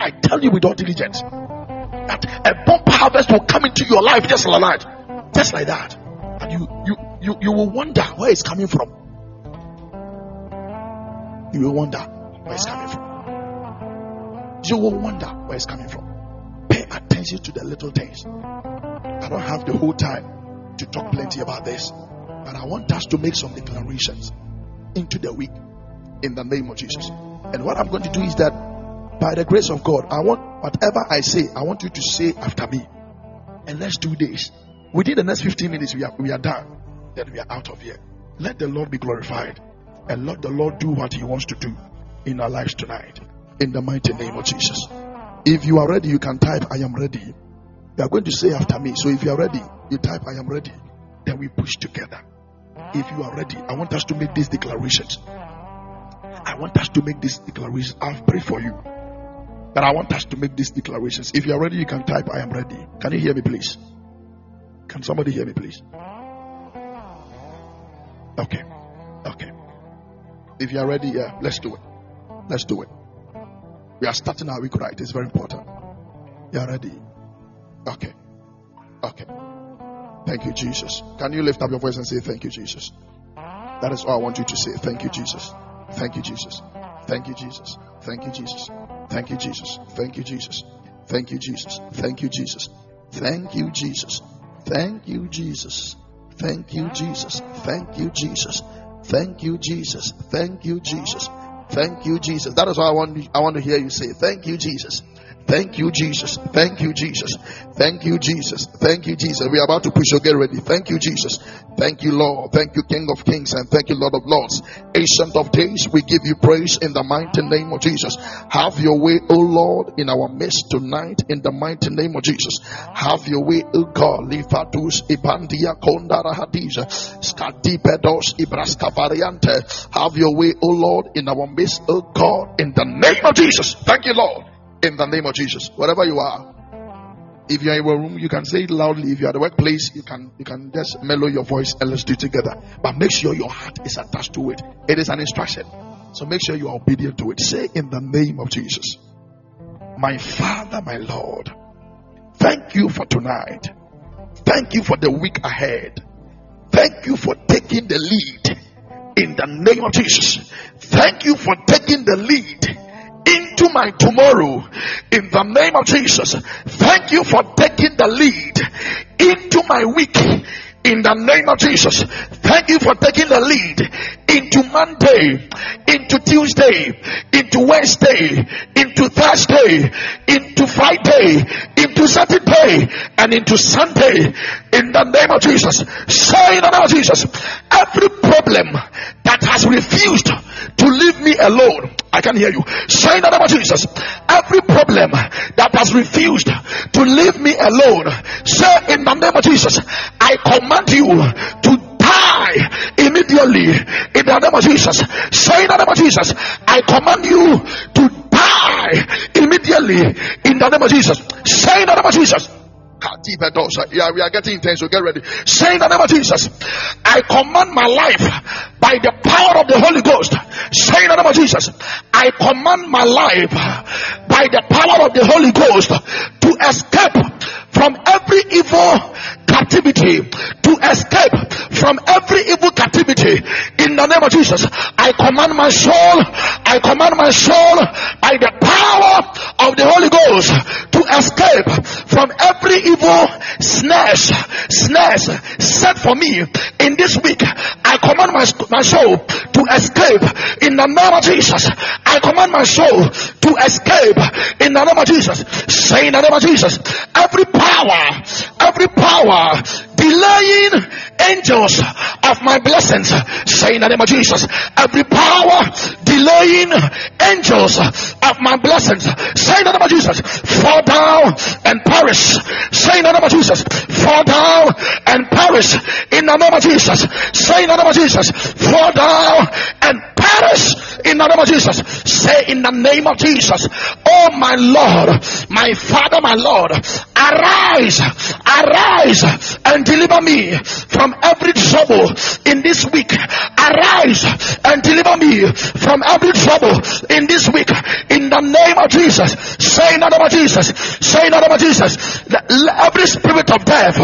I 0.00 0.10
tell 0.10 0.42
you 0.42 0.50
with 0.50 0.64
all 0.64 0.74
diligence 0.74 1.20
that 1.20 2.24
a 2.44 2.64
bumper 2.64 2.90
harvest 2.90 3.30
will 3.30 3.44
come 3.44 3.64
into 3.64 3.84
your 3.84 4.02
life 4.02 4.26
just 4.28 4.46
like 4.46 4.60
that, 4.60 5.34
just 5.34 5.52
like 5.52 5.66
that, 5.66 5.96
and 6.42 6.52
you 6.52 6.68
you 6.86 6.96
you 7.20 7.36
you 7.40 7.52
will 7.52 7.70
wonder 7.70 8.02
where 8.16 8.30
it's 8.30 8.42
coming 8.42 8.66
from. 8.66 8.88
You 11.52 11.60
will 11.62 11.74
wonder 11.74 11.98
where 11.98 12.54
it's 12.54 12.66
coming 12.66 12.88
from. 12.88 14.60
You 14.64 14.76
will 14.78 14.94
wonder 14.94 15.26
where 15.26 15.56
it's 15.56 15.66
coming 15.66 15.88
from 15.88 16.11
attention 16.92 17.38
to 17.38 17.52
the 17.52 17.64
little 17.64 17.90
things. 17.90 18.24
I 18.26 19.28
don't 19.28 19.40
have 19.40 19.64
the 19.66 19.76
whole 19.76 19.94
time 19.94 20.76
to 20.78 20.86
talk 20.86 21.12
plenty 21.12 21.40
about 21.40 21.64
this, 21.64 21.90
but 21.90 22.54
I 22.54 22.64
want 22.66 22.90
us 22.92 23.06
to 23.06 23.18
make 23.18 23.34
some 23.34 23.54
declarations 23.54 24.32
into 24.94 25.18
the 25.18 25.32
week 25.32 25.50
in 26.22 26.34
the 26.34 26.44
name 26.44 26.70
of 26.70 26.76
Jesus. 26.76 27.08
And 27.08 27.64
what 27.64 27.76
I'm 27.76 27.88
going 27.88 28.02
to 28.04 28.10
do 28.10 28.22
is 28.22 28.34
that 28.36 28.52
by 29.20 29.34
the 29.34 29.44
grace 29.44 29.70
of 29.70 29.84
God, 29.84 30.06
I 30.10 30.20
want 30.20 30.62
whatever 30.62 31.06
I 31.08 31.20
say, 31.20 31.48
I 31.54 31.62
want 31.62 31.82
you 31.82 31.90
to 31.90 32.02
say 32.02 32.32
after 32.36 32.66
me. 32.66 32.86
And 33.66 33.78
let's 33.78 33.98
do 33.98 34.16
this. 34.16 34.50
Within 34.92 35.16
the 35.16 35.24
next 35.24 35.42
15 35.42 35.70
minutes, 35.70 35.94
we 35.94 36.04
are, 36.04 36.14
we 36.18 36.30
are 36.30 36.38
done. 36.38 36.78
Then 37.14 37.32
we 37.32 37.38
are 37.38 37.46
out 37.48 37.70
of 37.70 37.80
here. 37.80 37.98
Let 38.38 38.58
the 38.58 38.68
Lord 38.68 38.90
be 38.90 38.98
glorified. 38.98 39.60
And 40.08 40.26
let 40.26 40.42
the 40.42 40.48
Lord 40.48 40.78
do 40.78 40.90
what 40.90 41.12
He 41.12 41.22
wants 41.22 41.46
to 41.46 41.54
do 41.54 41.74
in 42.26 42.40
our 42.40 42.50
lives 42.50 42.74
tonight. 42.74 43.20
In 43.60 43.72
the 43.72 43.80
mighty 43.80 44.12
name 44.14 44.36
of 44.36 44.44
Jesus. 44.44 44.86
If 45.44 45.64
you 45.64 45.78
are 45.78 45.88
ready, 45.88 46.08
you 46.08 46.18
can 46.18 46.38
type, 46.38 46.64
I 46.70 46.76
am 46.84 46.94
ready. 46.94 47.34
You 47.98 48.04
are 48.04 48.08
going 48.08 48.24
to 48.24 48.32
say 48.32 48.52
after 48.52 48.78
me. 48.78 48.94
So 48.96 49.08
if 49.08 49.24
you 49.24 49.32
are 49.32 49.36
ready, 49.36 49.60
you 49.90 49.98
type, 49.98 50.22
I 50.26 50.38
am 50.38 50.48
ready. 50.48 50.72
Then 51.26 51.38
we 51.38 51.48
push 51.48 51.72
together. 51.80 52.20
If 52.94 53.10
you 53.10 53.22
are 53.22 53.34
ready, 53.34 53.56
I 53.56 53.74
want 53.74 53.92
us 53.92 54.04
to 54.04 54.14
make 54.14 54.34
these 54.34 54.48
declarations. 54.48 55.18
I 55.26 56.56
want 56.58 56.76
us 56.78 56.88
to 56.90 57.02
make 57.02 57.20
these 57.20 57.38
declarations. 57.38 57.96
I've 58.00 58.26
prayed 58.26 58.44
for 58.44 58.60
you. 58.60 58.72
But 59.74 59.84
I 59.84 59.92
want 59.92 60.12
us 60.12 60.24
to 60.26 60.36
make 60.36 60.56
these 60.56 60.70
declarations. 60.70 61.32
If 61.34 61.46
you 61.46 61.54
are 61.54 61.60
ready, 61.60 61.76
you 61.76 61.86
can 61.86 62.04
type, 62.04 62.28
I 62.32 62.40
am 62.40 62.50
ready. 62.50 62.86
Can 63.00 63.12
you 63.12 63.18
hear 63.18 63.34
me, 63.34 63.42
please? 63.42 63.76
Can 64.88 65.02
somebody 65.02 65.32
hear 65.32 65.46
me, 65.46 65.54
please? 65.54 65.82
Okay. 68.38 68.62
Okay. 69.26 69.50
If 70.60 70.72
you 70.72 70.78
are 70.78 70.86
ready, 70.86 71.08
yeah, 71.08 71.38
let's 71.40 71.58
do 71.58 71.74
it. 71.74 71.80
Let's 72.48 72.64
do 72.64 72.82
it. 72.82 72.88
We 74.02 74.08
are 74.08 74.14
starting 74.14 74.48
our 74.48 74.60
week 74.60 74.74
right. 74.74 75.00
It's 75.00 75.12
very 75.12 75.26
important. 75.26 75.64
You 76.52 76.58
are 76.58 76.66
ready? 76.66 76.90
Okay. 77.86 78.12
Okay. 79.04 79.26
Thank 80.26 80.44
you, 80.44 80.52
Jesus. 80.52 81.04
Can 81.20 81.32
you 81.32 81.44
lift 81.44 81.62
up 81.62 81.70
your 81.70 81.78
voice 81.78 81.98
and 81.98 82.04
say, 82.04 82.18
Thank 82.18 82.42
you, 82.42 82.50
Jesus? 82.50 82.90
That 83.36 83.92
is 83.92 84.04
all 84.04 84.14
I 84.14 84.16
want 84.16 84.38
you 84.38 84.44
to 84.44 84.56
say. 84.56 84.72
Thank 84.72 85.04
you, 85.04 85.08
Jesus. 85.08 85.54
Thank 85.92 86.16
you, 86.16 86.22
Jesus. 86.22 86.62
Thank 87.06 87.28
you, 87.28 87.34
Jesus. 87.34 87.78
Thank 88.00 88.24
you, 88.24 88.32
Jesus. 88.32 88.68
Thank 89.08 89.30
you, 89.30 89.36
Jesus. 89.36 89.84
Thank 89.94 90.16
you, 90.18 90.24
Jesus. 90.24 90.64
Thank 91.06 91.30
you, 91.30 91.38
Jesus. 91.38 91.78
Thank 91.92 92.22
you, 92.24 92.28
Jesus. 92.28 92.70
Thank 93.12 93.46
you, 93.46 93.68
Jesus. 93.68 94.22
Thank 94.64 95.06
you, 95.06 95.28
Jesus. 95.28 95.96
Thank 96.38 96.72
you, 96.72 96.90
Jesus. 96.90 97.40
Thank 97.62 97.98
you, 97.98 98.10
Jesus. 98.10 98.62
Thank 99.04 99.42
you, 99.44 99.58
Jesus. 99.58 100.12
Thank 100.30 100.64
you, 100.64 100.80
Jesus. 100.80 101.28
Thank 101.72 102.04
you, 102.04 102.18
Jesus. 102.18 102.54
That 102.54 102.68
is 102.68 102.76
what 102.76 102.86
I 102.86 102.92
want. 102.92 103.28
I 103.34 103.40
want 103.40 103.56
to 103.56 103.62
hear 103.62 103.78
you 103.78 103.88
say. 103.88 104.12
Thank 104.12 104.46
you, 104.46 104.58
Jesus. 104.58 105.00
Thank 105.46 105.78
you, 105.78 105.90
Jesus. 105.90 106.38
Thank 106.52 106.80
you, 106.80 106.92
Jesus. 106.92 107.36
Thank 107.74 108.04
you, 108.04 108.18
Jesus. 108.18 108.66
Thank 108.66 109.06
you, 109.06 109.16
Jesus. 109.16 109.48
We 109.50 109.58
are 109.58 109.64
about 109.64 109.84
to 109.84 109.90
push. 109.90 110.08
So 110.08 110.18
get 110.18 110.36
ready. 110.36 110.58
Thank 110.58 110.90
you, 110.90 110.98
Jesus. 110.98 111.38
Thank 111.76 112.02
you, 112.02 112.12
Lord. 112.12 112.52
Thank 112.52 112.76
you, 112.76 112.82
King 112.82 113.08
of 113.10 113.24
Kings, 113.24 113.54
and 113.54 113.68
thank 113.68 113.88
you, 113.88 113.96
Lord 113.96 114.14
of 114.14 114.22
Lords. 114.26 114.62
Ancient 114.94 115.34
of 115.36 115.50
Days, 115.50 115.88
we 115.90 116.02
give 116.02 116.20
you 116.24 116.36
praise 116.36 116.78
in 116.80 116.92
the 116.92 117.02
mighty 117.02 117.42
name 117.42 117.72
of 117.72 117.80
Jesus. 117.80 118.16
Have 118.50 118.78
your 118.78 119.00
way, 119.00 119.18
O 119.30 119.36
Lord, 119.36 119.98
in 119.98 120.08
our 120.08 120.28
midst 120.28 120.68
tonight, 120.70 121.22
in 121.28 121.40
the 121.40 121.50
mighty 121.50 121.88
name 121.90 122.14
of 122.14 122.22
Jesus. 122.22 122.60
Have 122.94 123.26
your 123.26 123.44
way, 123.44 123.64
O 123.74 123.84
God. 123.84 124.28
Lifatus 124.28 125.02
ibandia 125.08 125.74
kondara 125.80 126.34
hadija. 126.34 126.86
Skadipedos 127.20 128.38
ibraska 128.38 128.90
variante. 128.90 129.64
Have 129.92 130.16
your 130.16 130.36
way, 130.36 130.54
O 130.62 130.68
Lord, 130.68 131.16
in 131.16 131.28
our 131.28 131.46
midst, 131.46 131.82
O 131.88 132.02
God, 132.02 132.60
in 132.60 132.72
the 132.72 132.84
name 132.84 133.24
of 133.24 133.34
Jesus. 133.34 133.74
Thank 133.74 134.04
you, 134.06 134.12
Lord 134.14 134.51
in 134.82 134.96
the 134.96 135.06
name 135.06 135.26
of 135.26 135.34
Jesus. 135.34 135.70
Wherever 135.76 136.04
you 136.04 136.18
are, 136.18 136.54
If 137.48 137.62
you're 137.62 137.74
in 137.74 137.80
a 137.80 137.84
room, 137.84 138.18
you 138.18 138.28
can 138.28 138.44
say 138.44 138.62
it 138.62 138.70
loudly. 138.70 139.12
If 139.12 139.20
you're 139.20 139.28
at 139.28 139.34
the 139.34 139.40
workplace, 139.40 139.90
you 139.94 140.02
can 140.02 140.30
you 140.38 140.44
can 140.44 140.70
just 140.72 141.02
mellow 141.02 141.26
your 141.26 141.44
voice 141.44 141.74
and 141.80 141.90
let's 141.90 142.04
do 142.04 142.12
it 142.14 142.20
together. 142.20 142.54
But 142.82 142.96
make 142.96 143.12
sure 143.12 143.34
your 143.34 143.50
heart 143.50 143.84
is 143.84 143.98
attached 143.98 144.34
to 144.34 144.50
it. 144.50 144.62
It 144.88 144.98
is 144.98 145.08
an 145.08 145.20
instruction. 145.20 145.66
So 146.14 146.24
make 146.24 146.40
sure 146.44 146.56
you 146.56 146.68
are 146.68 146.76
obedient 146.76 147.18
to 147.18 147.30
it. 147.32 147.40
Say 147.40 147.68
in 147.74 147.90
the 147.90 148.00
name 148.00 148.38
of 148.38 148.48
Jesus. 148.48 148.96
My 149.98 150.18
Father, 150.18 150.80
my 150.82 150.96
Lord, 150.98 151.52
thank 152.36 152.74
you 152.74 152.88
for 152.88 153.06
tonight. 153.06 153.68
Thank 154.46 154.74
you 154.74 154.82
for 154.82 154.96
the 154.96 155.10
week 155.10 155.44
ahead. 155.44 156.02
Thank 156.70 157.06
you 157.06 157.16
for 157.16 157.34
taking 157.34 157.86
the 157.88 157.98
lead 157.98 158.58
in 159.16 159.36
the 159.36 159.46
name 159.46 159.84
of 159.84 159.92
Jesus. 159.92 160.38
Thank 160.78 161.24
you 161.24 161.36
for 161.36 161.54
taking 161.66 162.04
the 162.04 162.16
lead 162.16 162.78
into 163.26 163.70
my 163.72 163.90
tomorrow 163.90 164.64
in 165.10 165.30
the 165.30 165.42
name 165.42 165.76
of 165.76 165.86
Jesus. 165.86 166.34
Thank 166.34 167.12
you 167.12 167.24
for 167.24 167.42
taking 167.54 167.96
the 167.96 168.08
lead 168.08 168.58
into 169.18 169.62
my 169.68 169.84
week 169.84 170.16
in 170.84 171.02
the 171.02 171.14
name 171.14 171.48
of 171.48 171.58
Jesus. 171.58 172.02
Thank 172.02 172.68
you 172.68 172.78
for 172.78 172.94
taking 172.94 173.28
the 173.28 173.40
lead 173.40 173.80
into 174.28 174.62
Monday, 174.68 175.48
into 175.86 176.18
Tuesday, 176.18 176.98
into 177.32 177.60
Wednesday, 177.60 178.42
into 178.76 179.08
Thursday, 179.08 179.92
into 180.26 180.66
Friday, 180.66 181.44
into 181.76 182.08
Saturday, 182.08 182.88
and 183.18 183.34
into 183.34 183.56
Sunday 183.56 184.34
in 184.72 184.92
the 184.92 185.04
name 185.04 185.30
of 185.30 185.40
Jesus. 185.40 185.78
Say 186.08 186.56
in 186.56 186.62
the 186.62 186.70
name 186.70 186.82
of 186.82 186.90
Jesus, 186.90 187.26
every 187.70 188.08
problem 188.08 188.74
that 189.22 189.42
has 189.42 189.66
refused 189.66 190.30
to 190.76 190.86
leave 190.86 191.20
me 191.20 191.34
alone, 191.38 191.94
I 192.12 192.20
can 192.20 192.36
hear 192.36 192.50
you. 192.50 192.62
Say 192.88 193.16
in 193.16 193.22
the 193.22 193.30
name 193.30 193.42
of 193.42 193.50
Jesus, 193.50 193.86
every 194.28 194.60
problem 194.60 195.10
that 195.12 195.70
has 195.74 195.94
refused 195.94 196.46
to 196.46 197.02
leave 197.02 197.40
me 197.40 197.54
alone, 197.56 198.10
say 198.44 198.94
in 198.94 199.04
the 199.04 199.14
name 199.14 199.36
of 199.36 199.42
Jesus, 199.44 199.80
I 200.20 200.36
command 200.36 200.90
you 200.90 201.08
to 201.08 201.92
die 201.98 202.56
immediately 202.98 203.72
in 204.14 204.26
the 204.26 204.38
name 204.38 204.54
of 204.54 204.62
Jesus. 204.62 204.98
Say 205.30 205.62
in 205.62 205.68
the 205.68 205.76
name 205.76 205.88
of 205.88 205.96
Jesus, 205.96 206.34
I 206.66 206.82
command 206.82 207.24
you 207.24 207.58
to 207.58 208.02
die 208.30 209.06
immediately 209.34 210.00
in 210.44 210.58
the 210.58 210.68
name 210.68 210.82
of 210.82 210.90
Jesus. 210.90 211.18
Say 211.44 211.82
in 211.82 211.86
the 211.86 211.94
name 211.94 212.06
of 212.06 212.12
Jesus. 212.12 212.61
Yeah, 213.92 214.10
we 214.14 214.20
are 214.20 214.30
getting 214.30 214.54
intense, 214.54 214.80
so 214.80 214.88
get 214.88 215.02
ready. 215.02 215.22
Say 215.44 215.74
in 215.74 215.78
the 215.80 215.88
name 215.88 216.00
of 216.00 216.08
Jesus, 216.08 216.48
I 217.04 217.20
command 217.22 217.72
my 217.72 217.86
life 217.86 218.24
by 218.78 218.98
the 219.02 219.12
power 219.22 219.60
of 219.62 219.66
the 219.66 219.78
Holy 219.78 220.02
Ghost. 220.02 220.32
Say 220.72 221.04
in 221.04 221.10
the 221.10 221.16
name 221.16 221.26
of 221.26 221.34
Jesus, 221.34 221.70
I 222.12 222.30
command 222.30 222.90
my 222.90 223.04
life 223.04 223.52
by 224.28 224.46
the 224.46 224.62
power 224.70 225.06
of 225.06 225.14
the 225.14 225.24
Holy 225.26 225.52
Ghost 225.52 225.90
to 225.90 226.50
escape 226.68 227.18
from 227.72 227.96
every 228.06 228.42
evil 228.52 229.12
captivity, 229.46 230.22
to 230.22 230.72
escape 230.90 231.34
from 231.72 231.98
every 232.06 232.42
evil 232.52 232.70
captivity 232.70 233.36
in 233.78 233.96
the 233.96 234.06
name 234.06 234.22
of 234.22 234.30
Jesus. 234.30 234.66
I 234.96 235.12
command 235.12 235.56
my 235.56 235.68
soul, 235.68 236.16
I 236.64 236.78
command 236.82 237.16
my 237.16 237.30
soul 237.30 237.76
by 238.20 238.36
the 238.38 238.52
power 238.60 239.68
of 239.68 239.76
the 239.76 239.86
Holy 239.88 240.08
Ghost 240.08 240.52
to 240.92 241.00
escape 241.16 241.68
from 242.08 242.32
every 242.38 242.91
evil 242.92 243.28
snares, 243.60 244.32
snares 244.68 245.24
set 245.58 245.98
for 245.98 246.14
me 246.14 246.44
in 246.80 246.96
this 246.96 247.18
week. 247.22 247.42
I 247.42 247.98
command 247.98 248.32
my, 248.32 248.44
my 248.70 248.82
soul 248.82 249.18
to 249.18 249.62
escape 249.72 250.22
in 250.62 250.76
the 250.76 250.86
name 250.86 251.12
of 251.12 251.22
Jesus. 251.22 251.68
I 252.04 252.20
command 252.20 252.52
my 252.52 252.64
soul 252.64 253.08
to 253.08 253.50
escape 253.64 254.18
in 254.60 254.72
the 254.72 254.84
name 254.84 254.98
of 254.98 255.06
Jesus. 255.06 255.44
Say 255.68 256.06
in 256.06 256.12
the 256.12 256.20
name 256.20 256.32
of 256.32 256.42
Jesus, 256.42 256.78
every 257.14 257.44
power, 257.44 258.22
every 258.60 258.88
power 258.88 259.62
delaying 260.02 260.82
angels 261.30 261.78
of 261.78 262.42
my 262.42 262.58
blessings. 262.58 263.08
Say 263.46 263.76
in 263.76 263.80
the 263.80 263.88
name 263.88 264.00
of 264.00 264.08
Jesus, 264.08 264.46
every 264.76 265.04
power 265.04 265.70
delaying 266.02 266.72
angels 267.22 267.78
of 267.78 268.34
my 268.40 268.56
blessings. 268.58 269.04
Say 269.38 269.58
in 269.58 269.64
the 269.64 269.72
name 269.72 269.82
of 269.82 269.90
Jesus, 269.90 270.20
fall 270.20 270.82
down 270.82 271.34
and 271.64 271.80
perish. 271.86 272.34
Say 272.74 272.98
in 272.98 273.04
the 273.04 273.12
name 273.12 273.22
of 273.22 273.30
Jesus, 273.30 273.62
fall 274.02 274.24
down 274.24 274.74
and 275.06 275.26
perish. 275.30 275.74
In 276.10 276.26
the 276.26 276.36
name 276.36 276.54
of 276.54 276.62
Jesus, 276.62 277.06
say 277.32 277.62
in 277.62 277.68
the 277.68 277.76
name 277.76 277.86
of 277.86 277.94
Jesus, 277.94 278.30
fall 278.30 278.92
down 278.92 279.46
and 279.82 280.02
perish. 280.16 280.74
In 281.04 281.18
the 281.18 281.26
name 281.26 281.38
of 281.38 281.46
Jesus, 281.46 281.78
say 282.06 282.44
in 282.48 282.62
the 282.62 282.70
name 282.70 283.06
of 283.06 283.16
Jesus, 283.16 283.68
oh 284.06 284.28
my 284.36 284.54
Lord, 284.54 285.22
my 285.50 285.74
Father, 285.74 286.20
my 286.20 286.34
Lord, 286.34 286.72
arise, 287.16 288.00
arise 288.46 289.58
and 289.64 289.84
deliver 289.92 290.20
me 290.22 290.56
from 290.88 291.14
every 291.22 291.52
trouble 291.52 292.08
in 292.48 292.62
this 292.62 292.88
week. 292.90 293.12
Arise 293.12 294.24
and 294.64 294.82
deliver 294.82 295.16
me 295.20 295.52
from 295.52 296.02
every 296.08 296.32
trouble 296.32 296.80
in 297.12 297.26
this 297.28 297.48
week. 297.52 297.68
In 298.08 298.30
the 298.30 298.40
name 298.40 298.78
of 298.78 298.88
Jesus. 298.88 299.36
Say 299.60 299.94
in 299.94 300.00
the 300.00 300.08
name 300.08 300.24
of 300.24 300.30
Jesus. 300.32 300.72
Say 301.04 301.26
in 301.26 301.32
the 301.32 301.40
name 301.40 301.52
of 301.52 301.60
Jesus. 301.60 301.92
Every 302.32 303.06
spirit 303.06 303.50
of 303.52 303.64
death, 303.64 303.96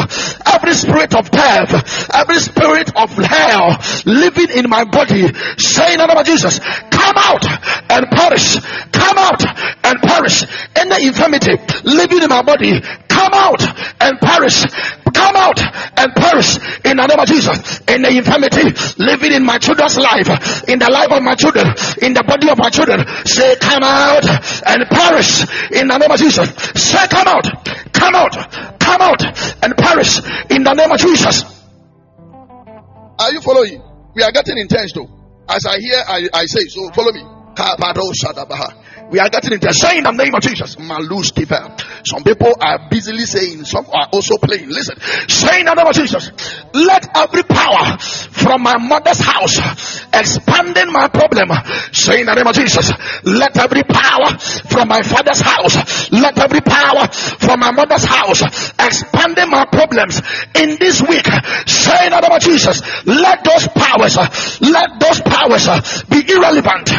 every 0.47 0.74
spirit 0.74 1.15
of 1.15 1.31
death, 1.31 2.10
every 2.15 2.39
spirit 2.39 2.93
of 2.94 3.10
hell 3.16 3.78
living 4.05 4.51
in 4.51 4.69
my 4.69 4.85
body. 4.85 5.32
Say 5.56 5.94
in 5.94 5.98
the 5.98 6.06
name 6.06 6.19
of 6.19 6.27
Jesus. 6.27 6.60
Come 6.90 7.16
out 7.16 7.44
and 7.90 8.06
perish. 8.12 8.60
Come 8.93 9.19
out 9.19 9.43
and 9.85 10.02
perish. 10.02 10.44
Any 10.77 11.09
infirmity 11.09 11.56
living 11.85 12.23
in 12.23 12.28
my 12.28 12.43
body. 12.43 12.81
Come 13.09 13.32
out 13.32 13.62
and 14.01 14.20
perish 14.20 14.65
come 15.10 15.36
out 15.36 15.60
and 15.60 16.14
perish 16.14 16.56
in 16.85 16.97
the 16.97 17.06
name 17.06 17.18
of 17.18 17.26
Jesus. 17.28 17.80
In 17.89 18.02
the 18.02 18.10
infirmity 18.10 18.70
living 18.98 19.32
in 19.32 19.44
my 19.44 19.59
children's 19.59 19.97
life, 19.97 20.28
in 20.68 20.78
the 20.78 20.90
life 20.90 21.10
of 21.10 21.22
my 21.22 21.35
children, 21.35 21.66
in 22.02 22.14
the 22.14 22.24
body 22.26 22.48
of 22.51 22.59
my 22.59 22.70
children, 22.70 23.05
say 23.24 23.56
come 23.56 23.82
out 23.82 24.24
and 24.66 24.85
perish 24.89 25.43
in 25.72 25.89
the 25.89 25.98
name 25.98 26.10
of 26.10 26.18
Jesus. 26.18 26.48
Say 26.74 27.06
come 27.09 27.28
out, 27.28 27.47
come 27.93 28.14
out, 28.14 28.35
come 28.78 29.01
out 29.02 29.22
and 29.62 29.76
perish 29.76 30.18
in 30.51 30.62
the 30.62 30.74
name 30.74 30.90
of 30.90 30.98
Jesus. 30.98 31.44
Are 33.18 33.32
you 33.32 33.40
following? 33.40 33.82
We 34.14 34.22
are 34.22 34.32
getting 34.32 34.59
intense 34.59 34.93
though. 34.93 35.09
As 35.48 35.64
I 35.66 35.78
hear, 35.78 35.97
I, 36.06 36.28
I 36.35 36.47
say, 36.47 36.64
so 36.68 36.90
follow 36.93 37.12
me. 37.12 37.24
We 39.10 39.18
are 39.20 39.28
getting 39.30 39.52
into 39.52 39.72
saying 39.72 40.02
the 40.05 40.12
name 40.12 40.35
of 40.35 40.43
Jesus. 40.43 40.78
Malus 40.78 41.32
Some 42.05 42.24
people 42.24 42.52
are 42.60 42.89
busily 42.90 43.24
saying, 43.24 43.64
some 43.64 43.86
are 43.89 44.09
also 44.12 44.36
playing. 44.36 44.68
Listen, 44.68 45.01
saying 45.28 45.64
the 45.64 45.74
name 45.74 45.86
of 45.86 45.97
Jesus. 45.97 46.30
Let 46.74 47.09
every 47.16 47.43
power 47.43 47.97
from 47.98 48.62
my 48.62 48.76
mother's 48.76 49.20
house 49.20 49.56
expanding 50.12 50.93
my 50.93 51.09
problem. 51.09 51.48
Saying 51.93 52.26
the 52.26 52.35
name 52.35 52.47
of 52.47 52.55
Jesus. 52.55 52.93
Let 53.24 53.56
every 53.56 53.82
power 53.82 54.36
from 54.68 54.89
my 54.89 55.01
father's 55.01 55.40
house. 55.40 56.12
Let 56.12 56.36
every 56.36 56.60
power 56.60 57.09
from 57.09 57.60
my 57.60 57.72
mother's 57.72 58.05
house 58.05 58.44
expanding 58.76 59.48
my 59.48 59.64
problems 59.72 60.20
in 60.55 60.76
this 60.76 61.01
week. 61.01 61.26
Saying 61.64 62.12
the 62.12 62.20
name 62.20 62.36
of 62.36 62.43
Jesus. 62.44 62.85
Let 63.09 63.40
those 63.40 63.68
powers, 63.72 64.20
let 64.60 65.01
those 65.01 65.20
powers 65.24 65.64
be 66.05 66.28
irrelevant. 66.28 66.93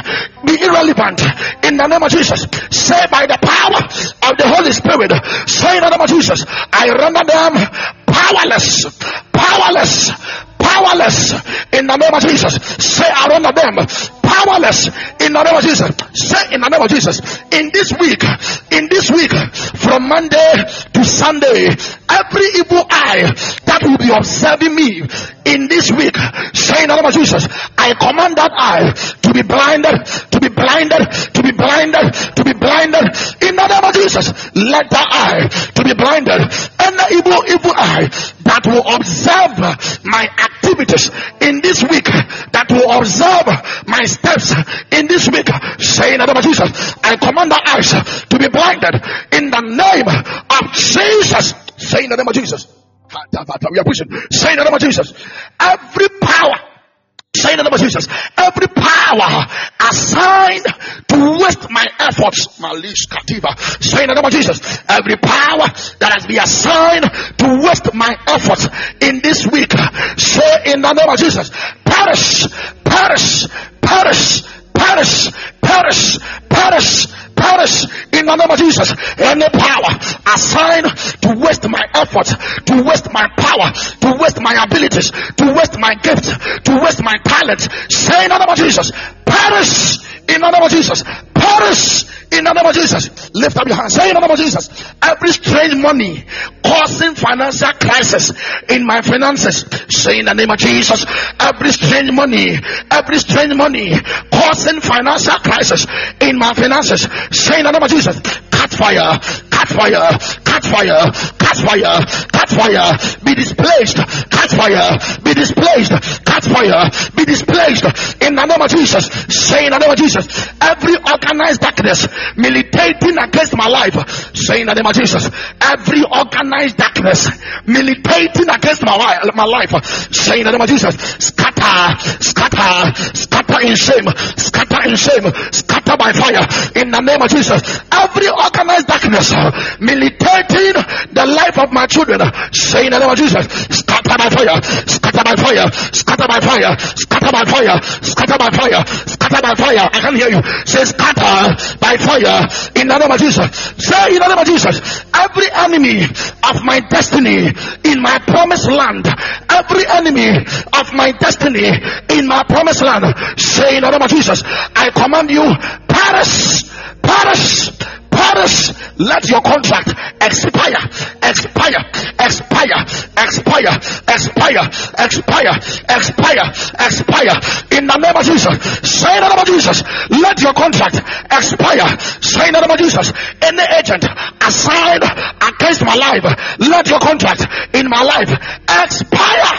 Be 0.46 0.58
irrelevant 0.58 1.22
in 1.64 1.78
the 1.78 1.88
name 1.88 1.99
name 2.00 2.06
of 2.06 2.12
Jesus. 2.12 2.48
Say 2.72 3.06
by 3.12 3.28
the 3.28 3.38
power 3.42 4.32
of 4.32 4.38
the 4.38 4.48
Holy 4.48 4.72
Spirit. 4.72 5.12
Say 5.50 5.78
in 5.78 5.84
the 5.84 5.90
name 5.90 6.02
of 6.02 6.10
Jesus. 6.10 6.46
I 6.72 6.88
render 6.96 7.24
them 7.28 7.54
powerless. 8.08 8.86
Powerless. 9.34 10.12
Powerless 10.60 11.34
in 11.74 11.88
the 11.88 11.98
name 11.98 12.14
of 12.14 12.22
Jesus. 12.22 12.56
Say 12.80 13.06
I 13.06 13.28
render 13.28 13.52
them 13.52 13.76
powerless 14.40 14.88
in 15.20 15.34
the 15.34 15.44
name 15.44 15.56
of 15.56 15.64
Jesus. 15.64 15.92
Say 16.14 16.54
in 16.54 16.62
the 16.62 16.70
name 16.70 16.82
of 16.82 16.90
Jesus. 16.90 17.20
In 17.52 17.72
this 17.74 17.92
week, 18.00 18.24
in 18.72 18.88
this 18.88 19.12
week, 19.12 19.32
from 19.82 20.08
Monday 20.08 20.54
to 20.94 21.04
Sunday, 21.04 21.68
every 22.08 22.48
evil 22.62 22.86
eye 22.90 23.28
that 23.66 23.82
will 23.84 23.98
be 23.98 24.12
observing 24.14 24.76
me 24.76 25.02
in 25.46 25.68
this 25.68 25.92
week, 25.92 26.16
say 26.54 26.84
in 26.84 26.90
the 26.90 26.96
name 26.96 27.06
of 27.06 27.14
Jesus, 27.14 27.48
I 27.78 27.94
command 27.98 28.38
that 28.38 28.52
eye 28.54 28.94
to 29.24 29.34
be 29.34 29.42
blinded, 29.42 30.06
to 30.32 30.40
be 30.40 30.49
blinded, 30.60 31.08
to 31.34 31.42
be 31.42 31.52
blinded, 31.56 32.12
to 32.36 32.44
be 32.44 32.54
blinded 32.54 33.08
in 33.42 33.56
the 33.56 33.68
name 33.68 33.86
of 33.88 33.94
Jesus. 33.96 34.28
Let 34.56 34.92
the 34.92 35.00
eye 35.00 35.48
to 35.48 35.82
be 35.84 35.94
blinded 35.96 36.42
and 36.44 36.94
the 37.00 37.08
evil, 37.16 37.40
evil 37.48 37.74
eye 37.76 38.12
that 38.44 38.68
will 38.68 38.84
observe 38.84 39.56
my 40.04 40.28
activities 40.28 41.10
in 41.42 41.62
this 41.62 41.84
week, 41.84 42.06
that 42.06 42.68
will 42.70 42.92
observe 42.92 43.48
my 43.88 44.04
steps 44.04 44.54
in 44.92 45.08
this 45.08 45.30
week, 45.30 45.48
say 45.80 46.14
in 46.14 46.20
the 46.20 46.26
name 46.26 46.38
of 46.38 46.44
Jesus, 46.44 46.70
I 47.04 47.16
command 47.16 47.52
the 47.52 47.62
eyes 47.64 47.92
to 48.28 48.38
be 48.38 48.50
blinded 48.50 48.96
in 49.34 49.50
the 49.50 49.62
name 49.64 50.08
of 50.08 50.64
Jesus. 50.74 51.54
Say 51.78 52.04
in 52.04 52.10
the 52.10 52.18
name 52.18 52.28
of 52.28 52.34
Jesus. 52.34 52.68
We 53.72 53.80
are 53.80 53.84
pushing. 53.84 54.10
Say 54.30 54.52
in 54.52 54.58
the 54.58 54.66
name 54.66 54.74
of 54.74 54.82
Jesus. 54.82 55.14
Every 55.60 56.10
power 56.22 56.69
Say 57.36 57.52
in 57.52 57.58
the 57.58 57.64
name 57.64 57.74
of 57.74 57.80
Jesus. 57.80 58.08
Every 58.38 58.68
power 58.68 59.46
assigned 59.80 60.66
to 61.10 61.38
waste 61.38 61.70
my 61.70 61.86
efforts. 62.00 62.58
Malish 62.58 63.06
Kativa. 63.06 63.54
Say 63.84 64.02
in 64.02 64.10
the 64.10 64.16
name 64.16 64.26
of 64.26 64.32
Jesus. 64.32 64.60
Every 64.90 65.16
power 65.16 65.70
that 66.00 66.10
has 66.18 66.26
been 66.26 66.42
assigned 66.42 67.06
to 67.38 67.62
waste 67.62 67.94
my 67.94 68.18
efforts 68.26 68.68
in 69.00 69.22
this 69.22 69.46
week. 69.46 69.72
Say 70.18 70.74
in 70.74 70.82
the 70.82 70.92
name 70.92 71.08
of 71.08 71.20
Jesus. 71.20 71.52
Perish, 71.86 72.48
perish, 72.84 73.46
perish, 73.80 74.42
perish, 74.80 75.32
perish, 75.62 76.18
perish, 76.48 77.08
perish 77.36 77.84
in 78.16 78.26
the 78.26 78.36
name 78.36 78.50
of 78.50 78.58
Jesus. 78.58 78.96
Any 79.20 79.48
power 79.52 79.92
assigned 80.32 80.88
to 81.24 81.36
waste 81.36 81.68
my 81.68 81.84
efforts, 81.94 82.32
to 82.64 82.84
waste 82.84 83.12
my 83.12 83.28
power, 83.36 83.72
to 83.74 84.10
waste 84.20 84.40
my 84.42 84.56
abilities, 84.64 85.12
to 85.12 85.54
waste 85.54 85.78
my 85.78 85.96
gift, 85.96 86.26
to 86.66 86.80
waste 86.80 87.04
my 87.04 87.18
talent. 87.24 87.68
Say 87.92 88.24
in 88.24 88.30
the 88.30 88.40
name 88.40 88.50
of 88.50 88.58
Jesus. 88.58 88.92
Perish 89.26 90.00
in 90.28 90.42
the 90.42 90.50
name 90.50 90.64
of 90.64 90.72
Jesus. 90.72 91.04
Perish 91.34 92.06
in 92.32 92.44
the 92.44 92.54
name 92.54 92.66
of 92.66 92.76
Jesus. 92.76 93.10
Lift 93.34 93.58
up 93.58 93.68
your 93.68 93.76
hands. 93.76 93.96
Say 93.96 94.10
in 94.10 94.16
the 94.16 94.22
name 94.22 94.32
of 94.32 94.38
Jesus. 94.38 94.70
Every 95.02 95.32
strange 95.32 95.76
money 95.76 96.24
causing 96.64 97.16
financial 97.16 97.74
crisis 97.74 98.34
in 98.70 98.86
my 98.86 99.02
finances. 99.02 99.66
Say 99.90 100.20
in 100.20 100.26
the 100.26 100.34
name 100.34 100.50
of 100.50 100.58
Jesus. 100.58 101.06
Every 101.40 101.72
strange 101.72 102.12
money, 102.12 102.58
every 102.92 103.20
strange 103.20 103.56
money 103.56 103.94
causing 104.32 104.82
financial 104.82 105.40
crisis 105.40 105.88
in 106.22 106.38
my 106.38 106.54
finances. 106.54 107.08
Say 107.32 107.60
in 107.60 107.66
the 107.66 107.72
name 107.72 107.84
of 107.84 107.90
Jesus. 107.90 108.22
Catch 108.70 108.78
fire, 108.78 109.18
catch 109.50 109.74
fire, 109.74 110.18
catch 110.46 110.68
fire, 110.70 111.12
catch 111.42 111.60
fire, 111.66 112.06
catch 112.30 112.54
fire, 112.54 112.92
be 113.26 113.34
displaced, 113.34 113.98
catch 114.30 114.54
fire, 114.54 114.98
be 115.24 115.34
displaced, 115.34 115.92
catch 116.24 116.46
fire, 116.46 116.90
be 117.18 117.26
displaced 117.26 117.84
in 118.22 118.36
the 118.36 118.46
name 118.46 118.62
of 118.62 118.70
Jesus. 118.70 119.08
Say 119.28 119.66
in 119.66 119.72
the 119.72 119.80
name 119.80 119.90
of 119.90 119.98
Jesus. 119.98 120.28
Every 120.62 120.96
organized 120.96 121.62
darkness 121.62 122.08
militating 122.38 123.18
against 123.18 123.58
my 123.58 123.68
life. 123.68 123.98
Say 124.36 124.62
in 124.62 124.68
the 124.68 124.76
name 124.76 124.86
of 124.86 124.94
Jesus. 124.94 125.30
Every 125.62 126.04
organized 126.04 126.78
darkness 126.78 127.30
militating 127.66 128.50
against 128.50 128.86
my 128.86 128.96
life, 128.96 129.26
my 129.34 129.46
life. 129.46 129.74
Say 130.14 130.42
in 130.42 130.46
the 130.46 130.52
name 130.52 130.62
of 130.62 130.70
Jesus. 130.70 130.94
Scatter, 131.18 131.98
scatter, 132.22 132.94
scatter 133.18 133.62
in 133.66 133.76
shame, 133.76 134.06
scatter 134.38 134.69
in 134.86 134.96
shame, 134.96 135.32
scatter 135.52 135.98
by 135.98 136.12
fire 136.14 136.46
in 136.76 136.92
the 136.92 137.02
name 137.02 137.22
of 137.22 137.30
Jesus. 137.30 137.82
Every 137.92 138.30
organized 138.30 138.88
darkness 139.10 139.34
uh, 139.34 139.78
militating 139.80 140.74
the 141.14 141.26
life 141.26 141.58
of 141.58 141.72
my 141.72 141.86
children. 141.88 142.22
Uh, 142.22 142.32
say 142.52 142.86
in 142.86 142.92
the 142.92 143.00
name 143.00 143.10
of 143.10 143.18
Jesus. 143.18 143.46
Scatter 143.70 144.18
by 144.18 144.30
fire, 144.30 144.62
scatter 144.86 145.24
by 145.24 145.36
fire, 145.36 145.68
scatter 145.94 146.28
by 146.28 146.40
fire, 146.40 146.74
scatter 146.96 147.32
by 147.32 147.44
fire, 147.46 147.82
scatter 148.02 148.38
by 148.38 148.50
fire, 148.50 148.82
scatter 148.86 149.42
by 149.42 149.54
fire. 149.56 149.86
I 149.92 150.00
can 150.00 150.16
hear 150.16 150.30
you. 150.30 150.42
Say 150.66 150.86
scatter 150.86 151.58
by 151.82 151.98
fire 151.98 152.48
in 152.76 152.88
the 152.88 152.98
name 152.98 153.12
of 153.12 153.20
Jesus. 153.20 153.50
Say 153.78 154.16
in 154.16 154.20
the 154.20 154.28
name 154.28 154.38
of 154.38 154.48
Jesus. 154.48 154.78
Every 155.14 155.50
enemy 155.52 156.04
of 156.06 156.64
my 156.64 156.80
destiny 156.90 157.50
in 157.84 158.02
my 158.02 158.20
promised 158.20 158.70
land, 158.70 159.08
every 159.50 159.86
enemy 159.88 160.46
of 160.74 160.94
my 160.94 161.12
destiny 161.12 161.70
in 162.10 162.28
my 162.28 162.44
promised 162.44 162.82
land, 162.82 163.06
say 163.40 163.78
in 163.78 163.84
the 163.84 163.90
name 163.90 164.02
of 164.02 164.10
Jesus, 164.10 164.44
I 164.46 164.90
command 164.94 165.30
you, 165.30 165.44
perish, 165.88 166.64
perish, 167.02 167.72
perish. 168.12 168.72
Let 168.98 169.30
your 169.30 169.42
contract 169.42 169.94
expire, 170.22 170.84
expire, 171.24 171.82
expire, 172.20 172.80
expire, 173.16 173.74
expire, 174.08 174.64
expire, 175.00 175.54
expire, 175.88 176.46
expire. 176.80 177.36
In 177.78 177.88
the 177.88 177.98
name 177.98 178.16
of 178.16 178.26
Jesus, 178.26 178.56
say 178.84 179.16
in 179.16 179.22
the 179.24 179.30
name 179.30 179.40
of 179.40 179.48
Jesus, 179.48 179.84
let 180.10 180.42
your 180.42 180.54
contract 180.54 180.98
expire. 181.32 181.88
Say 182.22 182.48
in 182.48 182.54
the 182.54 182.62
name 182.62 182.72
of 182.72 182.80
Jesus, 182.80 183.14
any 183.42 183.64
agent 183.78 184.06
assigned 184.42 185.04
against 185.42 185.86
my 185.86 185.96
life, 185.96 186.26
let 186.60 186.90
your 186.90 187.00
contract 187.00 187.46
in 187.74 187.88
my 187.90 188.04
life 188.04 188.32
expire. 188.68 189.52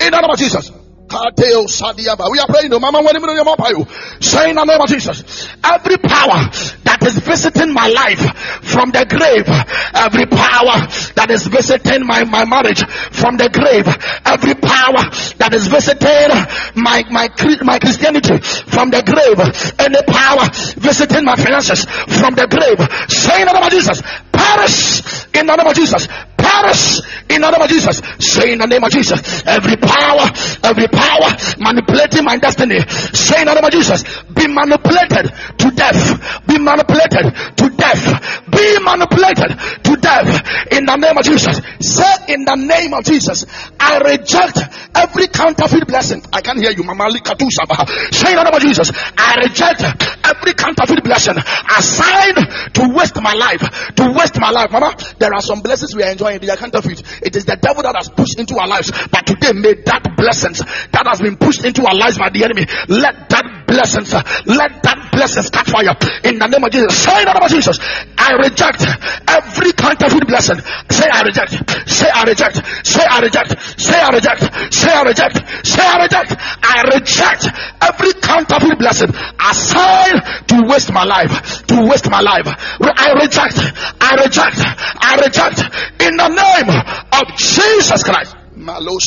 In 0.00 0.10
the 0.10 0.20
name 0.20 0.30
of 0.30 0.38
Jesus. 0.38 0.81
We 1.12 2.38
are 2.38 2.46
praying, 2.46 2.70
Mama, 2.70 3.02
when 3.02 3.14
you 3.16 3.86
say 4.20 4.50
in 4.50 4.56
the 4.56 4.64
name 4.64 4.80
of 4.80 4.88
Jesus, 4.88 5.48
every 5.62 5.98
power 5.98 6.48
that 6.84 6.98
is 7.02 7.18
visiting 7.18 7.72
my 7.72 7.88
life 7.88 8.20
from 8.64 8.90
the 8.90 9.04
grave, 9.04 9.44
every 9.92 10.26
power 10.26 10.88
that 11.16 11.28
is 11.30 11.46
visiting 11.46 12.06
my, 12.06 12.24
my 12.24 12.44
marriage 12.44 12.84
from 13.12 13.36
the 13.36 13.48
grave, 13.52 13.86
every 14.24 14.54
power 14.54 15.04
that 15.36 15.52
is 15.52 15.66
visiting 15.66 16.32
my, 16.80 17.04
my, 17.10 17.28
my 17.62 17.78
Christianity 17.78 18.38
from 18.72 18.90
the 18.90 19.02
grave, 19.04 19.36
any 19.78 20.00
power 20.08 20.48
visiting 20.80 21.24
my 21.24 21.36
finances 21.36 21.84
from 21.84 22.34
the 22.34 22.46
grave, 22.48 22.80
say 23.10 23.40
in 23.42 23.46
the 23.46 23.52
name 23.52 23.64
of 23.64 23.70
Jesus, 23.70 24.00
perish 24.32 25.02
in 25.34 25.46
the 25.46 25.56
name 25.56 25.66
of 25.66 25.74
Jesus, 25.74 26.08
perish 26.36 27.00
in 27.30 27.40
the 27.40 27.50
name 27.50 27.62
of 27.62 27.68
Jesus, 27.68 28.00
say 28.18 28.52
in 28.52 28.58
the 28.58 28.66
name 28.66 28.84
of 28.84 28.90
Jesus, 28.90 29.20
every 29.46 29.76
power, 29.76 30.28
every 30.62 30.88
power 30.88 31.01
power 31.02 31.30
manipulating 31.58 32.24
my 32.24 32.38
destiny. 32.38 32.78
Say 33.10 33.42
in 33.42 33.46
the 33.50 33.54
name 33.54 33.64
of 33.64 33.72
Jesus, 33.72 34.06
be 34.30 34.46
manipulated 34.46 35.34
to 35.58 35.66
death. 35.74 36.46
Be 36.46 36.58
manipulated 36.58 37.34
to 37.58 37.66
death. 37.74 38.02
Be 38.50 38.78
manipulated 38.78 39.50
to 39.82 39.92
death 39.98 40.30
in 40.70 40.86
the 40.86 40.96
name 40.96 41.18
of 41.18 41.24
Jesus. 41.24 41.58
Say 41.82 42.12
in 42.28 42.44
the 42.44 42.56
name 42.56 42.94
of 42.94 43.04
Jesus, 43.04 43.46
I 43.78 43.98
reject 43.98 44.58
every 44.94 45.26
counterfeit 45.28 45.86
blessing. 45.86 46.22
I 46.32 46.40
can 46.40 46.58
hear 46.58 46.70
you, 46.70 46.84
Mama 46.84 47.10
Say 47.10 48.30
in 48.30 48.36
the 48.38 48.44
name 48.44 48.54
of 48.54 48.62
Jesus, 48.62 48.92
I 49.18 49.42
reject 49.42 49.82
every 50.24 50.54
counterfeit 50.54 51.02
blessing 51.02 51.36
assigned 51.36 52.74
to 52.74 52.94
waste 52.94 53.20
my 53.20 53.34
life. 53.34 53.62
To 53.96 54.12
waste 54.12 54.38
my 54.38 54.50
life, 54.50 54.70
Mama. 54.70 54.94
There 55.18 55.32
are 55.32 55.42
some 55.42 55.60
blessings 55.60 55.94
we 55.94 56.02
are 56.02 56.10
enjoying. 56.10 56.40
They 56.40 56.50
are 56.50 56.56
counterfeit. 56.56 57.02
It 57.22 57.34
is 57.36 57.44
the 57.44 57.56
devil 57.56 57.82
that 57.82 57.96
has 57.96 58.08
pushed 58.08 58.38
into 58.38 58.56
our 58.58 58.68
lives. 58.68 58.90
But 59.10 59.26
today, 59.26 59.52
may 59.52 59.74
that 59.74 60.14
blessings 60.16 60.62
that 60.90 61.06
has 61.06 61.20
been 61.20 61.36
pushed 61.36 61.64
into 61.64 61.86
our 61.86 61.94
lives 61.94 62.18
by 62.18 62.30
the 62.30 62.44
enemy. 62.44 62.66
Let 62.88 63.28
that 63.30 63.66
blessings, 63.66 64.12
let 64.46 64.82
that 64.82 65.08
blessings 65.12 65.48
catch 65.50 65.70
fire 65.70 65.94
in 66.24 66.38
the 66.38 66.46
name 66.48 66.64
of 66.64 66.70
Jesus. 66.72 66.92
Say 66.98 67.22
in 67.22 67.26
the 67.28 67.32
name 67.32 67.42
of 67.46 67.50
Jesus, 67.50 67.78
I 68.18 68.32
reject 68.36 68.82
every 69.28 69.72
counterfeit 69.72 70.26
blessing. 70.26 70.58
Say 70.90 71.08
I 71.08 71.22
reject. 71.22 71.52
Say 71.88 72.08
I 72.08 72.22
reject. 72.24 72.56
Say 72.86 73.04
I 73.04 73.18
reject. 73.20 73.50
Say 73.80 73.98
I 73.98 74.08
reject. 74.10 74.42
Say 74.74 74.90
I 74.92 75.02
reject. 75.02 75.36
Say 75.66 75.82
I 75.82 75.96
reject. 76.02 76.30
I 76.62 76.76
reject 76.96 77.42
every 77.80 78.12
counterfeit 78.20 78.78
blessing 78.78 79.10
assigned 79.40 80.22
to 80.48 80.56
waste 80.68 80.92
my 80.92 81.04
life. 81.04 81.66
To 81.68 81.86
waste 81.88 82.10
my 82.10 82.20
life. 82.20 82.46
I 82.48 83.12
reject. 83.20 83.58
I 84.00 84.12
reject. 84.20 84.58
I 84.58 85.12
reject 85.24 85.58
in 86.00 86.16
the 86.16 86.28
name 86.28 86.70
of 87.12 87.36
Jesus 87.36 88.02
Christ. 88.02 88.36
Malo 88.56 88.98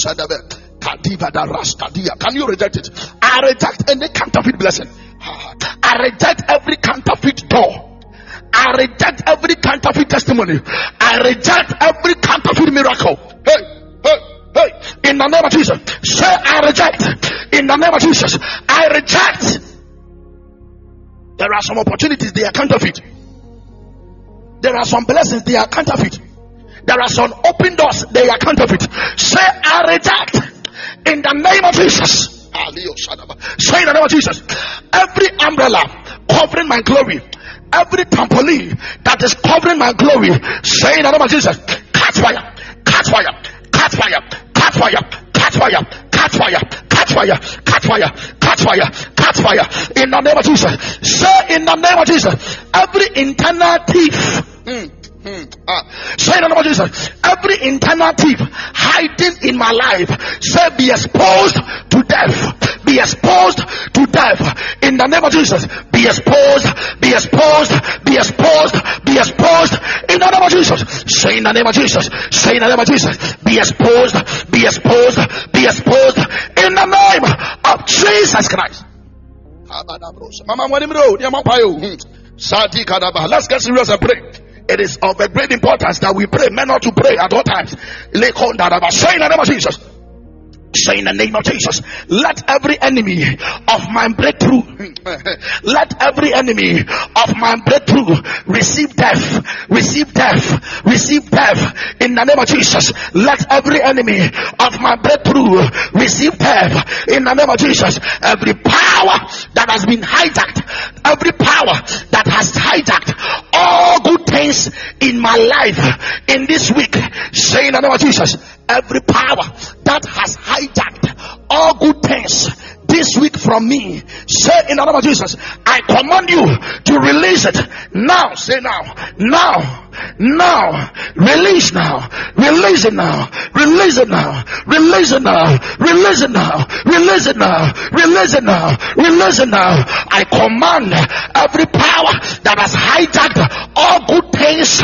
can 0.86 2.36
you 2.36 2.48
reject 2.48 2.78
it? 2.78 2.90
I 3.22 3.42
reject 3.42 3.90
any 3.90 4.08
counterfeit 4.10 4.60
blessing. 4.60 4.88
I 5.22 5.98
reject 6.12 6.44
every 6.48 6.78
counterfeit 6.78 7.50
door. 7.50 8.00
I 8.54 8.72
reject 8.78 9.24
every 9.26 9.56
counterfeit 9.56 10.10
testimony. 10.10 10.60
I 11.00 11.18
reject 11.18 11.74
every 11.82 12.16
counterfeit 12.16 12.72
miracle. 12.72 13.16
Hey, 13.46 13.62
hey, 14.04 14.20
hey. 14.54 15.10
In 15.10 15.18
the 15.18 15.28
name 15.28 15.44
of 15.44 15.52
Jesus. 15.52 15.80
Say, 16.04 16.26
I 16.26 16.68
reject. 16.68 17.02
In 17.54 17.68
the 17.68 17.76
name 17.76 17.94
of 17.94 18.00
Jesus. 18.00 18.38
I 18.70 18.88
reject. 18.88 19.60
There 21.38 21.54
are 21.54 21.62
some 21.62 21.80
opportunities, 21.80 22.32
they 22.32 22.46
are 22.46 22.52
counterfeit. 22.52 23.02
There 24.62 24.76
are 24.76 24.86
some 24.86 25.04
blessings, 25.04 25.44
they 25.44 25.56
are 25.56 25.68
counterfeit. 25.68 26.20
There 26.86 27.02
are 27.02 27.10
some 27.10 27.34
open 27.34 27.76
doors, 27.76 28.06
they 28.12 28.30
are 28.30 28.38
counterfeit. 28.38 28.84
Say, 29.18 29.42
I 29.42 29.96
reject 29.96 30.45
in 31.06 31.22
the 31.22 31.34
name 31.34 31.64
of 31.64 31.76
Jesus. 31.76 32.46
Say 33.60 33.80
in 33.82 33.86
the 33.86 33.94
name 33.94 34.04
of 34.04 34.10
Jesus. 34.10 34.42
Every 34.94 35.28
umbrella 35.40 35.84
covering 36.30 36.68
my 36.68 36.82
glory, 36.82 37.22
every 37.72 38.06
trampoline 38.06 38.80
that 39.04 39.22
is 39.24 39.34
covering 39.36 39.78
my 39.78 39.94
glory, 39.94 40.32
say 40.64 40.98
in 40.98 41.04
the 41.04 41.12
name 41.12 41.22
of 41.22 41.30
Jesus. 41.30 41.58
Catch 41.92 42.20
fire, 42.20 42.56
catch 42.86 43.10
fire, 43.10 43.34
catch 43.72 43.96
fire, 43.96 44.22
catch 44.54 44.76
fire, 44.76 45.02
catch 45.34 45.56
fire, 45.56 45.84
catch 46.12 46.36
fire, 46.36 46.60
catch 46.90 47.12
fire, 47.12 47.38
catch 47.66 47.84
fire, 47.86 48.10
catch 48.40 48.62
fire, 48.62 48.90
catch 49.16 49.40
fire. 49.42 49.66
In 50.04 50.10
the 50.12 50.22
name 50.22 50.38
of 50.38 50.46
Jesus. 50.46 50.72
Say 51.04 51.56
in 51.56 51.66
the 51.66 51.76
name 51.76 51.98
of 52.00 52.08
Jesus. 52.08 52.36
Every 52.74 53.08
internal 53.22 53.84
thief. 53.86 54.16
Mm 54.66 54.95
Hmm. 55.26 55.50
Ah. 55.68 55.82
Say 56.22 56.38
in 56.38 56.46
the 56.46 56.50
name 56.54 56.58
of 56.62 56.66
Jesus. 56.70 57.10
Every 57.26 57.58
internal 57.66 58.14
thief 58.14 58.38
hiding 58.38 59.50
in 59.50 59.58
my 59.58 59.74
life, 59.74 60.14
say 60.38 60.70
be 60.78 60.94
exposed 60.94 61.58
to 61.90 62.06
death. 62.06 62.86
Be 62.86 63.02
exposed 63.02 63.58
to 63.58 64.06
death. 64.06 64.38
In 64.86 64.98
the 65.02 65.08
name 65.10 65.26
of 65.26 65.34
Jesus. 65.34 65.66
Be 65.90 66.06
exposed. 66.06 66.70
Be 67.02 67.10
exposed. 67.10 67.74
Be 68.06 68.22
exposed. 68.22 68.78
Be 69.02 69.18
exposed. 69.18 69.74
In 70.14 70.22
the 70.22 70.30
name 70.30 70.46
of 70.46 70.52
Jesus. 70.54 70.86
Say 71.10 71.42
in 71.42 71.44
the 71.44 71.54
name 71.58 71.66
of 71.66 71.74
Jesus. 71.74 72.06
Say 72.30 72.58
in 72.58 72.62
the 72.62 72.70
name 72.70 72.80
of 72.80 72.86
Jesus. 72.86 73.18
Be 73.42 73.58
exposed. 73.58 74.22
Be 74.54 74.62
exposed. 74.62 75.18
Be 75.50 75.66
exposed. 75.66 76.22
In 76.62 76.70
the 76.78 76.86
name 76.86 77.26
of 77.66 77.78
Jesus 77.90 78.46
Christ. 78.46 78.86
Mama, 79.66 80.70
Let's 83.28 83.48
get 83.48 83.62
serious 83.62 83.90
and 83.90 84.00
pray. 84.00 84.45
It 84.68 84.82
is 84.82 84.98
of 85.02 85.20
a 85.20 85.30
great 85.30 85.52
importance 85.52 86.00
that 86.00 86.16
we 86.16 86.26
pray, 86.26 86.50
men 86.50 86.68
not 86.68 86.82
to 86.84 86.92
pray 86.92 87.18
at 87.18 87.32
all 87.34 87.44
times. 87.44 87.76
Lekondadaba. 88.12 88.92
Say 88.92 89.14
in 89.14 89.20
the 89.20 89.30
name 89.30 89.40
of 89.40 89.46
Jesus. 89.46 89.95
Say 90.76 91.00
in 91.00 91.06
the 91.06 91.14
name 91.14 91.36
of 91.36 91.44
Jesus, 91.44 91.82
let 92.08 92.50
every 92.50 92.80
enemy 92.82 93.24
of 93.24 93.90
my 93.92 94.10
breakthrough, 94.10 94.62
let 95.64 96.02
every 96.02 96.34
enemy 96.34 96.80
of 96.82 97.36
my 97.38 97.56
breakthrough 97.66 98.22
receive 98.46 98.96
death, 98.96 99.70
receive 99.70 100.14
death, 100.14 100.86
receive 100.86 101.30
death 101.30 101.96
in 102.02 102.16
the 102.16 102.24
name 102.24 102.40
of 102.40 102.48
Jesus. 102.48 102.92
Let 103.14 103.52
every 103.52 103.82
enemy 103.82 104.20
of 104.60 104.80
my 104.82 104.96
breakthrough 105.02 105.64
receive 105.94 106.38
death 106.38 107.08
in 107.08 107.24
the 107.24 107.34
name 107.34 107.50
of 107.50 107.58
Jesus. 107.58 108.00
Every 108.22 108.54
power 108.54 109.18
that 109.56 109.68
has 109.70 109.86
been 109.86 110.02
hijacked, 110.02 110.60
every 111.06 111.32
power 111.32 111.80
that 112.12 112.28
has 112.28 112.52
hijacked 112.52 113.14
all 113.54 114.02
good 114.02 114.26
things 114.28 114.70
in 115.00 115.20
my 115.20 115.36
life 115.36 115.80
in 116.28 116.46
this 116.46 116.72
week, 116.72 116.96
say 117.32 117.68
in 117.68 117.74
the 117.74 117.80
name 117.82 117.92
of 117.92 118.00
Jesus, 118.00 118.36
every 118.68 119.02
power 119.02 119.44
that 119.84 120.06
has 120.06 120.38
hijacked 120.38 121.46
all 121.50 121.76
good 121.76 122.02
things 122.02 122.50
this 122.88 123.18
week 123.18 123.38
from 123.38 123.68
me. 123.68 124.02
Say 124.28 124.70
in 124.70 124.78
the 124.78 124.86
name 124.86 124.96
of 124.96 125.04
Jesus, 125.04 125.36
I 125.66 125.82
command 125.82 126.30
you 126.30 126.46
to 126.86 127.00
release 127.00 127.46
it 127.46 127.58
now. 127.94 128.36
Say 128.36 128.60
now, 128.62 128.96
now, 129.18 129.85
now, 130.20 130.92
release 131.16 131.74
now, 131.74 132.10
release 132.36 132.86
it 132.86 132.94
now, 132.94 133.30
release 133.54 133.98
it 133.98 134.10
now, 134.10 134.44
release 134.66 135.12
it 135.12 135.22
now, 135.22 135.58
release 135.80 136.22
it 136.22 136.32
now, 136.32 136.66
release 136.86 137.28
it 137.28 137.38
now, 137.38 137.74
release 137.92 138.34
it 138.34 138.44
now, 138.44 138.78
release 138.96 139.40
it 139.40 139.50
now. 139.50 139.86
I 140.12 140.24
command 140.26 140.94
every 141.36 141.66
power 141.66 142.14
that 142.44 142.58
has 142.60 142.74
hijacked 142.76 143.72
all 143.76 144.06
good 144.08 144.32
things 144.34 144.82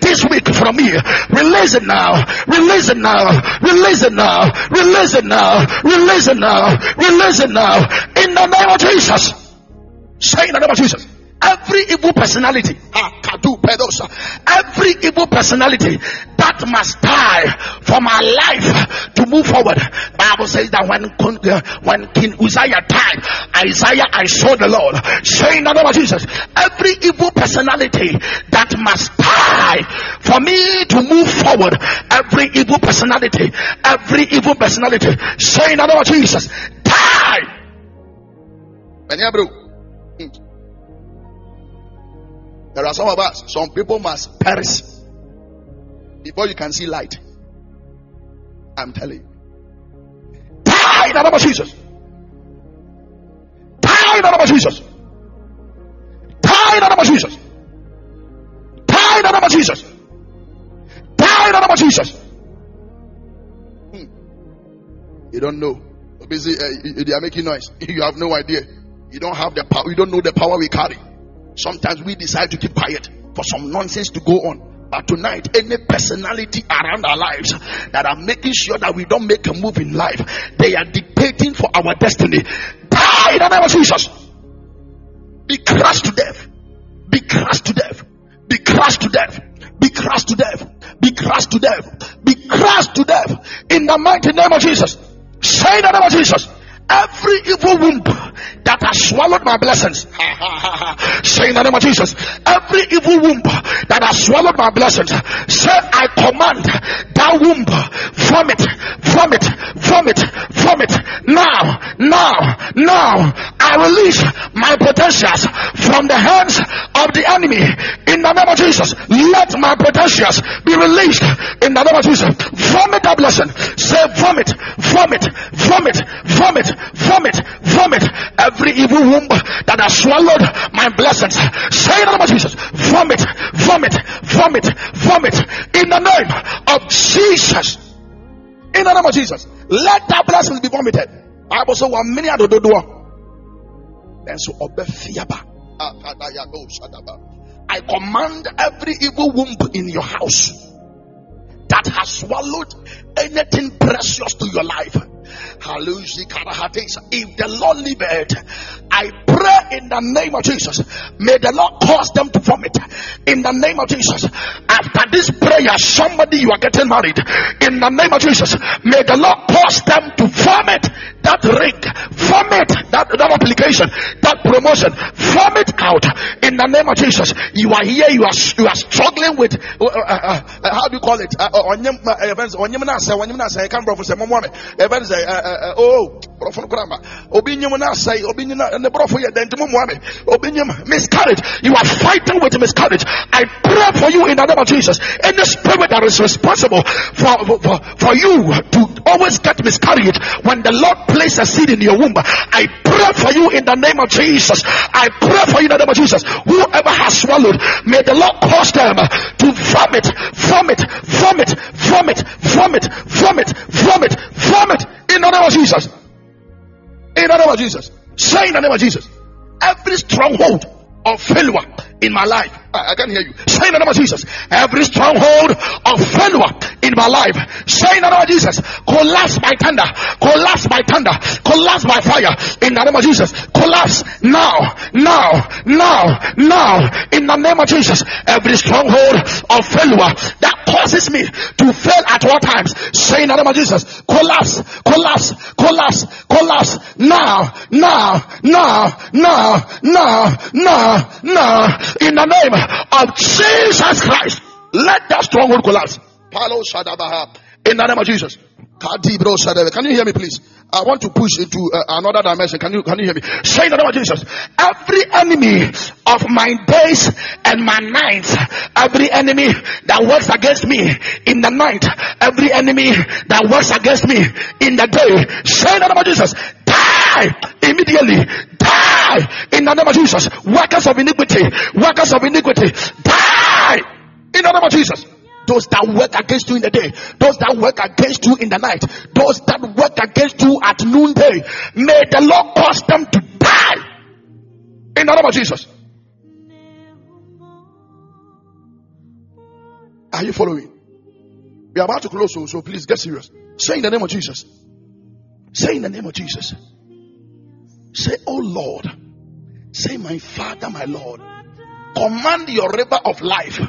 this 0.00 0.24
week 0.30 0.46
from 0.54 0.76
me. 0.76 0.92
Release 1.30 1.74
it 1.74 1.84
now, 1.84 2.24
release 2.46 2.88
it 2.88 2.96
now, 2.96 3.40
release 3.60 4.02
it 4.02 4.12
now, 4.12 4.50
release 4.70 5.14
it 5.14 5.24
now, 5.24 5.66
release 5.82 6.28
it 6.28 6.38
now, 6.38 6.76
release 6.96 7.40
it 7.40 7.50
now. 7.50 7.76
In 8.16 8.34
the 8.34 8.46
name 8.46 8.70
of 8.70 8.78
Jesus. 8.78 9.32
Say 10.20 10.48
in 10.48 10.52
the 10.52 10.60
name 10.60 10.70
of 10.70 10.76
Jesus. 10.76 11.17
Every 11.40 11.82
evil 11.82 12.12
personality, 12.12 12.76
ah, 12.94 13.12
every 14.48 14.90
evil 15.02 15.26
personality 15.26 15.96
that 16.36 16.58
must 16.66 17.00
die 17.00 17.46
for 17.82 18.00
my 18.00 18.18
life 18.18 19.14
to 19.14 19.26
move 19.26 19.46
forward. 19.46 19.78
Bible 20.18 20.46
says 20.48 20.70
that 20.70 20.86
when 20.88 21.04
uh, 21.06 21.60
when 21.82 22.08
King 22.12 22.34
Uzziah 22.42 22.82
died, 22.88 23.22
Isaiah 23.54 24.06
I 24.12 24.24
saw 24.26 24.56
the 24.56 24.66
Lord. 24.68 24.96
saying 25.24 25.64
the 25.64 25.72
name 25.72 25.86
of 25.86 25.94
Jesus, 25.94 26.26
every 26.56 26.92
evil 27.02 27.30
personality 27.30 28.18
that 28.50 28.74
must 28.78 29.16
die 29.16 29.82
for 30.20 30.40
me 30.40 30.84
to 30.86 31.02
move 31.02 31.30
forward. 31.30 31.76
Every 32.10 32.50
evil 32.54 32.78
personality, 32.78 33.52
every 33.84 34.24
evil 34.24 34.54
personality. 34.54 35.14
saying 35.38 35.76
the 35.76 35.86
name 35.86 35.98
of 35.98 36.06
Jesus, 36.06 36.48
die. 36.82 37.58
There 42.78 42.86
are 42.86 42.94
some 42.94 43.08
of 43.08 43.18
us, 43.18 43.42
some 43.48 43.70
people 43.70 43.98
must 43.98 44.38
perish 44.38 44.82
before 46.22 46.46
you 46.46 46.54
can 46.54 46.72
see 46.72 46.86
light. 46.86 47.12
I'm 48.76 48.92
telling 48.92 49.18
you. 49.18 50.62
Die 50.62 51.08
in 51.08 51.12
the 51.12 51.22
name 51.24 51.34
of 51.34 51.40
Jesus. 51.40 51.74
Die 53.80 54.16
in 54.16 54.22
the 54.22 54.30
name 54.30 54.40
of 54.40 54.48
Jesus. 54.48 54.78
Die 56.40 56.74
in 56.76 56.80
the 56.80 56.88
name 56.88 56.98
of 57.00 57.06
Jesus. 57.08 57.36
Die 58.86 59.16
in 59.16 59.22
the 59.24 59.32
name 59.32 59.42
of 59.42 59.50
Jesus. 59.50 59.82
Die 61.16 61.46
in 61.46 61.52
the 61.52 61.60
name 61.60 61.70
of 61.70 61.78
Jesus. 61.80 62.12
Hmm. 63.90 65.32
You 65.32 65.40
don't 65.40 65.58
know. 65.58 65.82
Busy, 66.28 66.54
uh, 66.54 67.02
they 67.04 67.12
are 67.12 67.20
making 67.20 67.44
noise. 67.44 67.72
You 67.80 68.02
have 68.02 68.16
no 68.16 68.32
idea. 68.36 68.60
You 69.10 69.18
don't 69.18 69.36
have 69.36 69.56
the 69.56 69.64
power. 69.64 69.90
You 69.90 69.96
don't 69.96 70.12
know 70.12 70.20
the 70.20 70.32
power 70.32 70.56
we 70.56 70.68
carry. 70.68 71.07
Sometimes 71.58 72.02
we 72.04 72.14
decide 72.14 72.52
to 72.52 72.56
keep 72.56 72.74
quiet 72.74 73.08
for 73.34 73.42
some 73.44 73.70
nonsense 73.70 74.10
to 74.10 74.20
go 74.20 74.48
on. 74.48 74.88
But 74.90 75.06
tonight, 75.06 75.54
any 75.56 75.76
personality 75.86 76.64
around 76.70 77.04
our 77.04 77.16
lives 77.16 77.52
that 77.90 78.06
are 78.06 78.16
making 78.16 78.52
sure 78.54 78.78
that 78.78 78.94
we 78.94 79.04
don't 79.04 79.26
make 79.26 79.46
a 79.46 79.52
move 79.52 79.76
in 79.78 79.92
life, 79.92 80.22
they 80.58 80.74
are 80.76 80.84
dictating 80.84 81.52
for 81.54 81.68
our 81.74 81.94
destiny. 81.96 82.38
Die 82.42 83.32
in 83.32 83.38
the 83.38 83.48
name 83.48 83.64
of 83.64 83.70
Jesus. 83.70 84.08
Be 85.46 85.58
crushed 85.58 86.06
to 86.06 86.12
death. 86.12 86.48
Be 87.10 87.20
crushed 87.20 87.66
to 87.66 87.72
death. 87.74 88.04
Be 88.48 88.58
crushed 88.58 89.02
to 89.02 89.08
death. 89.08 89.42
Be 89.80 89.90
crushed 89.90 90.28
to 90.28 90.36
death. 90.36 91.00
Be 91.00 91.12
crushed 91.12 91.50
to 91.50 91.58
death. 91.58 92.24
Be 92.24 92.34
crushed 92.48 92.94
to 92.94 93.04
death. 93.04 93.64
In 93.70 93.86
the 93.86 93.98
mighty 93.98 94.32
name 94.32 94.52
of 94.52 94.60
Jesus. 94.60 94.96
Say 95.42 95.78
in 95.78 95.82
the 95.82 95.92
name 95.92 96.02
of 96.02 96.12
Jesus. 96.12 96.48
Every 96.90 97.38
evil 97.44 97.78
womb 97.78 98.00
that 98.64 98.80
has 98.80 99.08
swallowed 99.08 99.44
my 99.44 99.56
blessings. 99.56 100.04
Say 101.24 101.48
in 101.48 101.54
the 101.54 101.62
name 101.62 101.74
of 101.74 101.82
Jesus. 101.82 102.16
Every 102.44 102.84
evil 102.88 103.20
womb 103.20 103.42
that 103.44 104.00
has 104.00 104.24
swallowed 104.24 104.56
my 104.56 104.70
blessings. 104.70 105.10
Say, 105.48 105.72
I 105.72 106.08
command 106.16 106.64
that 106.64 107.32
womb 107.40 107.64
vomit, 108.28 108.60
vomit, 109.04 109.44
vomit, 109.76 110.18
vomit. 110.52 110.92
Now, 111.28 111.80
now, 111.98 112.56
now, 112.76 113.32
I 113.60 113.72
release 113.88 114.24
my 114.54 114.76
potentials 114.76 115.44
from 115.76 116.08
the 116.08 116.16
hands 116.16 116.60
of 116.60 117.08
the 117.12 117.24
enemy 117.28 117.64
in 118.08 118.22
the 118.22 118.32
name 118.32 118.48
of 118.48 118.56
Jesus. 118.56 118.94
Let 119.08 119.52
my 119.58 119.76
potentials 119.76 120.40
be 120.64 120.76
released 120.76 121.24
in 121.64 121.72
the 121.72 121.82
name 121.84 121.96
of 121.96 122.04
Jesus. 122.04 122.32
Vomit 122.72 123.02
that 123.04 123.16
blessing. 123.16 123.48
Say, 123.76 124.00
vomit, 124.20 124.52
vomit, 124.76 125.24
vomit, 125.52 125.98
vomit, 126.36 126.68
vomit, 126.94 127.36
vomit. 127.62 128.04
Every 128.38 128.72
evil 128.72 129.00
womb 129.00 129.28
that 129.28 129.78
has 129.80 129.98
swallowed 129.98 130.42
my 130.72 130.88
blessings. 130.96 131.34
Say 131.74 132.00
in 132.00 132.06
the 132.06 132.12
name 132.12 132.22
of 132.22 132.28
Jesus. 132.28 132.54
Vomit, 132.54 133.22
vomit, 133.54 133.94
vomit, 134.24 134.66
vomit. 134.94 135.36
In 135.74 135.88
the 135.90 136.00
name 136.00 136.30
of 136.68 136.88
Jesus. 136.88 137.76
In 138.74 138.84
the 138.84 138.94
name 138.94 139.04
of 139.04 139.12
Jesus. 139.12 139.46
Let 139.68 140.08
that 140.08 140.24
blessing 140.26 140.60
be 140.62 140.68
vomited. 140.68 141.08
Bible 141.48 141.74
says 141.74 141.90
one 141.90 142.14
minute 142.14 142.38
do 142.38 142.48
do 142.48 142.60
Then 144.24 144.38
so. 144.38 144.52
I 147.70 147.80
command 147.80 148.48
every 148.58 148.94
evil 149.00 149.32
womb 149.32 149.56
in 149.74 149.88
your 149.88 150.02
house 150.02 150.52
that 151.68 151.86
has 151.86 152.08
swallowed 152.08 152.74
anything 153.16 153.76
precious 153.78 154.34
to 154.34 154.46
your 154.48 154.64
life 154.64 154.96
if 157.10 157.36
the 157.36 157.48
Lord 157.48 157.78
liveth, 157.78 158.34
I 158.90 159.10
pray 159.26 159.78
in 159.78 159.88
the 159.88 160.00
name 160.00 160.34
of 160.34 160.42
Jesus. 160.42 160.82
May 161.18 161.38
the 161.38 161.52
Lord 161.52 161.80
cause 161.82 162.10
them 162.14 162.30
to 162.30 162.40
vomit 162.40 162.76
in 163.26 163.42
the 163.42 163.52
name 163.52 163.78
of 163.78 163.88
Jesus. 163.88 164.24
After 164.68 165.04
this 165.12 165.30
prayer, 165.30 165.76
somebody 165.78 166.38
you 166.38 166.50
are 166.50 166.58
getting 166.58 166.88
married 166.88 167.18
in 167.60 167.80
the 167.80 167.90
name 167.90 168.12
of 168.12 168.20
Jesus. 168.20 168.56
May 168.84 169.02
the 169.04 169.16
Lord 169.16 169.38
cause 169.48 169.82
them 169.84 170.10
to 170.16 170.26
vomit 170.26 170.88
that 171.22 171.44
ring, 171.44 171.76
vomit 172.16 172.68
that, 172.90 173.08
that 173.12 173.30
application, 173.30 173.88
that 174.22 174.40
promotion, 174.42 174.90
vomit 175.14 175.68
out 175.78 176.04
in 176.42 176.56
the 176.56 176.66
name 176.66 176.88
of 176.88 176.96
Jesus. 176.96 177.34
You 177.54 177.72
are 177.76 177.84
here, 177.84 178.08
you 178.10 178.24
are 178.24 178.36
you 178.56 178.66
are 178.66 178.78
struggling 178.78 179.36
with 179.36 179.54
uh, 179.58 179.84
uh, 179.84 180.00
uh, 180.00 180.40
uh 180.64 180.74
how 180.74 180.88
do 180.88 180.96
you 180.96 181.04
call 181.04 181.20
it? 181.20 181.34
Uh, 181.38 181.50
uh, 185.24 185.30
uh, 185.32 185.74
oh 185.76 186.20
borɔfo 186.38 186.62
no 186.62 186.68
korama 186.68 186.98
obi 187.32 187.56
nyim 187.56 187.70
no 187.78 187.86
asɛe 187.86 188.24
obi 188.24 188.46
me 188.46 188.54
miscarriage. 190.86 191.40
You 191.62 191.74
are 191.74 191.84
fighting 191.84 192.40
with 192.40 192.58
miscarriage. 192.58 193.04
I 193.06 193.44
pray 193.44 194.00
for 194.00 194.10
you 194.10 194.26
in 194.26 194.36
the 194.36 194.44
name 194.46 194.58
of 194.58 194.66
Jesus. 194.66 194.98
Any 195.22 195.44
spirit 195.44 195.90
that 195.90 196.02
is 196.04 196.20
responsible 196.20 196.82
for, 196.82 197.58
for, 197.58 197.78
for 197.96 198.14
you 198.14 198.52
to 198.52 198.80
always 199.06 199.38
get 199.38 199.62
miscarriage 199.64 200.18
when 200.42 200.62
the 200.62 200.72
Lord 200.72 201.08
places 201.08 201.38
a 201.38 201.46
seed 201.46 201.70
in 201.70 201.80
your 201.80 201.98
womb 201.98 202.14
I 202.16 202.66
pray 202.84 203.12
for 203.14 203.32
you 203.32 203.50
in 203.50 203.64
the 203.64 203.74
name 203.74 203.98
of 204.00 204.08
Jesus. 204.08 204.62
I 204.64 205.08
pray 205.20 205.44
for 205.52 205.60
you 205.60 205.68
in 205.68 205.72
the 205.72 205.78
name 205.78 205.88
of 205.88 205.96
Jesus. 205.96 206.22
Whoever 206.22 206.90
has 206.90 207.22
swallowed 207.22 207.60
may 207.86 208.02
the 208.02 208.14
Lord 208.14 208.36
cause 208.42 208.72
them 208.72 208.96
to 208.96 209.46
vomit 209.52 210.06
vomit 210.34 210.80
vomit 211.04 211.50
vomit 211.78 212.18
vomit 212.42 212.84
Jesus. 217.58 217.90
Say 218.16 218.48
in 218.48 218.54
the 218.54 218.60
name 218.60 218.72
of 218.72 218.80
Jesus. 218.80 219.08
Every 219.60 219.96
stronghold 219.96 220.66
of 221.04 221.20
failure 221.20 221.74
in 222.00 222.12
my 222.12 222.24
life. 222.24 222.52
I 222.74 222.94
can't 222.94 223.10
hear 223.10 223.22
you. 223.22 223.32
Say 223.48 223.68
in 223.68 223.72
the 223.72 223.78
name 223.78 223.88
of 223.88 223.96
Jesus. 223.96 224.24
Every 224.50 224.84
stronghold 224.84 225.56
of 225.56 225.96
failure 226.04 226.52
in 226.84 226.92
my 226.94 227.08
life. 227.08 227.64
Say 227.64 227.96
in 227.96 228.02
the 228.02 228.10
name 228.10 228.20
of 228.20 228.28
Jesus. 228.28 228.60
Collapse 228.84 229.38
by 229.40 229.56
thunder. 229.56 229.88
Collapse 230.20 230.68
by 230.68 230.84
thunder. 230.84 231.16
Collapse 231.48 231.84
by 231.88 232.00
fire. 232.04 232.36
In 232.60 232.74
the 232.76 232.84
name 232.84 232.94
of 232.94 233.02
Jesus. 233.02 233.32
Collapse 233.56 234.04
now. 234.20 234.76
Now. 234.92 235.48
Now. 235.64 236.20
Now. 236.36 237.08
In 237.08 237.24
the 237.26 237.36
name 237.36 237.58
of 237.58 237.68
Jesus. 237.68 238.04
Every 238.26 238.56
stronghold 238.56 239.16
of 239.16 239.64
failure 239.64 240.12
that 240.44 240.56
causes 240.68 241.08
me 241.08 241.24
to 241.24 241.72
fail 241.72 242.04
at 242.04 242.20
all 242.28 242.40
times. 242.40 242.76
Say 242.92 243.22
in 243.22 243.32
the 243.32 243.36
name 243.36 243.48
of 243.48 243.56
Jesus. 243.56 244.02
Collapse. 244.04 244.60
Collapse. 244.84 245.32
Collapse. 245.56 246.04
Collapse. 246.28 246.98
Now. 247.00 247.48
Now. 247.70 248.28
Now. 248.42 248.92
Now. 249.16 249.64
Now. 249.80 250.36
Now. 250.52 251.10
Now. 251.22 251.78
In 252.04 252.12
the 252.14 252.26
name 252.28 252.57
of 252.92 253.16
Jesus 253.16 254.02
Christ. 254.02 254.42
Let 254.72 255.08
that 255.08 255.24
stronghold 255.24 255.64
collapse. 255.64 255.98
Palo 256.30 256.62
Shadabaha. 256.62 257.36
In 257.68 257.76
the 257.76 257.86
name 257.86 257.98
of 257.98 258.06
Jesus. 258.06 258.36
Can 258.78 259.84
you 259.84 259.90
hear 259.90 260.04
me, 260.04 260.12
please? 260.12 260.40
I 260.70 260.82
want 260.82 261.00
to 261.02 261.10
push 261.10 261.38
into 261.40 261.70
uh, 261.72 261.98
another 261.98 262.22
dimension. 262.22 262.58
Can 262.58 262.72
you 262.72 262.82
can 262.82 262.98
you 262.98 263.06
hear 263.06 263.14
me? 263.14 263.22
Say 263.42 263.64
in 263.66 263.70
the 263.70 263.76
name 263.78 263.88
of 263.88 263.94
Jesus. 263.94 264.22
Every 264.58 265.02
enemy 265.10 265.64
of 266.06 266.28
my 266.28 266.54
days 266.66 267.10
and 267.44 267.64
my 267.64 267.78
nights, 267.80 268.36
every 268.76 269.10
enemy 269.10 269.48
that 269.86 270.04
works 270.04 270.28
against 270.28 270.66
me 270.66 270.92
in 271.26 271.40
the 271.40 271.50
night, 271.50 271.84
every 272.20 272.52
enemy 272.52 272.92
that 272.92 273.48
works 273.50 273.70
against 273.72 274.06
me 274.06 274.20
in 274.60 274.76
the 274.76 274.86
day, 274.86 275.26
say 275.48 275.74
in 275.74 275.80
the 275.80 275.88
name 275.88 275.96
of 275.96 276.04
Jesus. 276.04 276.34
Die 276.68 277.26
immediately. 277.64 278.28
Die 278.60 278.87
in 279.52 279.64
the 279.64 279.74
name 279.74 279.88
of 279.88 279.94
Jesus. 279.94 280.28
Workers 280.44 280.86
of 280.86 280.98
iniquity, 280.98 281.44
workers 281.74 282.12
of 282.12 282.22
iniquity, 282.24 282.72
die 283.02 283.80
in 284.34 284.42
the 284.42 284.52
name 284.52 284.64
of 284.64 284.70
Jesus 284.70 285.04
those 285.48 285.66
that 285.68 285.88
work 285.88 286.14
against 286.14 286.50
you 286.50 286.56
in 286.56 286.62
the 286.62 286.70
day, 286.70 286.92
those 287.18 287.38
that 287.38 287.56
work 287.56 287.80
against 287.82 288.26
you 288.26 288.36
in 288.36 288.50
the 288.50 288.58
night, 288.58 288.84
those 289.14 289.40
that 289.46 289.60
work 289.74 289.96
against 289.96 290.42
you 290.42 290.60
at 290.62 290.84
noonday, 290.84 291.42
may 291.74 292.02
the 292.10 292.20
Lord 292.20 292.54
cause 292.54 292.82
them 292.82 293.06
to 293.06 293.20
die 293.38 293.80
in 294.94 295.06
the 295.06 295.14
name 295.14 295.24
of 295.24 295.32
Jesus. 295.32 295.66
Are 300.12 300.24
you 300.24 300.32
following? 300.32 300.72
We 301.74 301.80
are 301.80 301.84
about 301.84 302.02
to 302.02 302.08
close, 302.08 302.34
so, 302.34 302.46
so 302.46 302.62
please 302.62 302.86
get 302.86 302.98
serious. 302.98 303.30
Say 303.56 303.76
in 303.76 303.82
the 303.82 303.90
name 303.90 304.02
of 304.02 304.10
Jesus. 304.10 304.44
Say 305.52 305.76
in 305.76 305.82
the 305.82 305.88
name 305.88 306.06
of 306.06 306.12
Jesus. 306.12 306.54
Say, 307.92 308.16
Oh 308.26 308.38
Lord. 308.38 308.86
Say, 309.72 309.96
My 309.96 310.18
Father, 310.18 310.70
my 310.70 310.84
Lord. 310.84 311.20
Command 311.94 312.48
your 312.48 312.70
river 312.70 312.98
of 313.04 313.20
life 313.20 313.60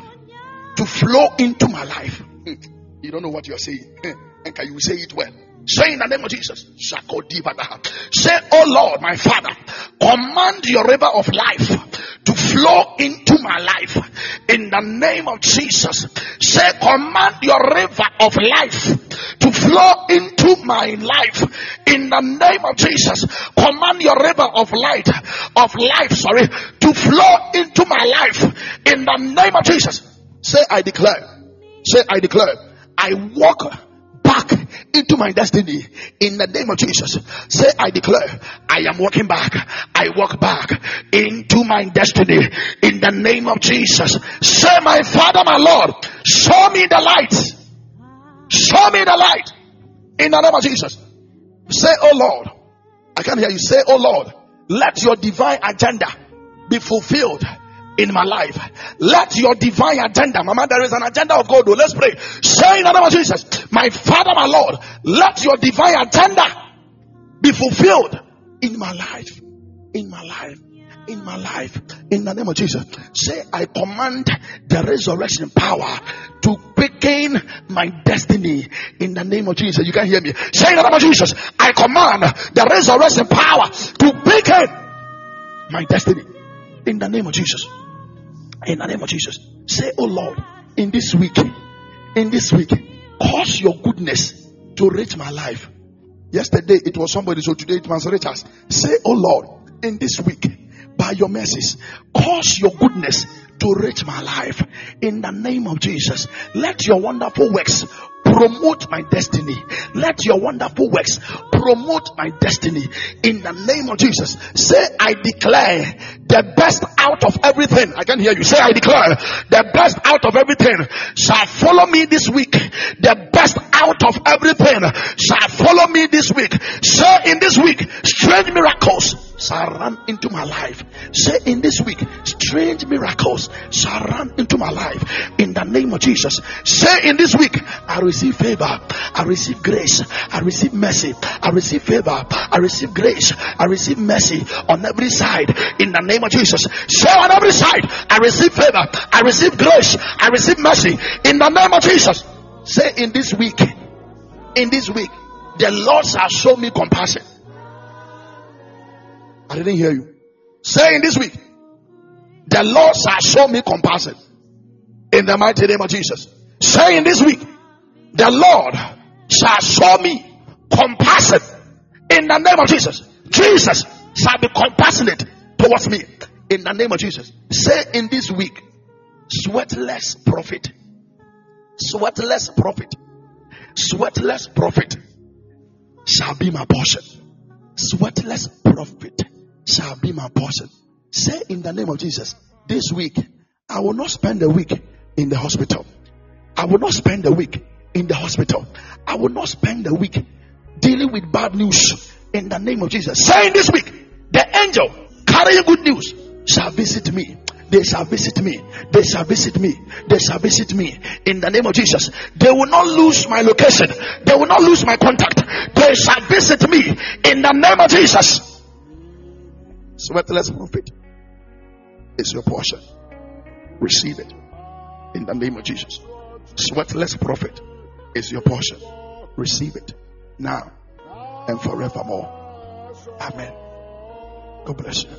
to 0.75 0.85
flow 0.85 1.35
into 1.39 1.67
my 1.67 1.83
life. 1.83 2.19
Hmm. 2.19 2.53
You 3.01 3.11
don't 3.11 3.21
know 3.21 3.29
what 3.29 3.47
you're 3.47 3.57
saying. 3.57 3.97
Hmm. 4.03 4.11
And 4.45 4.55
can 4.55 4.67
you 4.67 4.79
say 4.79 4.95
it 4.95 5.13
well? 5.13 5.31
Say 5.65 5.93
in 5.93 5.99
the 5.99 6.07
name 6.07 6.23
of 6.23 6.31
Jesus. 6.31 6.65
Say, 6.79 8.39
Oh 8.51 8.63
Lord, 8.67 9.01
my 9.01 9.15
Father, 9.15 9.55
command 9.99 10.65
your 10.65 10.85
river 10.85 11.05
of 11.05 11.27
life 11.27 12.18
to 12.30 12.35
flow 12.35 12.95
into 12.99 13.39
my 13.41 13.57
life. 13.57 13.97
In 14.49 14.69
the 14.69 14.81
name 14.81 15.27
of 15.27 15.39
Jesus. 15.41 16.06
Say, 16.39 16.72
command 16.80 17.38
your 17.41 17.60
river 17.73 18.03
of 18.19 18.35
life 18.35 19.39
to 19.39 19.51
flow 19.51 20.06
into 20.10 20.64
my 20.64 20.95
life. 20.99 21.41
In 21.88 22.10
the 22.10 22.22
name 22.22 22.65
of 22.65 22.76
Jesus. 22.76 23.26
Command 23.57 24.01
your 24.01 24.15
river 24.22 24.43
of 24.43 24.72
light, 24.72 25.10
of 25.56 25.73
life, 25.76 26.11
sorry, 26.11 26.47
to 26.47 26.93
flow 26.93 27.51
into 27.56 27.85
my 27.85 28.06
life. 28.06 28.43
In 28.85 29.06
the 29.06 29.18
name 29.18 29.56
of 29.56 29.64
Jesus. 29.64 30.06
Say, 30.41 30.60
I 30.69 30.84
declare. 30.84 31.49
Say, 31.84 32.03
I 32.07 32.19
declare. 32.19 32.53
I 32.95 33.14
walk 33.14 33.88
into 34.93 35.17
my 35.17 35.31
destiny 35.31 35.85
in 36.19 36.37
the 36.37 36.47
name 36.47 36.69
of 36.69 36.77
Jesus. 36.77 37.17
Say, 37.49 37.69
I 37.77 37.91
declare, 37.91 38.39
I 38.67 38.79
am 38.91 38.97
walking 38.97 39.27
back. 39.27 39.53
I 39.95 40.09
walk 40.15 40.39
back 40.39 40.71
into 41.11 41.63
my 41.63 41.85
destiny 41.85 42.49
in 42.81 42.99
the 42.99 43.11
name 43.11 43.47
of 43.47 43.59
Jesus. 43.59 44.17
Say, 44.41 44.79
my 44.81 45.01
Father, 45.03 45.43
my 45.45 45.57
Lord, 45.57 45.91
show 46.25 46.69
me 46.71 46.87
the 46.87 46.99
light. 46.99 47.33
Show 48.49 48.89
me 48.89 49.03
the 49.03 49.15
light 49.15 49.51
in 50.19 50.31
the 50.31 50.41
name 50.41 50.55
of 50.55 50.61
Jesus. 50.63 50.97
Say, 51.69 51.89
Oh 52.01 52.11
Lord, 52.15 52.49
I 53.15 53.23
can't 53.23 53.39
hear 53.39 53.49
you. 53.49 53.59
Say, 53.59 53.77
Oh 53.87 53.97
Lord, 53.97 54.33
let 54.67 55.01
your 55.03 55.15
divine 55.15 55.59
agenda 55.63 56.07
be 56.69 56.79
fulfilled 56.79 57.43
in 57.99 58.13
my 58.13 58.23
life. 58.23 58.57
Let 58.99 59.35
your 59.35 59.55
divine 59.55 59.99
agenda, 59.99 60.43
Mama, 60.43 60.67
there 60.69 60.81
is 60.84 60.93
an 60.93 61.03
agenda 61.03 61.35
of 61.38 61.47
God. 61.47 61.67
Let's 61.67 61.93
pray. 61.93 62.15
Say 62.41 62.80
in 62.80 62.84
the 62.85 62.91
name 62.93 63.03
of 63.03 63.11
Jesus, 63.11 63.71
my 63.71 63.89
Father, 63.89 64.31
my 64.34 64.45
Lord, 64.45 64.76
let 65.03 65.43
your 65.43 65.57
divine 65.57 65.95
agenda 66.07 66.43
be 67.41 67.51
fulfilled 67.51 68.19
in 68.61 68.80
my 68.80 68.93
life. 68.93 69.39
In 69.93 70.09
my 70.09 70.23
life. 70.23 70.59
In 71.07 71.26
my 71.26 71.38
life, 71.38 71.81
in 72.11 72.23
the 72.23 72.34
name 72.35 72.47
of 72.47 72.53
Jesus, 72.53 72.85
say, 73.15 73.41
I 73.51 73.65
command 73.65 74.30
the 74.67 74.84
resurrection 74.84 75.49
power 75.49 75.99
to 76.41 76.55
quicken 76.76 77.41
my 77.67 77.88
destiny 78.05 78.67
in 78.99 79.15
the 79.15 79.23
name 79.23 79.47
of 79.47 79.55
Jesus. 79.55 79.88
You 79.88 79.91
can 79.91 80.05
hear 80.05 80.21
me. 80.21 80.34
Say 80.53 80.69
in 80.69 80.76
the 80.76 80.84
name 80.84 80.93
of 80.93 81.01
Jesus, 81.01 81.34
I 81.57 81.71
command 81.71 82.21
the 82.53 82.67
resurrection 82.69 83.26
power 83.26 83.71
to 83.71 84.21
quicken 84.21 84.67
my 85.71 85.85
destiny 85.85 86.21
in 86.85 86.99
the 86.99 87.09
name 87.09 87.26
of 87.26 87.34
Jesus. 87.34 87.65
In 88.65 88.80
the 88.80 88.88
name 88.88 89.02
of 89.02 89.10
Jesus. 89.10 89.40
Say, 89.68 89.91
Oh 89.98 90.06
Lord, 90.06 90.44
in 90.76 90.91
this 90.91 91.14
week, 91.15 91.38
in 92.15 92.30
this 92.30 92.52
week, 92.52 92.72
cause 93.22 93.60
your 93.60 93.76
goodness 93.77 94.48
to 94.76 94.90
reach 94.90 95.15
my 95.18 95.30
life. 95.30 95.69
Yesterday 96.31 96.80
it 96.86 96.98
was 96.98 97.11
somebody, 97.11 97.41
so 97.41 97.53
today 97.53 97.76
it 97.76 97.88
must 97.88 98.06
reach 98.06 98.26
us. 98.26 98.44
Say, 98.69 98.98
Oh 99.06 99.14
Lord, 99.14 99.45
in 99.84 99.98
this 99.98 100.19
week, 100.19 100.45
by 100.98 101.11
your 101.11 101.30
mercies, 101.30 101.77
cause 102.14 102.60
your 102.60 102.72
goodness 102.72 103.26
to 103.60 103.73
reach 103.76 104.06
my 104.06 104.22
life. 104.22 104.64
In 105.02 105.22
the 105.22 105.31
name 105.31 105.68
of 105.68 105.80
Jesus, 105.80 106.27
let 106.56 106.86
your 106.86 106.99
wonderful 106.99 107.52
works 107.52 107.86
promote 108.39 108.89
my 108.89 109.01
destiny. 109.01 109.57
Let 109.93 110.23
your 110.23 110.39
wonderful 110.39 110.89
works 110.89 111.19
promote 111.51 112.15
my 112.17 112.29
destiny 112.39 112.87
in 113.21 113.41
the 113.41 113.51
name 113.51 113.89
of 113.89 113.97
Jesus. 113.97 114.37
Say, 114.55 114.79
I 114.97 115.13
declare 115.13 115.83
the 116.25 116.53
best 116.55 116.85
out 116.97 117.25
of 117.25 117.37
everything. 117.43 117.93
I 117.97 118.05
can 118.05 118.19
hear 118.19 118.31
you. 118.31 118.43
Say, 118.43 118.57
I 118.57 118.71
declare 118.71 119.15
the 119.49 119.69
best 119.73 119.97
out 120.05 120.23
of 120.23 120.37
everything 120.37 120.87
shall 121.15 121.45
follow 121.47 121.85
me 121.87 122.05
this 122.05 122.29
week. 122.29 122.51
The 122.51 123.29
best 123.33 123.57
out 123.73 124.01
of 124.07 124.21
everything 124.25 124.79
shall 125.19 125.49
follow 125.49 125.87
me 125.87 126.07
this 126.07 126.31
week. 126.31 126.53
Say, 126.81 127.31
in 127.31 127.39
this 127.39 127.57
week, 127.57 127.85
strange 128.03 128.53
miracles 128.53 129.28
shall 129.39 129.67
run 129.71 129.97
into 130.07 130.29
my 130.29 130.43
life. 130.43 130.83
Say, 131.13 131.39
in 131.45 131.61
this 131.61 131.81
week, 131.81 132.01
strange 132.23 132.85
miracles 132.85 133.49
shall 133.71 134.01
run 134.03 134.33
into 134.37 134.57
my 134.57 134.69
life 134.69 135.03
in 135.37 135.53
the 135.53 135.63
name 135.63 135.93
of 135.93 135.99
Jesus. 135.99 136.39
Say, 136.63 137.09
in 137.09 137.17
this 137.17 137.35
week, 137.35 137.57
I 137.87 137.99
receive 137.99 138.35
favor, 138.35 138.65
I 138.65 139.23
receive 139.25 139.61
grace, 139.63 140.03
I 140.31 140.39
receive 140.39 140.73
mercy, 140.73 141.13
I 141.23 141.49
receive 141.49 141.83
favor, 141.83 142.25
I 142.29 142.57
receive 142.57 142.93
grace, 142.93 143.33
I 143.37 143.65
receive 143.65 143.97
mercy 143.97 144.45
on 144.67 144.85
every 144.85 145.09
side 145.09 145.49
in 145.79 145.91
the 145.91 146.01
name 146.01 146.23
of 146.23 146.31
Jesus. 146.31 146.61
Say 146.87 147.09
on 147.09 147.31
every 147.31 147.51
side, 147.51 147.85
I 148.09 148.17
receive 148.17 148.53
favor, 148.53 148.87
I 149.11 149.21
receive 149.21 149.57
grace, 149.57 149.97
I 149.99 150.29
receive 150.29 150.59
mercy 150.59 150.97
in 151.25 151.39
the 151.39 151.49
name 151.49 151.73
of 151.73 151.81
Jesus. 151.81 152.23
Say 152.63 152.93
in 152.97 153.11
this 153.11 153.33
week, 153.33 153.59
in 154.55 154.69
this 154.69 154.89
week, 154.89 155.09
the 155.57 155.71
Lord 155.71 156.05
shall 156.05 156.29
show 156.29 156.55
me 156.55 156.71
compassion. 156.71 157.23
I 159.49 159.55
didn't 159.55 159.76
hear 159.76 159.91
you. 159.91 160.15
Say 160.63 160.95
in 160.95 161.01
this 161.01 161.17
week, 161.17 161.34
the 162.47 162.63
Lord 162.63 162.95
shall 162.95 163.19
show 163.19 163.47
me 163.47 163.61
compassion 163.61 164.15
in 165.11 165.26
the 165.26 165.38
mighty 165.38 165.65
name 165.67 165.81
of 165.81 165.89
Jesus. 165.89 166.27
Say 166.61 166.97
in 166.97 167.03
this 167.03 167.21
week, 167.21 167.39
the 168.13 168.30
Lord 168.30 168.76
shall 169.30 169.59
show 169.59 169.97
me 170.01 170.26
compassion 170.71 171.39
in 172.09 172.27
the 172.27 172.38
name 172.38 172.59
of 172.59 172.67
Jesus. 172.67 173.01
Jesus 173.30 173.84
shall 174.15 174.38
be 174.39 174.49
compassionate 174.49 175.23
towards 175.57 175.89
me 175.89 176.03
in 176.49 176.63
the 176.63 176.73
name 176.73 176.91
of 176.91 176.99
Jesus. 176.99 177.31
Say 177.51 177.85
in 177.93 178.07
this 178.09 178.30
week, 178.31 178.61
sweatless 179.45 180.26
profit, 180.26 180.71
sweatless 181.91 182.55
profit, 182.55 182.93
sweatless 183.76 184.53
profit 184.53 184.97
shall 186.05 186.35
be 186.35 186.51
my 186.51 186.65
portion. 186.65 187.01
Sweatless 187.76 188.49
profit 188.63 189.21
shall 189.69 189.95
be 189.95 190.11
my 190.11 190.29
portion. 190.29 190.69
Say 191.11 191.41
in 191.49 191.61
the 191.61 191.73
name 191.73 191.89
of 191.89 191.97
Jesus, 191.97 192.35
this 192.67 192.91
week 192.93 193.17
I 193.69 193.79
will 193.79 193.93
not 193.93 194.09
spend 194.09 194.41
a 194.43 194.49
week 194.49 194.73
in 195.17 195.29
the 195.29 195.37
hospital. 195.37 195.85
I 196.57 196.65
will 196.65 196.79
not 196.79 196.93
spend 196.93 197.25
a 197.25 197.31
week 197.31 197.63
in 197.93 198.07
the 198.07 198.15
hospital. 198.15 198.65
I 199.07 199.15
will 199.15 199.29
not 199.29 199.47
spend 199.47 199.87
a 199.87 199.93
week 199.93 200.17
dealing 200.79 201.11
with 201.11 201.31
bad 201.31 201.55
news 201.55 202.13
in 202.33 202.49
the 202.49 202.57
name 202.57 202.81
of 202.83 202.89
Jesus. 202.89 203.25
Saying 203.25 203.53
this 203.53 203.69
week, 203.71 203.91
the 204.31 204.57
angel 204.57 204.89
carrying 205.25 205.63
good 205.63 205.81
news 205.81 206.13
shall 206.45 206.71
visit 206.71 207.11
me 207.13 207.37
They 207.69 207.83
shall 207.83 208.03
visit 208.05 208.41
me. 208.41 208.59
They 208.91 209.03
shall 209.03 209.23
visit 209.23 209.59
me. 209.59 209.79
They 210.07 210.17
shall 210.17 210.39
visit 210.39 210.73
me 210.73 210.99
in 211.25 211.39
the 211.39 211.49
name 211.49 211.65
of 211.67 211.73
Jesus. 211.73 212.09
They 212.35 212.51
will 212.51 212.65
not 212.65 212.87
lose 212.87 213.27
my 213.29 213.41
location. 213.41 213.87
They 214.25 214.33
will 214.33 214.47
not 214.47 214.61
lose 214.61 214.85
my 214.85 214.97
contact. 214.97 215.41
They 215.75 215.93
shall 215.93 216.21
visit 216.21 216.67
me 216.67 216.89
in 217.25 217.41
the 217.41 217.51
name 217.53 217.79
of 217.79 217.89
Jesus. 217.89 218.59
Sweatless 219.99 220.55
profit 220.55 220.91
is 222.17 222.31
your 222.31 222.43
portion. 222.43 222.80
Receive 223.81 224.19
it 224.19 224.31
in 225.13 225.26
the 225.26 225.34
name 225.34 225.57
of 225.57 225.63
Jesus. 225.63 225.99
Sweatless 226.55 227.19
profit 227.19 227.59
is 228.15 228.31
your 228.31 228.41
portion. 228.41 228.77
Receive 229.35 229.76
it 229.76 229.93
now 230.38 230.71
and 231.49 231.61
forevermore. 231.61 232.93
Amen. 233.19 233.53
God 234.63 234.77
bless 234.77 235.03
you. 235.03 235.09